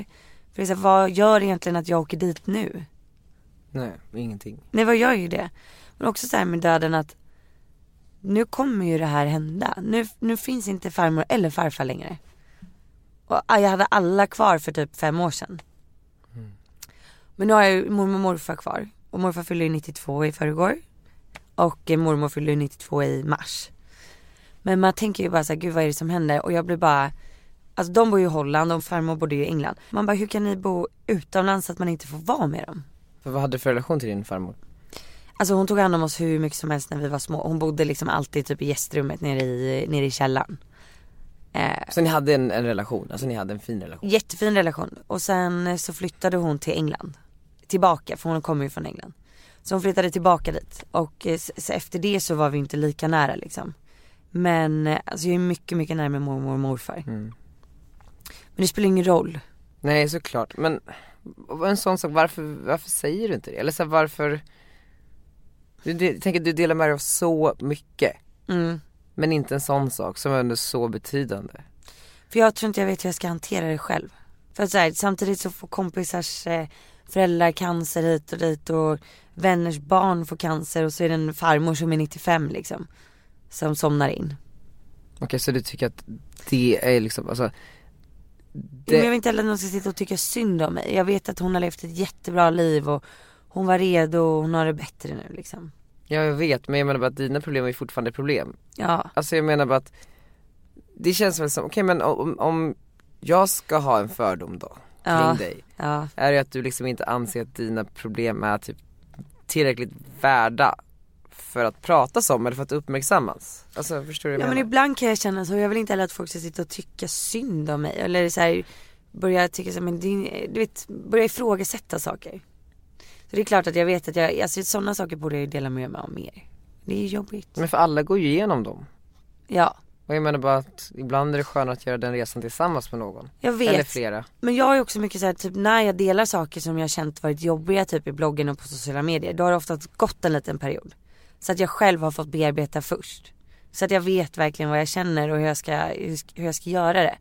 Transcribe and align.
För 0.53 0.57
det 0.57 0.63
är 0.63 0.67
så 0.67 0.75
här, 0.75 0.83
vad 0.83 1.11
gör 1.11 1.43
egentligen 1.43 1.77
att 1.77 1.89
jag 1.89 2.01
åker 2.01 2.17
dit 2.17 2.47
nu? 2.47 2.85
Nej, 3.71 3.93
ingenting. 4.15 4.63
Nej 4.71 4.85
vad 4.85 4.97
gör 4.97 5.13
ju 5.13 5.29
det? 5.29 5.51
Men 5.99 6.09
också 6.09 6.27
så 6.27 6.37
här 6.37 6.45
med 6.45 6.61
döden 6.61 6.95
att 6.95 7.17
nu 8.21 8.45
kommer 8.45 8.87
ju 8.87 8.99
det 8.99 9.07
här 9.07 9.27
hända. 9.27 9.75
Nu, 9.83 10.07
nu 10.19 10.37
finns 10.37 10.69
inte 10.69 10.91
farmor 10.91 11.25
eller 11.29 11.51
farfar 11.51 11.85
längre. 11.85 12.19
Och 13.27 13.41
ah, 13.47 13.59
jag 13.59 13.71
hade 13.71 13.85
alla 13.85 14.27
kvar 14.27 14.59
för 14.59 14.73
typ 14.73 14.97
fem 14.97 15.21
år 15.21 15.31
sedan. 15.31 15.61
Men 17.37 17.49
nu 17.49 17.55
har 17.55 17.63
jag 17.63 17.73
ju 17.73 17.91
mormor 17.91 18.15
och 18.15 18.21
morfar 18.21 18.57
kvar. 18.57 18.89
Och 19.11 19.21
morfar 19.21 19.43
fyller 19.43 19.65
ju 19.65 19.71
92 19.71 20.25
i 20.25 20.33
förrgår. 20.33 20.77
Och 21.55 21.91
eh, 21.91 21.97
mormor 21.97 22.29
fyller 22.29 22.53
ju 22.53 22.57
92 22.57 23.03
i 23.03 23.25
mars. 23.25 23.71
Men 24.67 24.81
man 24.81 24.93
tänker 24.93 25.25
ju 25.25 25.31
bara 25.31 25.45
så 25.45 25.53
här, 25.53 25.61
gud 25.61 25.75
vad 25.75 25.83
är 25.83 25.87
det 25.87 25.95
som 25.95 26.11
händer? 26.11 26.45
Och 26.45 26.53
jag 26.53 26.67
blir 26.67 26.77
bara, 26.77 27.13
alltså 27.75 27.93
de 27.93 28.11
bor 28.11 28.21
ju 28.21 28.27
i 28.27 28.29
Holland 28.29 28.73
och 28.73 28.85
farmor 28.85 29.17
bodde 29.17 29.35
ju 29.35 29.43
i 29.45 29.47
England. 29.47 29.77
Man 29.91 30.07
bara, 30.07 30.17
hur 30.17 30.27
kan 30.27 30.45
ni 30.45 30.57
bo 30.57 30.89
utomlands 31.07 31.67
så 31.67 31.73
att 31.73 31.79
man 31.79 31.89
inte 31.89 32.07
får 32.07 32.19
vara 32.19 32.47
med 32.47 32.65
dem? 32.67 32.83
För 33.23 33.31
vad 33.31 33.41
hade 33.43 33.55
du 33.55 33.59
för 33.59 33.71
relation 33.71 34.01
till 34.01 34.09
din 34.09 34.25
farmor? 34.25 34.55
Alltså 35.39 35.55
hon 35.55 35.67
tog 35.67 35.79
hand 35.79 35.95
om 35.95 36.03
oss 36.03 36.21
hur 36.21 36.39
mycket 36.39 36.59
som 36.59 36.71
helst 36.71 36.91
när 36.91 36.99
vi 36.99 37.09
var 37.09 37.19
små. 37.19 37.43
Hon 37.43 37.59
bodde 37.59 37.85
liksom 37.85 38.09
alltid 38.09 38.47
typ 38.47 38.63
i 38.63 38.67
gästrummet 38.67 39.21
nere 39.21 39.41
i, 39.45 39.87
nere 39.89 40.05
i 40.07 40.11
källaren. 40.11 40.57
Eh, 41.53 41.83
Så 41.91 42.01
ni 42.01 42.09
hade 42.09 42.35
en, 42.35 42.51
en 42.51 42.65
relation, 42.65 43.09
alltså 43.11 43.27
ni 43.27 43.35
hade 43.35 43.55
en 43.55 43.61
fin 43.61 43.81
relation? 43.81 44.09
jättefin 44.11 44.55
relation. 44.55 44.99
Och 45.07 45.23
sen 45.23 45.79
så 45.79 45.93
flyttade 45.93 46.37
hon 46.37 46.59
till 46.59 46.73
England. 46.73 47.13
Tillbaka, 47.67 48.17
för 48.17 48.31
hon 48.31 48.43
kommer 48.43 48.65
ju 48.65 48.71
från 48.71 48.87
England. 48.87 49.13
Så 49.63 49.75
hon 49.75 49.83
flyttade 49.83 50.11
tillbaka 50.11 50.53
dit. 50.53 50.85
Och 50.91 51.27
eh, 51.27 51.39
efter 51.71 51.99
det 51.99 52.21
så 52.21 52.35
var 52.35 52.51
vi 52.51 52.59
inte 52.59 52.77
lika 52.77 53.09
nära 53.09 53.35
liksom. 53.35 53.75
Men 54.31 54.87
eh, 54.87 54.99
alltså 55.05 55.27
jag 55.27 55.35
är 55.35 55.39
mycket, 55.39 55.79
mycket 55.79 55.97
närmare 55.97 56.21
mormor 56.21 56.53
och 56.53 56.61
morfar. 56.61 57.05
Mm. 57.07 57.35
Men 58.29 58.63
det 58.63 58.69
spelar 58.69 58.87
ingen 58.87 59.05
roll. 59.05 59.39
Nej 59.81 60.09
såklart, 60.09 60.57
men 60.57 60.81
en 61.67 61.77
sån 61.77 61.99
sak, 61.99 62.13
varför, 62.13 62.43
varför 62.43 62.91
säger 62.91 63.29
du 63.29 63.35
inte 63.35 63.51
det? 63.51 63.57
Eller 63.57 63.73
så 63.73 63.83
här, 63.83 63.91
varför 63.91 64.41
du, 65.83 65.93
du, 65.93 66.19
tänker 66.19 66.41
du 66.41 66.53
delar 66.53 66.75
med 66.75 66.89
dig 66.89 66.95
av 66.95 66.99
så 66.99 67.55
mycket 67.61 68.17
Mm. 68.49 68.81
Men 69.15 69.33
inte 69.33 69.55
en 69.55 69.61
sån 69.61 69.91
sak 69.91 70.19
som 70.19 70.33
är 70.33 70.41
ändå 70.41 70.57
så 70.57 70.89
betydande 70.89 71.53
För 72.29 72.39
jag 72.39 72.55
tror 72.55 72.69
inte 72.69 72.81
jag 72.81 72.87
vet 72.87 73.05
hur 73.05 73.09
jag 73.09 73.15
ska 73.15 73.29
hantera 73.29 73.67
det 73.67 73.79
själv. 73.79 74.09
För 74.55 74.63
att 74.63 74.71
så 74.71 74.79
här, 74.79 74.91
samtidigt 74.91 75.41
så 75.41 75.51
får 75.51 75.69
kompisars 75.69 76.47
eh, 76.47 76.69
föräldrar 77.09 77.53
cancer 77.53 78.03
hit 78.03 78.33
och 78.33 78.39
dit 78.39 78.71
och 78.71 78.99
vänners 79.35 79.79
barn 79.79 80.27
får 80.27 80.37
cancer 80.37 80.85
och 80.85 80.93
så 80.93 81.05
är 81.05 81.09
det 81.09 81.15
en 81.15 81.35
farmor 81.35 81.75
som 81.75 81.93
är 81.93 81.97
95 81.97 82.49
liksom. 82.49 82.87
Som 83.57 83.77
somnar 83.77 84.09
in. 84.09 84.35
Okej 85.19 85.41
så 85.41 85.51
du 85.53 85.61
tycker 85.61 85.87
att 85.87 86.05
det 86.51 86.97
är 86.97 87.01
liksom, 87.01 87.29
alltså 87.29 87.43
Men 88.53 88.63
jag 88.87 89.01
det, 89.01 89.07
vill 89.07 89.13
inte 89.13 89.29
heller 89.29 89.43
att 89.43 89.47
någon 89.47 89.59
ska 89.59 89.69
sitta 89.69 89.89
och 89.89 89.97
tycka 89.97 90.17
synd 90.17 90.63
om 90.63 90.75
mig. 90.75 90.95
Jag 90.95 91.05
vet 91.05 91.29
att 91.29 91.39
hon 91.39 91.55
har 91.55 91.61
levt 91.61 91.85
ett 91.85 91.97
jättebra 91.99 92.51
liv 92.51 92.89
och 92.89 93.05
hon 93.49 93.67
var 93.67 93.79
redo 93.79 94.19
och 94.19 94.43
hon 94.43 94.55
har 94.55 94.67
det 94.67 94.73
bättre 94.75 95.15
nu 95.15 95.35
liksom. 95.37 95.73
Ja 96.07 96.21
jag 96.23 96.35
vet 96.35 96.69
men 96.69 96.79
jag 96.79 96.87
menar 96.87 97.01
bara 97.01 97.07
att 97.07 97.17
dina 97.17 97.41
problem 97.41 97.65
är 97.65 97.73
fortfarande 97.73 98.13
problem 98.13 98.57
Ja, 98.77 99.11
Alltså 99.15 99.37
jag 99.37 99.45
menar 99.45 99.67
bara 99.67 99.79
att 99.79 99.93
Det 100.95 101.15
känns 101.15 101.41
väl 101.41 101.51
som, 101.51 101.65
okej 101.65 101.83
men 101.83 102.03
om, 102.03 102.39
om 102.39 102.75
jag 103.21 103.49
ska 103.49 103.79
ha 103.79 104.01
en 104.01 104.09
fördom 104.09 104.59
då 104.59 104.69
kring 104.69 105.15
Ja. 105.15 105.37
dig 105.39 105.65
ja. 105.77 106.09
Är 106.17 106.33
det 106.33 106.39
att 106.39 106.53
du 106.53 106.63
liksom 106.63 106.87
inte 106.87 107.05
anser 107.05 107.43
att 107.43 107.55
dina 107.55 107.85
problem 107.85 108.43
är 108.43 108.59
typ 108.59 108.77
tillräckligt 109.47 109.93
värda 110.21 110.75
för 111.39 111.65
att 111.65 111.83
pratas 111.83 112.31
om 112.31 112.47
eller 112.47 112.57
för 112.57 112.63
att 112.63 112.73
uppmärksammas? 112.73 113.65
Alltså 113.75 114.05
förstår 114.05 114.29
du 114.29 114.35
vad 114.37 114.41
Ja 114.41 114.45
jag 114.45 114.49
men 114.49 114.55
menar? 114.57 114.69
ibland 114.69 114.97
kan 114.97 115.09
jag 115.09 115.19
känna 115.19 115.45
så, 115.45 115.57
jag 115.57 115.69
vill 115.69 115.79
inte 115.79 115.93
heller 115.93 116.05
att 116.05 116.13
folk 116.13 116.31
ska 116.31 116.39
sitta 116.39 116.63
och 116.63 116.69
tycka 116.69 117.09
synd 117.09 117.71
om 117.71 117.83
mig. 117.83 117.97
Eller 117.99 118.29
så 118.29 118.41
här, 118.41 118.65
börja 119.13 119.49
tycka 119.49 119.71
så 119.71 119.79
här, 119.79 119.85
men 119.85 120.01
det, 120.01 120.47
du 120.53 120.61
vet, 120.61 120.87
börja 120.89 121.25
ifrågasätta 121.25 121.99
saker. 121.99 122.41
Så 123.31 123.37
det 123.37 123.41
är 123.43 123.45
klart 123.45 123.67
att 123.67 123.77
jag 123.77 123.87
vet 123.87 124.09
att 124.09 124.17
jag, 124.17 124.41
alltså 124.41 124.63
sådana 124.63 124.95
saker 124.95 125.17
borde 125.17 125.35
jag 125.35 125.41
ju 125.41 125.47
dela 125.47 125.71
med 125.71 125.91
mig 125.91 126.01
av 126.01 126.11
mer. 126.13 126.49
Det 126.85 127.05
är 127.05 127.07
jobbigt. 127.07 127.49
Men 127.57 127.69
för 127.69 127.77
alla 127.77 128.03
går 128.03 128.19
ju 128.19 128.29
igenom 128.29 128.63
dem 128.63 128.87
Ja, 129.49 129.77
Och 130.07 130.15
jag 130.15 130.23
menar 130.23 130.39
bara 130.39 130.57
att 130.57 130.93
ibland 130.95 131.35
är 131.35 131.39
det 131.39 131.45
skönare 131.45 131.73
att 131.73 131.87
göra 131.87 131.99
den 131.99 132.13
resan 132.13 132.43
tillsammans 132.43 132.93
med 132.93 132.99
någon 132.99 133.31
jag 133.41 133.53
vet. 133.53 133.69
Eller 133.75 133.85
flera 133.85 134.25
Men 134.41 134.55
jag 134.55 134.75
ju 134.75 134.81
också 134.81 134.99
mycket 135.01 135.21
så 135.21 135.27
här, 135.27 135.33
typ 135.35 135.55
när 135.57 135.83
jag 135.83 135.97
delar 135.97 136.25
saker 136.25 136.61
som 136.61 136.79
jag 136.79 136.91
känt 136.91 137.23
varit 137.23 137.43
jobbiga 137.43 137.85
typ 137.85 138.07
i 138.07 138.13
bloggen 138.13 138.49
och 138.49 138.59
på 138.59 138.69
sociala 138.69 139.03
medier. 139.03 139.33
Då 139.35 139.45
har 139.45 139.51
det 139.51 139.57
ofta 139.57 139.79
gått 139.97 140.25
en 140.25 140.33
liten 140.33 140.59
period. 140.59 140.95
Så 141.41 141.53
att 141.53 141.59
jag 141.59 141.71
själv 141.71 142.01
har 142.01 142.11
fått 142.11 142.29
bearbeta 142.29 142.83
först. 142.83 143.33
Så 143.73 143.85
att 143.85 143.91
jag 143.91 144.01
vet 144.01 144.39
verkligen 144.39 144.71
vad 144.71 144.81
jag 144.81 144.89
känner 144.89 145.29
och 145.29 145.39
hur 145.39 145.47
jag 145.47 145.57
ska, 145.57 145.77
hur, 145.77 146.19
jag 146.35 146.55
ska 146.55 146.71
göra 146.71 147.03
det. 147.03 147.19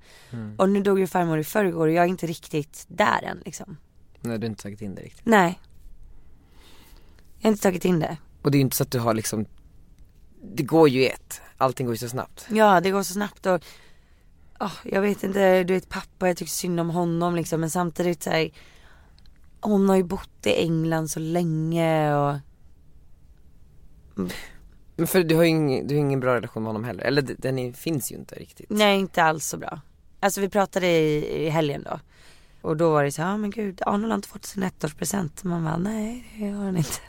Och 0.57 0.69
nu 0.69 0.83
dog 0.83 0.99
ju 0.99 1.07
farmor 1.07 1.39
i 1.39 1.43
förrgår 1.43 1.87
och 1.87 1.93
jag 1.93 2.03
är 2.03 2.09
inte 2.09 2.27
riktigt 2.27 2.85
där 2.87 3.23
än 3.23 3.41
liksom. 3.45 3.77
Nej 4.21 4.37
du 4.37 4.45
har 4.45 4.49
inte 4.49 4.63
tagit 4.63 4.81
in 4.81 4.95
det 4.95 5.01
riktigt 5.01 5.25
Nej. 5.25 5.59
Jag 7.37 7.47
har 7.47 7.51
inte 7.51 7.63
tagit 7.63 7.85
in 7.85 7.99
det. 7.99 8.17
Och 8.41 8.51
det 8.51 8.55
är 8.55 8.59
ju 8.59 8.63
inte 8.63 8.75
så 8.75 8.83
att 8.83 8.91
du 8.91 8.99
har 8.99 9.13
liksom 9.13 9.45
Det 10.41 10.63
går 10.63 10.89
ju 10.89 11.05
ett, 11.05 11.41
allting 11.57 11.85
går 11.85 11.93
ju 11.93 11.97
så 11.97 12.09
snabbt 12.09 12.47
Ja 12.49 12.81
det 12.81 12.91
går 12.91 13.03
så 13.03 13.13
snabbt 13.13 13.45
och 13.45 13.63
oh, 14.59 14.73
jag 14.83 15.01
vet 15.01 15.23
inte, 15.23 15.63
du 15.63 15.73
vet 15.73 15.89
pappa 15.89 16.27
jag 16.27 16.37
tycker 16.37 16.51
synd 16.51 16.79
om 16.79 16.89
honom 16.89 17.35
liksom 17.35 17.61
men 17.61 17.69
samtidigt 17.69 18.23
så 18.23 18.29
här, 18.29 18.51
Hon 19.61 19.89
har 19.89 19.95
ju 19.95 20.03
bott 20.03 20.45
i 20.45 20.53
England 20.53 21.07
så 21.07 21.19
länge 21.19 22.15
och 22.15 22.35
Men 24.95 25.07
för 25.07 25.23
du 25.23 25.35
har 25.35 25.43
ju 25.43 25.49
ingen, 25.49 25.87
du 25.87 25.95
har 25.95 25.99
ingen 25.99 26.19
bra 26.19 26.35
relation 26.35 26.63
med 26.63 26.69
honom 26.69 26.83
heller, 26.83 27.03
eller 27.03 27.21
den 27.21 27.59
är, 27.59 27.73
finns 27.73 28.11
ju 28.11 28.15
inte 28.15 28.35
riktigt 28.35 28.69
Nej 28.69 28.99
inte 28.99 29.23
alls 29.23 29.45
så 29.45 29.57
bra. 29.57 29.81
Alltså 30.19 30.41
vi 30.41 30.49
pratade 30.49 30.87
i, 30.87 31.45
i 31.45 31.49
helgen 31.49 31.83
då. 31.83 31.99
Och 32.61 32.77
då 32.77 32.91
var 32.91 33.03
det 33.03 33.11
så 33.11 33.21
ja 33.21 33.27
ah, 33.27 33.37
men 33.37 33.49
gud 33.49 33.81
Arnold 33.85 34.11
har 34.11 34.15
inte 34.15 34.27
fått 34.27 34.45
sin 34.45 34.63
ettårspresent. 34.63 35.43
Man 35.43 35.63
bara 35.63 35.77
nej 35.77 36.27
det 36.39 36.49
har 36.49 36.65
han 36.65 36.77
inte. 36.77 36.99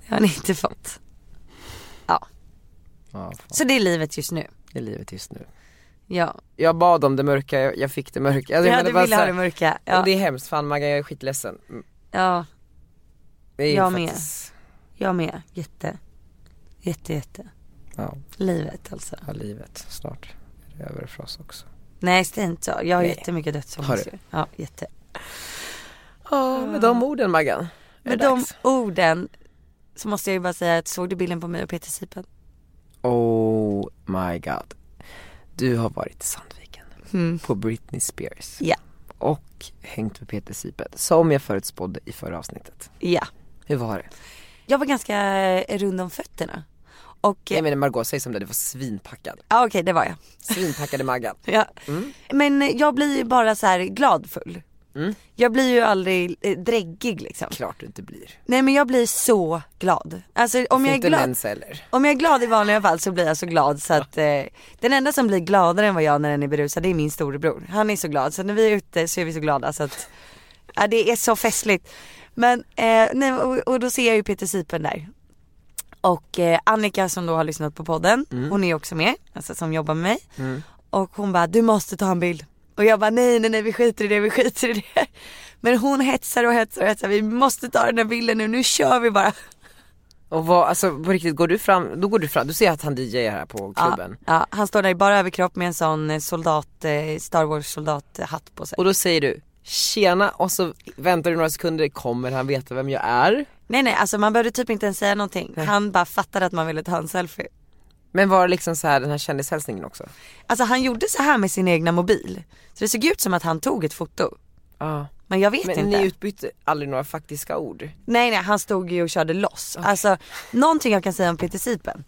Det 0.00 0.08
har 0.08 0.16
han 0.16 0.24
inte 0.24 0.54
fått. 0.54 1.00
Ja, 2.06 2.26
fan. 3.12 3.34
så 3.50 3.64
det 3.64 3.76
är 3.76 3.80
livet 3.80 4.16
just 4.16 4.32
nu. 4.32 4.46
Det 4.72 4.78
är 4.78 4.82
livet 4.82 5.12
just 5.12 5.32
nu 5.32 5.46
Ja, 6.06 6.40
Jag 6.56 6.76
bad 6.76 7.04
om 7.04 7.16
det 7.16 7.22
mörka, 7.22 7.60
jag, 7.60 7.76
jag 7.76 7.90
fick 7.90 8.14
det 8.14 8.20
mörka 8.20 8.56
alltså, 8.56 8.72
ja 8.72 8.82
du 8.82 8.92
ville 8.92 9.16
ha 9.16 9.26
det 9.26 9.32
mörka. 9.32 9.72
Och 9.72 9.78
Ja, 9.84 10.02
det 10.04 10.10
är 10.10 10.18
hemskt, 10.18 10.46
fan 10.46 10.66
Maggan 10.66 10.88
jag 10.88 10.98
är 10.98 11.02
skitledsen 11.02 11.58
Mm, 11.68 11.82
ja 12.10 12.46
Det 13.56 13.64
är 13.64 13.76
Jag 13.76 13.92
med. 13.92 14.10
Jag 14.94 15.14
med. 15.14 15.42
Jätte. 15.52 15.98
Jätte 16.80 17.12
jätte. 17.12 17.48
Ja, 17.96 18.14
Livet 18.36 18.92
alltså. 18.92 19.16
ja 19.26 19.32
livet, 19.32 19.86
snart 19.88 20.34
är 20.74 20.78
det 20.78 20.84
över 20.84 21.06
för 21.06 21.22
oss 21.22 21.38
också 21.40 21.66
Nej 22.00 22.24
stäng 22.24 22.50
inte 22.50 22.64
så, 22.64 22.70
jag 22.82 22.96
har 22.96 23.02
Nej. 23.02 23.10
jättemycket 23.18 23.54
dödsångest 23.54 23.88
Har 23.88 23.96
du? 24.12 24.18
Ja 24.30 24.46
jätte. 24.56 24.86
Ja, 26.30 26.66
med 26.66 26.80
de 26.80 27.02
orden 27.02 27.30
Maggan. 27.30 27.60
är 27.60 27.68
Med 28.08 28.18
det 28.18 28.24
de 28.24 28.38
dags. 28.38 28.54
orden 28.62 29.28
så 29.96 30.08
måste 30.08 30.30
jag 30.30 30.32
ju 30.34 30.40
bara 30.40 30.52
säga 30.52 30.78
att 30.78 30.88
såg 30.88 31.08
du 31.08 31.16
bilden 31.16 31.40
på 31.40 31.48
mig 31.48 31.62
och 31.62 31.68
Peter 31.70 31.90
Sipen? 31.90 32.24
Oh 33.02 33.88
my 34.06 34.38
god. 34.38 34.74
Du 35.56 35.76
har 35.76 35.90
varit 35.90 36.20
i 36.22 36.26
Sandviken 36.26 36.84
Mm. 37.12 37.38
på 37.38 37.54
Britney 37.54 38.00
Spears. 38.00 38.56
Ja. 38.60 38.76
Och 39.18 39.66
hängt 39.80 40.20
med 40.20 40.28
Peter 40.28 40.54
Sipet, 40.54 40.98
som 40.98 41.32
jag 41.32 41.42
förutspådde 41.42 42.00
i 42.04 42.12
förra 42.12 42.38
avsnittet. 42.38 42.90
Ja. 42.98 43.26
Hur 43.66 43.76
var 43.76 43.96
det? 43.98 44.08
Jag 44.66 44.78
var 44.78 44.86
ganska 44.86 45.16
eh, 45.62 45.78
rund 45.78 46.00
om 46.00 46.10
fötterna. 46.10 46.64
Och, 47.20 47.38
Jag 47.44 47.62
menar 47.62 47.76
Margot, 47.76 48.06
säg 48.06 48.20
som 48.20 48.32
det, 48.32 48.38
du 48.38 48.46
var 48.46 48.54
svinpackad. 48.54 49.40
ja 49.48 49.66
okej 49.66 49.82
det 49.82 49.92
var 49.92 50.04
jag. 50.04 50.14
Svinpackad 50.54 51.00
i 51.00 51.04
Maggan. 51.04 51.36
Ja. 51.44 51.66
Men 52.32 52.62
eh, 52.62 52.68
jag 52.68 52.94
blir 52.94 53.16
ju 53.16 53.24
bara 53.24 53.54
så 53.54 53.66
här 53.66 53.80
gladfull. 53.80 54.62
Mm. 54.96 55.14
Jag 55.34 55.52
blir 55.52 55.68
ju 55.68 55.80
aldrig 55.80 56.36
eh, 56.40 56.58
dräggig 56.58 57.20
liksom. 57.20 57.48
Klart 57.50 57.80
du 57.80 57.86
inte 57.86 58.02
blir. 58.02 58.30
Nej 58.46 58.62
men 58.62 58.74
jag 58.74 58.86
blir 58.86 59.06
så 59.06 59.62
glad. 59.78 60.22
Alltså 60.32 60.66
om 60.70 60.86
jag 60.86 60.94
är 60.94 60.98
glad, 60.98 61.36
om 61.90 62.04
jag 62.04 62.14
är 62.14 62.18
glad 62.18 62.42
i 62.42 62.46
vanliga 62.46 62.82
fall 62.82 63.00
så 63.00 63.12
blir 63.12 63.26
jag 63.26 63.36
så 63.36 63.46
glad 63.46 63.82
så 63.82 63.94
att 63.94 64.18
eh, 64.18 64.42
den 64.80 64.92
enda 64.92 65.12
som 65.12 65.26
blir 65.26 65.38
gladare 65.38 65.86
än 65.86 65.94
vad 65.94 66.02
jag 66.02 66.20
när 66.20 66.30
den 66.30 66.42
är 66.42 66.48
berusad 66.48 66.82
det 66.82 66.88
är 66.88 66.94
min 66.94 67.10
storebror. 67.10 67.66
Han 67.70 67.90
är 67.90 67.96
så 67.96 68.08
glad 68.08 68.34
så 68.34 68.42
när 68.42 68.54
vi 68.54 68.66
är 68.66 68.70
ute 68.70 69.08
så 69.08 69.20
är 69.20 69.24
vi 69.24 69.32
så 69.32 69.40
glada 69.40 69.72
så 69.72 69.82
att 69.82 70.08
ja, 70.74 70.86
det 70.86 71.10
är 71.10 71.16
så 71.16 71.36
festligt. 71.36 71.88
Men 72.34 72.64
eh, 72.76 73.08
nej, 73.14 73.32
och, 73.32 73.58
och 73.58 73.80
då 73.80 73.90
ser 73.90 74.06
jag 74.06 74.16
ju 74.16 74.22
Peter 74.22 74.46
Sipen 74.46 74.82
där. 74.82 75.08
Och 76.00 76.38
eh, 76.38 76.58
Annika 76.64 77.08
som 77.08 77.26
då 77.26 77.34
har 77.34 77.44
lyssnat 77.44 77.74
på 77.74 77.84
podden, 77.84 78.26
hon 78.50 78.64
är 78.64 78.74
också 78.74 78.94
med, 78.94 79.14
alltså 79.32 79.54
som 79.54 79.72
jobbar 79.72 79.94
med 79.94 80.02
mig. 80.02 80.18
Och 80.90 81.10
hon 81.16 81.32
bara, 81.32 81.46
du 81.46 81.62
måste 81.62 81.96
ta 81.96 82.10
en 82.10 82.20
bild. 82.20 82.44
Och 82.76 82.84
jag 82.84 83.00
bara, 83.00 83.10
nej 83.10 83.40
nej 83.40 83.50
nej 83.50 83.62
vi 83.62 83.72
skiter 83.72 84.04
i 84.04 84.08
det, 84.08 84.20
vi 84.20 84.30
skiter 84.30 84.68
i 84.68 84.72
det. 84.72 85.06
Men 85.60 85.78
hon 85.78 86.00
hetsar 86.00 86.44
och 86.44 86.52
hetsar 86.52 86.82
och 86.82 86.88
hetsar, 86.88 87.08
vi 87.08 87.22
måste 87.22 87.70
ta 87.70 87.86
den 87.86 87.98
här 87.98 88.04
bilden 88.04 88.38
nu, 88.38 88.48
nu 88.48 88.62
kör 88.62 89.00
vi 89.00 89.10
bara. 89.10 89.32
Och 90.28 90.46
vad, 90.46 90.68
alltså 90.68 90.90
på 90.98 91.10
riktigt, 91.12 91.36
går 91.36 91.48
du 91.48 91.58
fram, 91.58 92.00
då 92.00 92.08
går 92.08 92.18
du 92.18 92.28
fram, 92.28 92.46
du 92.46 92.52
ser 92.54 92.70
att 92.70 92.82
han 92.82 92.94
DJar 92.94 93.30
här 93.30 93.46
på 93.46 93.58
klubben. 93.74 94.16
Ja, 94.26 94.32
ja, 94.32 94.46
han 94.50 94.66
står 94.66 94.82
där 94.82 94.90
i 94.90 94.94
bara 94.94 95.18
överkropp 95.18 95.56
med 95.56 95.66
en 95.66 95.74
sån 95.74 96.10
eh, 96.10 96.18
soldat, 96.18 96.84
eh, 96.84 97.18
Star 97.20 97.44
Wars 97.44 97.66
soldathatt 97.66 98.54
på 98.54 98.66
sig. 98.66 98.76
Och 98.76 98.84
då 98.84 98.94
säger 98.94 99.20
du 99.20 99.40
tjena 99.64 100.30
och 100.30 100.52
så 100.52 100.74
väntar 100.96 101.30
du 101.30 101.36
några 101.36 101.50
sekunder, 101.50 101.88
kommer 101.88 102.30
han 102.30 102.46
veta 102.46 102.74
vem 102.74 102.90
jag 102.90 103.02
är? 103.04 103.44
Nej 103.66 103.82
nej 103.82 103.94
alltså 103.94 104.18
man 104.18 104.32
behövde 104.32 104.50
typ 104.50 104.70
inte 104.70 104.86
ens 104.86 104.98
säga 104.98 105.14
någonting. 105.14 105.54
Han 105.56 105.92
bara 105.92 106.04
fattade 106.04 106.46
att 106.46 106.52
man 106.52 106.66
ville 106.66 106.82
ta 106.82 106.96
en 106.96 107.08
selfie. 107.08 107.48
Men 108.12 108.28
var 108.28 108.42
det 108.42 108.48
liksom 108.50 108.76
så 108.76 108.86
här 108.88 109.00
den 109.00 109.10
här 109.10 109.18
kändishälsningen 109.18 109.84
också? 109.84 110.04
Alltså 110.46 110.64
han 110.64 110.82
gjorde 110.82 111.06
så 111.08 111.22
här 111.22 111.38
med 111.38 111.50
sin 111.50 111.68
egna 111.68 111.92
mobil. 111.92 112.42
Så 112.72 112.84
det 112.84 112.88
såg 112.88 113.04
ut 113.04 113.20
som 113.20 113.34
att 113.34 113.42
han 113.42 113.60
tog 113.60 113.84
ett 113.84 113.94
foto. 113.94 114.36
Ja. 114.78 115.06
Men 115.26 115.40
jag 115.40 115.50
vet 115.50 115.66
Men 115.66 115.78
inte. 115.78 115.98
ni 115.98 116.06
utbytte 116.06 116.50
aldrig 116.64 116.88
några 116.88 117.04
faktiska 117.04 117.58
ord? 117.58 117.82
Nej 118.04 118.30
nej 118.30 118.42
han 118.42 118.58
stod 118.58 118.90
ju 118.90 119.02
och 119.02 119.10
körde 119.10 119.34
loss. 119.34 119.76
Alltså 119.82 120.16
någonting 120.50 120.92
jag 120.92 121.04
kan 121.04 121.12
säga 121.12 121.30
om 121.30 121.36
Peter 121.36 121.58
Sipen. 121.58 122.04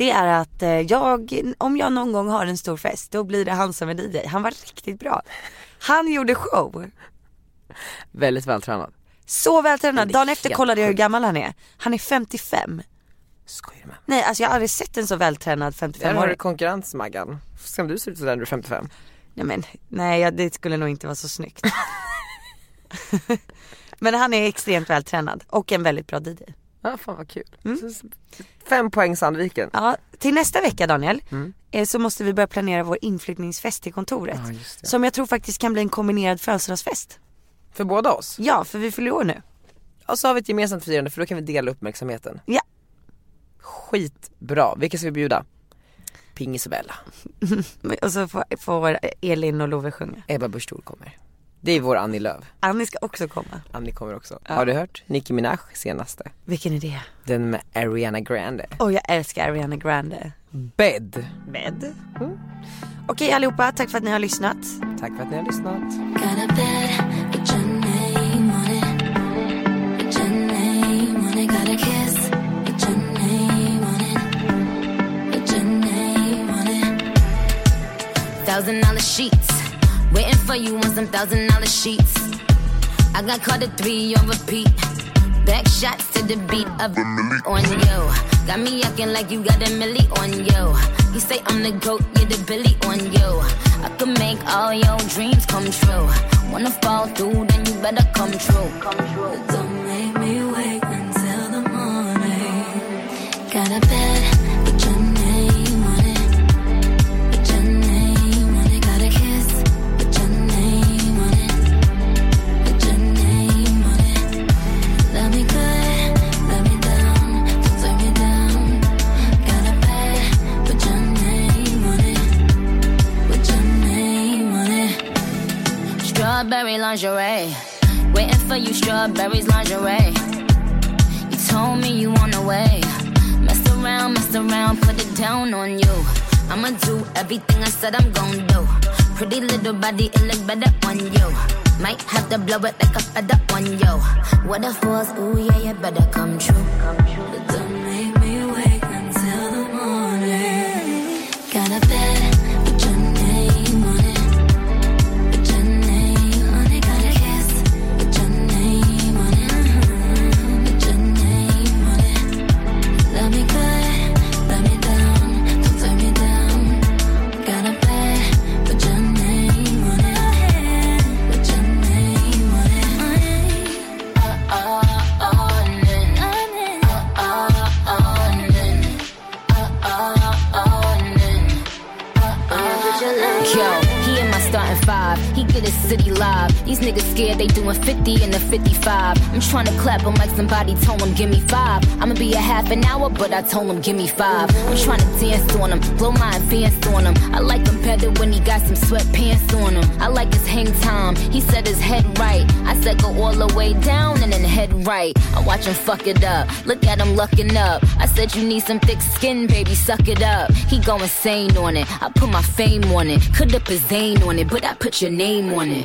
Det 0.00 0.10
är 0.10 0.26
att 0.26 0.62
eh, 0.62 0.80
jag, 0.80 1.42
om 1.58 1.76
jag 1.76 1.92
någon 1.92 2.12
gång 2.12 2.28
har 2.28 2.46
en 2.46 2.58
stor 2.58 2.76
fest 2.76 3.12
då 3.12 3.24
blir 3.24 3.44
det 3.44 3.52
han 3.52 3.72
som 3.72 3.88
är 3.88 3.94
DJ. 3.94 4.26
Han 4.26 4.42
var 4.42 4.50
riktigt 4.50 5.00
bra. 5.00 5.22
Han 5.78 6.12
gjorde 6.12 6.34
show. 6.34 6.90
Väldigt 8.10 8.46
vältränad. 8.46 8.92
Så 9.26 9.62
vältränad. 9.62 10.12
Dagen 10.12 10.28
efter 10.28 10.50
kollade 10.50 10.80
jag 10.80 10.88
hur 10.88 10.94
gammal 10.94 11.24
han 11.24 11.36
är. 11.36 11.54
Han 11.76 11.94
är 11.94 11.98
55. 11.98 12.82
Skojar 13.46 13.86
med 13.86 13.96
Nej 14.06 14.22
alltså 14.22 14.42
jag 14.42 14.48
har 14.48 14.54
aldrig 14.54 14.70
sett 14.70 14.96
en 14.96 15.06
så 15.06 15.16
vältränad 15.16 15.74
Där 15.78 15.86
har 15.86 15.92
55-åring. 15.92 16.28
du 16.28 16.36
konkurrens 16.36 16.94
Maggan. 16.94 17.38
Får 17.60 17.68
se 17.68 17.82
om 17.82 17.88
du 17.88 17.98
ser 17.98 18.10
ut 18.10 18.18
sådär 18.18 18.30
när 18.30 18.36
du 18.36 18.42
är 18.42 18.46
55. 18.46 18.88
Nej 19.34 19.46
men 19.46 19.62
nej 19.88 20.32
det 20.32 20.54
skulle 20.54 20.76
nog 20.76 20.88
inte 20.88 21.06
vara 21.06 21.14
så 21.14 21.28
snyggt. 21.28 21.66
men 23.98 24.14
han 24.14 24.34
är 24.34 24.48
extremt 24.48 24.90
vältränad 24.90 25.44
och 25.46 25.72
en 25.72 25.82
väldigt 25.82 26.06
bra 26.06 26.20
DJ. 26.20 26.52
Ja 26.80 26.96
fan 26.96 27.16
vad 27.16 27.28
kul. 27.28 27.56
Mm. 27.64 27.78
Fem 28.68 28.90
poäng 28.90 29.16
Sandviken. 29.16 29.70
Ja, 29.72 29.96
till 30.18 30.34
nästa 30.34 30.60
vecka 30.60 30.86
Daniel 30.86 31.22
eh, 31.70 31.84
så 31.84 31.98
måste 31.98 32.24
vi 32.24 32.32
börja 32.32 32.46
planera 32.46 32.82
vår 32.82 32.98
inflyttningsfest 33.00 33.82
till 33.82 33.92
kontoret. 33.92 34.38
Mm. 34.38 34.54
Ja. 34.54 34.88
Som 34.88 35.04
jag 35.04 35.12
tror 35.12 35.26
faktiskt 35.26 35.58
kan 35.58 35.72
bli 35.72 35.82
en 35.82 35.88
kombinerad 35.88 36.40
födelsedagsfest. 36.40 37.18
För 37.72 37.84
båda 37.84 38.12
oss. 38.12 38.36
Ja, 38.38 38.64
för 38.64 38.78
vi 38.78 38.90
fyller 38.90 39.12
år 39.12 39.24
nu. 39.24 39.42
Och 40.06 40.18
så 40.18 40.28
har 40.28 40.34
vi 40.34 40.40
ett 40.40 40.48
gemensamt 40.48 40.84
firande 40.84 41.10
för 41.10 41.20
då 41.20 41.26
kan 41.26 41.36
vi 41.36 41.42
dela 41.42 41.70
uppmärksamheten. 41.70 42.40
Ja. 42.46 42.60
Skitbra. 43.58 44.74
Vilka 44.74 44.98
ska 44.98 45.06
vi 45.06 45.12
bjuda? 45.12 45.44
Pingis 46.34 46.66
och 46.66 46.70
Bella. 46.70 46.94
Och 48.02 48.12
så 48.12 48.28
får, 48.28 48.56
får 48.56 48.98
Elin 49.20 49.60
och 49.60 49.68
Love 49.68 49.90
sjunga. 49.90 50.22
Ebba 50.26 50.48
Busch 50.48 50.84
kommer. 50.84 51.18
Det 51.62 51.72
är 51.72 51.80
vår 51.80 51.96
Annie 51.96 52.18
Lööf. 52.18 52.44
Annie 52.60 52.86
ska 52.86 52.98
också 53.02 53.28
komma. 53.28 53.60
Annie 53.72 53.92
kommer 53.92 54.14
också. 54.16 54.38
Har 54.44 54.66
du 54.66 54.72
hört? 54.72 55.02
Nicki 55.06 55.32
Minaj 55.32 55.58
senaste. 55.74 56.30
Vilken 56.44 56.72
är 56.72 56.80
det? 56.80 57.00
Den 57.24 57.50
med 57.50 57.60
Ariana 57.74 58.20
Grande. 58.20 58.66
Åh 58.78 58.94
jag 58.94 59.02
älskar 59.08 59.48
Ariana 59.48 59.76
Grande. 59.76 60.32
Bed. 60.50 61.26
Med. 61.48 61.94
Okej 63.08 63.32
allihopa, 63.32 63.72
tack 63.72 63.90
för 63.90 63.98
att 63.98 64.04
ni 64.04 64.10
har 64.10 64.18
lyssnat. 64.18 64.56
Tack 65.00 65.16
för 65.16 65.22
att 65.22 65.30
ni 65.30 65.36
har 65.36 65.44
lyssnat. 65.44 65.82
Bed. 66.14 66.50
Thousand 78.46 78.82
dollar 78.82 79.00
sheets. 79.00 79.59
Waiting 80.12 80.38
for 80.38 80.56
you 80.56 80.76
on 80.76 80.90
some 80.94 81.06
thousand 81.06 81.48
dollar 81.48 81.66
sheets. 81.66 82.14
I 83.14 83.22
got 83.22 83.42
caught 83.42 83.62
at 83.62 83.76
three 83.78 84.14
on 84.16 84.26
repeat. 84.26 84.68
Back 85.46 85.66
shots 85.68 86.10
to 86.14 86.22
the 86.22 86.36
beat 86.50 86.66
of 86.82 86.96
on 87.46 87.62
yo. 87.86 87.96
Got 88.46 88.60
me 88.60 88.82
acting 88.82 89.12
like 89.12 89.30
you 89.30 89.42
got 89.44 89.62
a 89.62 89.70
milli 89.70 90.04
on 90.18 90.32
yo. 90.50 90.74
You 91.14 91.20
say 91.20 91.40
I'm 91.46 91.62
the 91.62 91.72
goat, 91.72 92.02
you're 92.16 92.26
the 92.26 92.42
billy 92.46 92.76
on 92.86 92.98
yo. 93.12 93.40
I 93.84 93.88
could 93.98 94.18
make 94.18 94.38
all 94.46 94.72
your 94.72 94.98
dreams 95.14 95.46
come 95.46 95.70
true. 95.70 96.06
Wanna 96.50 96.70
fall 96.82 97.06
through, 97.08 97.46
then 97.46 97.66
you 97.66 97.74
better 97.80 98.04
come 98.12 98.32
true. 98.32 98.70
Come 98.80 98.98
true. 99.14 99.49
Strawberry 126.50 126.78
lingerie. 126.78 127.54
Waiting 128.12 128.40
for 128.48 128.56
you, 128.56 128.74
strawberries 128.74 129.46
lingerie. 129.46 130.10
You 131.30 131.36
told 131.46 131.78
me 131.78 131.92
you 131.92 132.10
on 132.14 132.32
the 132.32 132.42
way. 132.42 132.80
Mess 133.38 133.62
around, 133.70 134.14
mess 134.14 134.34
around, 134.34 134.82
put 134.82 135.00
it 135.00 135.14
down 135.16 135.54
on 135.54 135.78
you. 135.78 135.94
I'ma 136.50 136.70
do 136.82 137.06
everything 137.14 137.62
I 137.62 137.68
said 137.68 137.94
I'm 137.94 138.10
gon' 138.10 138.48
do. 138.48 138.66
Pretty 139.14 139.40
little 139.40 139.74
body, 139.74 140.06
it 140.06 140.22
look 140.22 140.44
better 140.44 140.74
on 140.88 140.98
you. 140.98 141.26
Might 141.78 142.02
have 142.10 142.28
to 142.30 142.38
blow 142.38 142.58
it 142.66 142.74
like 142.82 142.96
a 142.96 143.00
feather 143.00 143.40
on 143.54 143.66
you. 143.66 143.94
What 144.42 144.64
if 144.64 144.84
was, 144.84 145.08
ooh 145.20 145.38
yeah, 145.38 145.56
you 145.56 145.74
better 145.74 146.04
come 146.10 146.36
true. 146.36 146.64
But 147.30 147.46
don't 147.46 147.79
five. 185.60 185.80
He 185.80 185.86
get 185.86 185.88
his 185.88 185.88
city 185.88 186.10
live. 186.12 186.64
These 186.64 186.80
niggas 186.80 187.10
scared 187.12 187.38
they 187.38 187.46
doing 187.46 187.74
50 187.74 188.22
in 188.22 188.30
the 188.30 188.40
55. 188.40 189.16
I'm 189.32 189.40
trying 189.40 189.66
to 189.66 189.72
clap 189.78 190.02
him 190.02 190.14
like 190.14 190.30
somebody 190.30 190.74
told 190.76 191.02
him, 191.02 191.14
give 191.14 191.30
me 191.30 191.40
five. 191.40 191.82
I'ma 192.00 192.14
be 192.14 192.32
a 192.34 192.38
half 192.38 192.70
an 192.70 192.84
hour, 192.84 193.10
but 193.10 193.32
I 193.32 193.42
told 193.42 193.70
him, 193.70 193.80
give 193.80 193.96
me 193.96 194.08
five. 194.08 194.54
I'm 194.56 194.76
trying 194.76 195.00
to 195.00 195.20
dance 195.20 195.54
on 195.56 195.72
him, 195.72 195.96
blow 195.96 196.12
my 196.12 196.36
advance 196.36 196.86
on 196.88 197.06
him. 197.06 197.14
I 197.34 197.40
like 197.40 197.66
him 197.66 197.80
better 197.82 198.10
when 198.12 198.32
he 198.32 198.40
got 198.40 198.60
some 198.62 198.76
sweatpants 198.76 199.52
on 199.64 199.74
him. 199.76 200.00
I 200.00 200.08
like 200.08 200.32
his 200.32 200.46
hang 200.46 200.72
time. 200.80 201.16
He 201.16 201.40
said 201.40 201.66
his 201.66 201.80
head 201.80 202.04
right. 202.18 202.44
I 202.64 202.78
said 202.80 203.02
go 203.02 203.08
all 203.22 203.34
the 203.34 203.52
way 203.54 203.74
down 203.74 204.22
and 204.22 204.32
then 204.32 204.44
head 204.44 204.72
right. 204.86 205.16
I 205.34 205.40
watch 205.42 205.66
him 205.66 205.74
fuck 205.74 206.06
it 206.06 206.24
up. 206.24 206.48
Look 206.66 206.84
at 206.86 206.98
him 206.98 207.16
lucking 207.16 207.56
up. 207.56 207.82
I 207.98 208.06
said 208.06 208.34
you 208.34 208.46
need 208.46 208.62
some 208.62 208.80
thick 208.80 209.00
skin, 209.00 209.46
baby, 209.46 209.74
suck 209.74 210.08
it 210.08 210.22
up. 210.22 210.52
He 210.52 210.78
go 210.80 210.96
insane 210.98 211.56
on 211.56 211.76
it. 211.76 211.86
I 212.02 212.10
put 212.10 212.28
my 212.28 212.42
fame 212.42 212.84
on 212.92 213.08
it. 213.08 213.20
Could 213.34 213.54
up 213.54 213.66
his 213.66 213.80
Zane 213.86 214.22
on 214.22 214.38
it, 214.38 214.48
but 214.48 214.64
I 214.64 214.74
put 214.74 215.00
your 215.02 215.10
name 215.10 215.49
morning. 215.50 215.84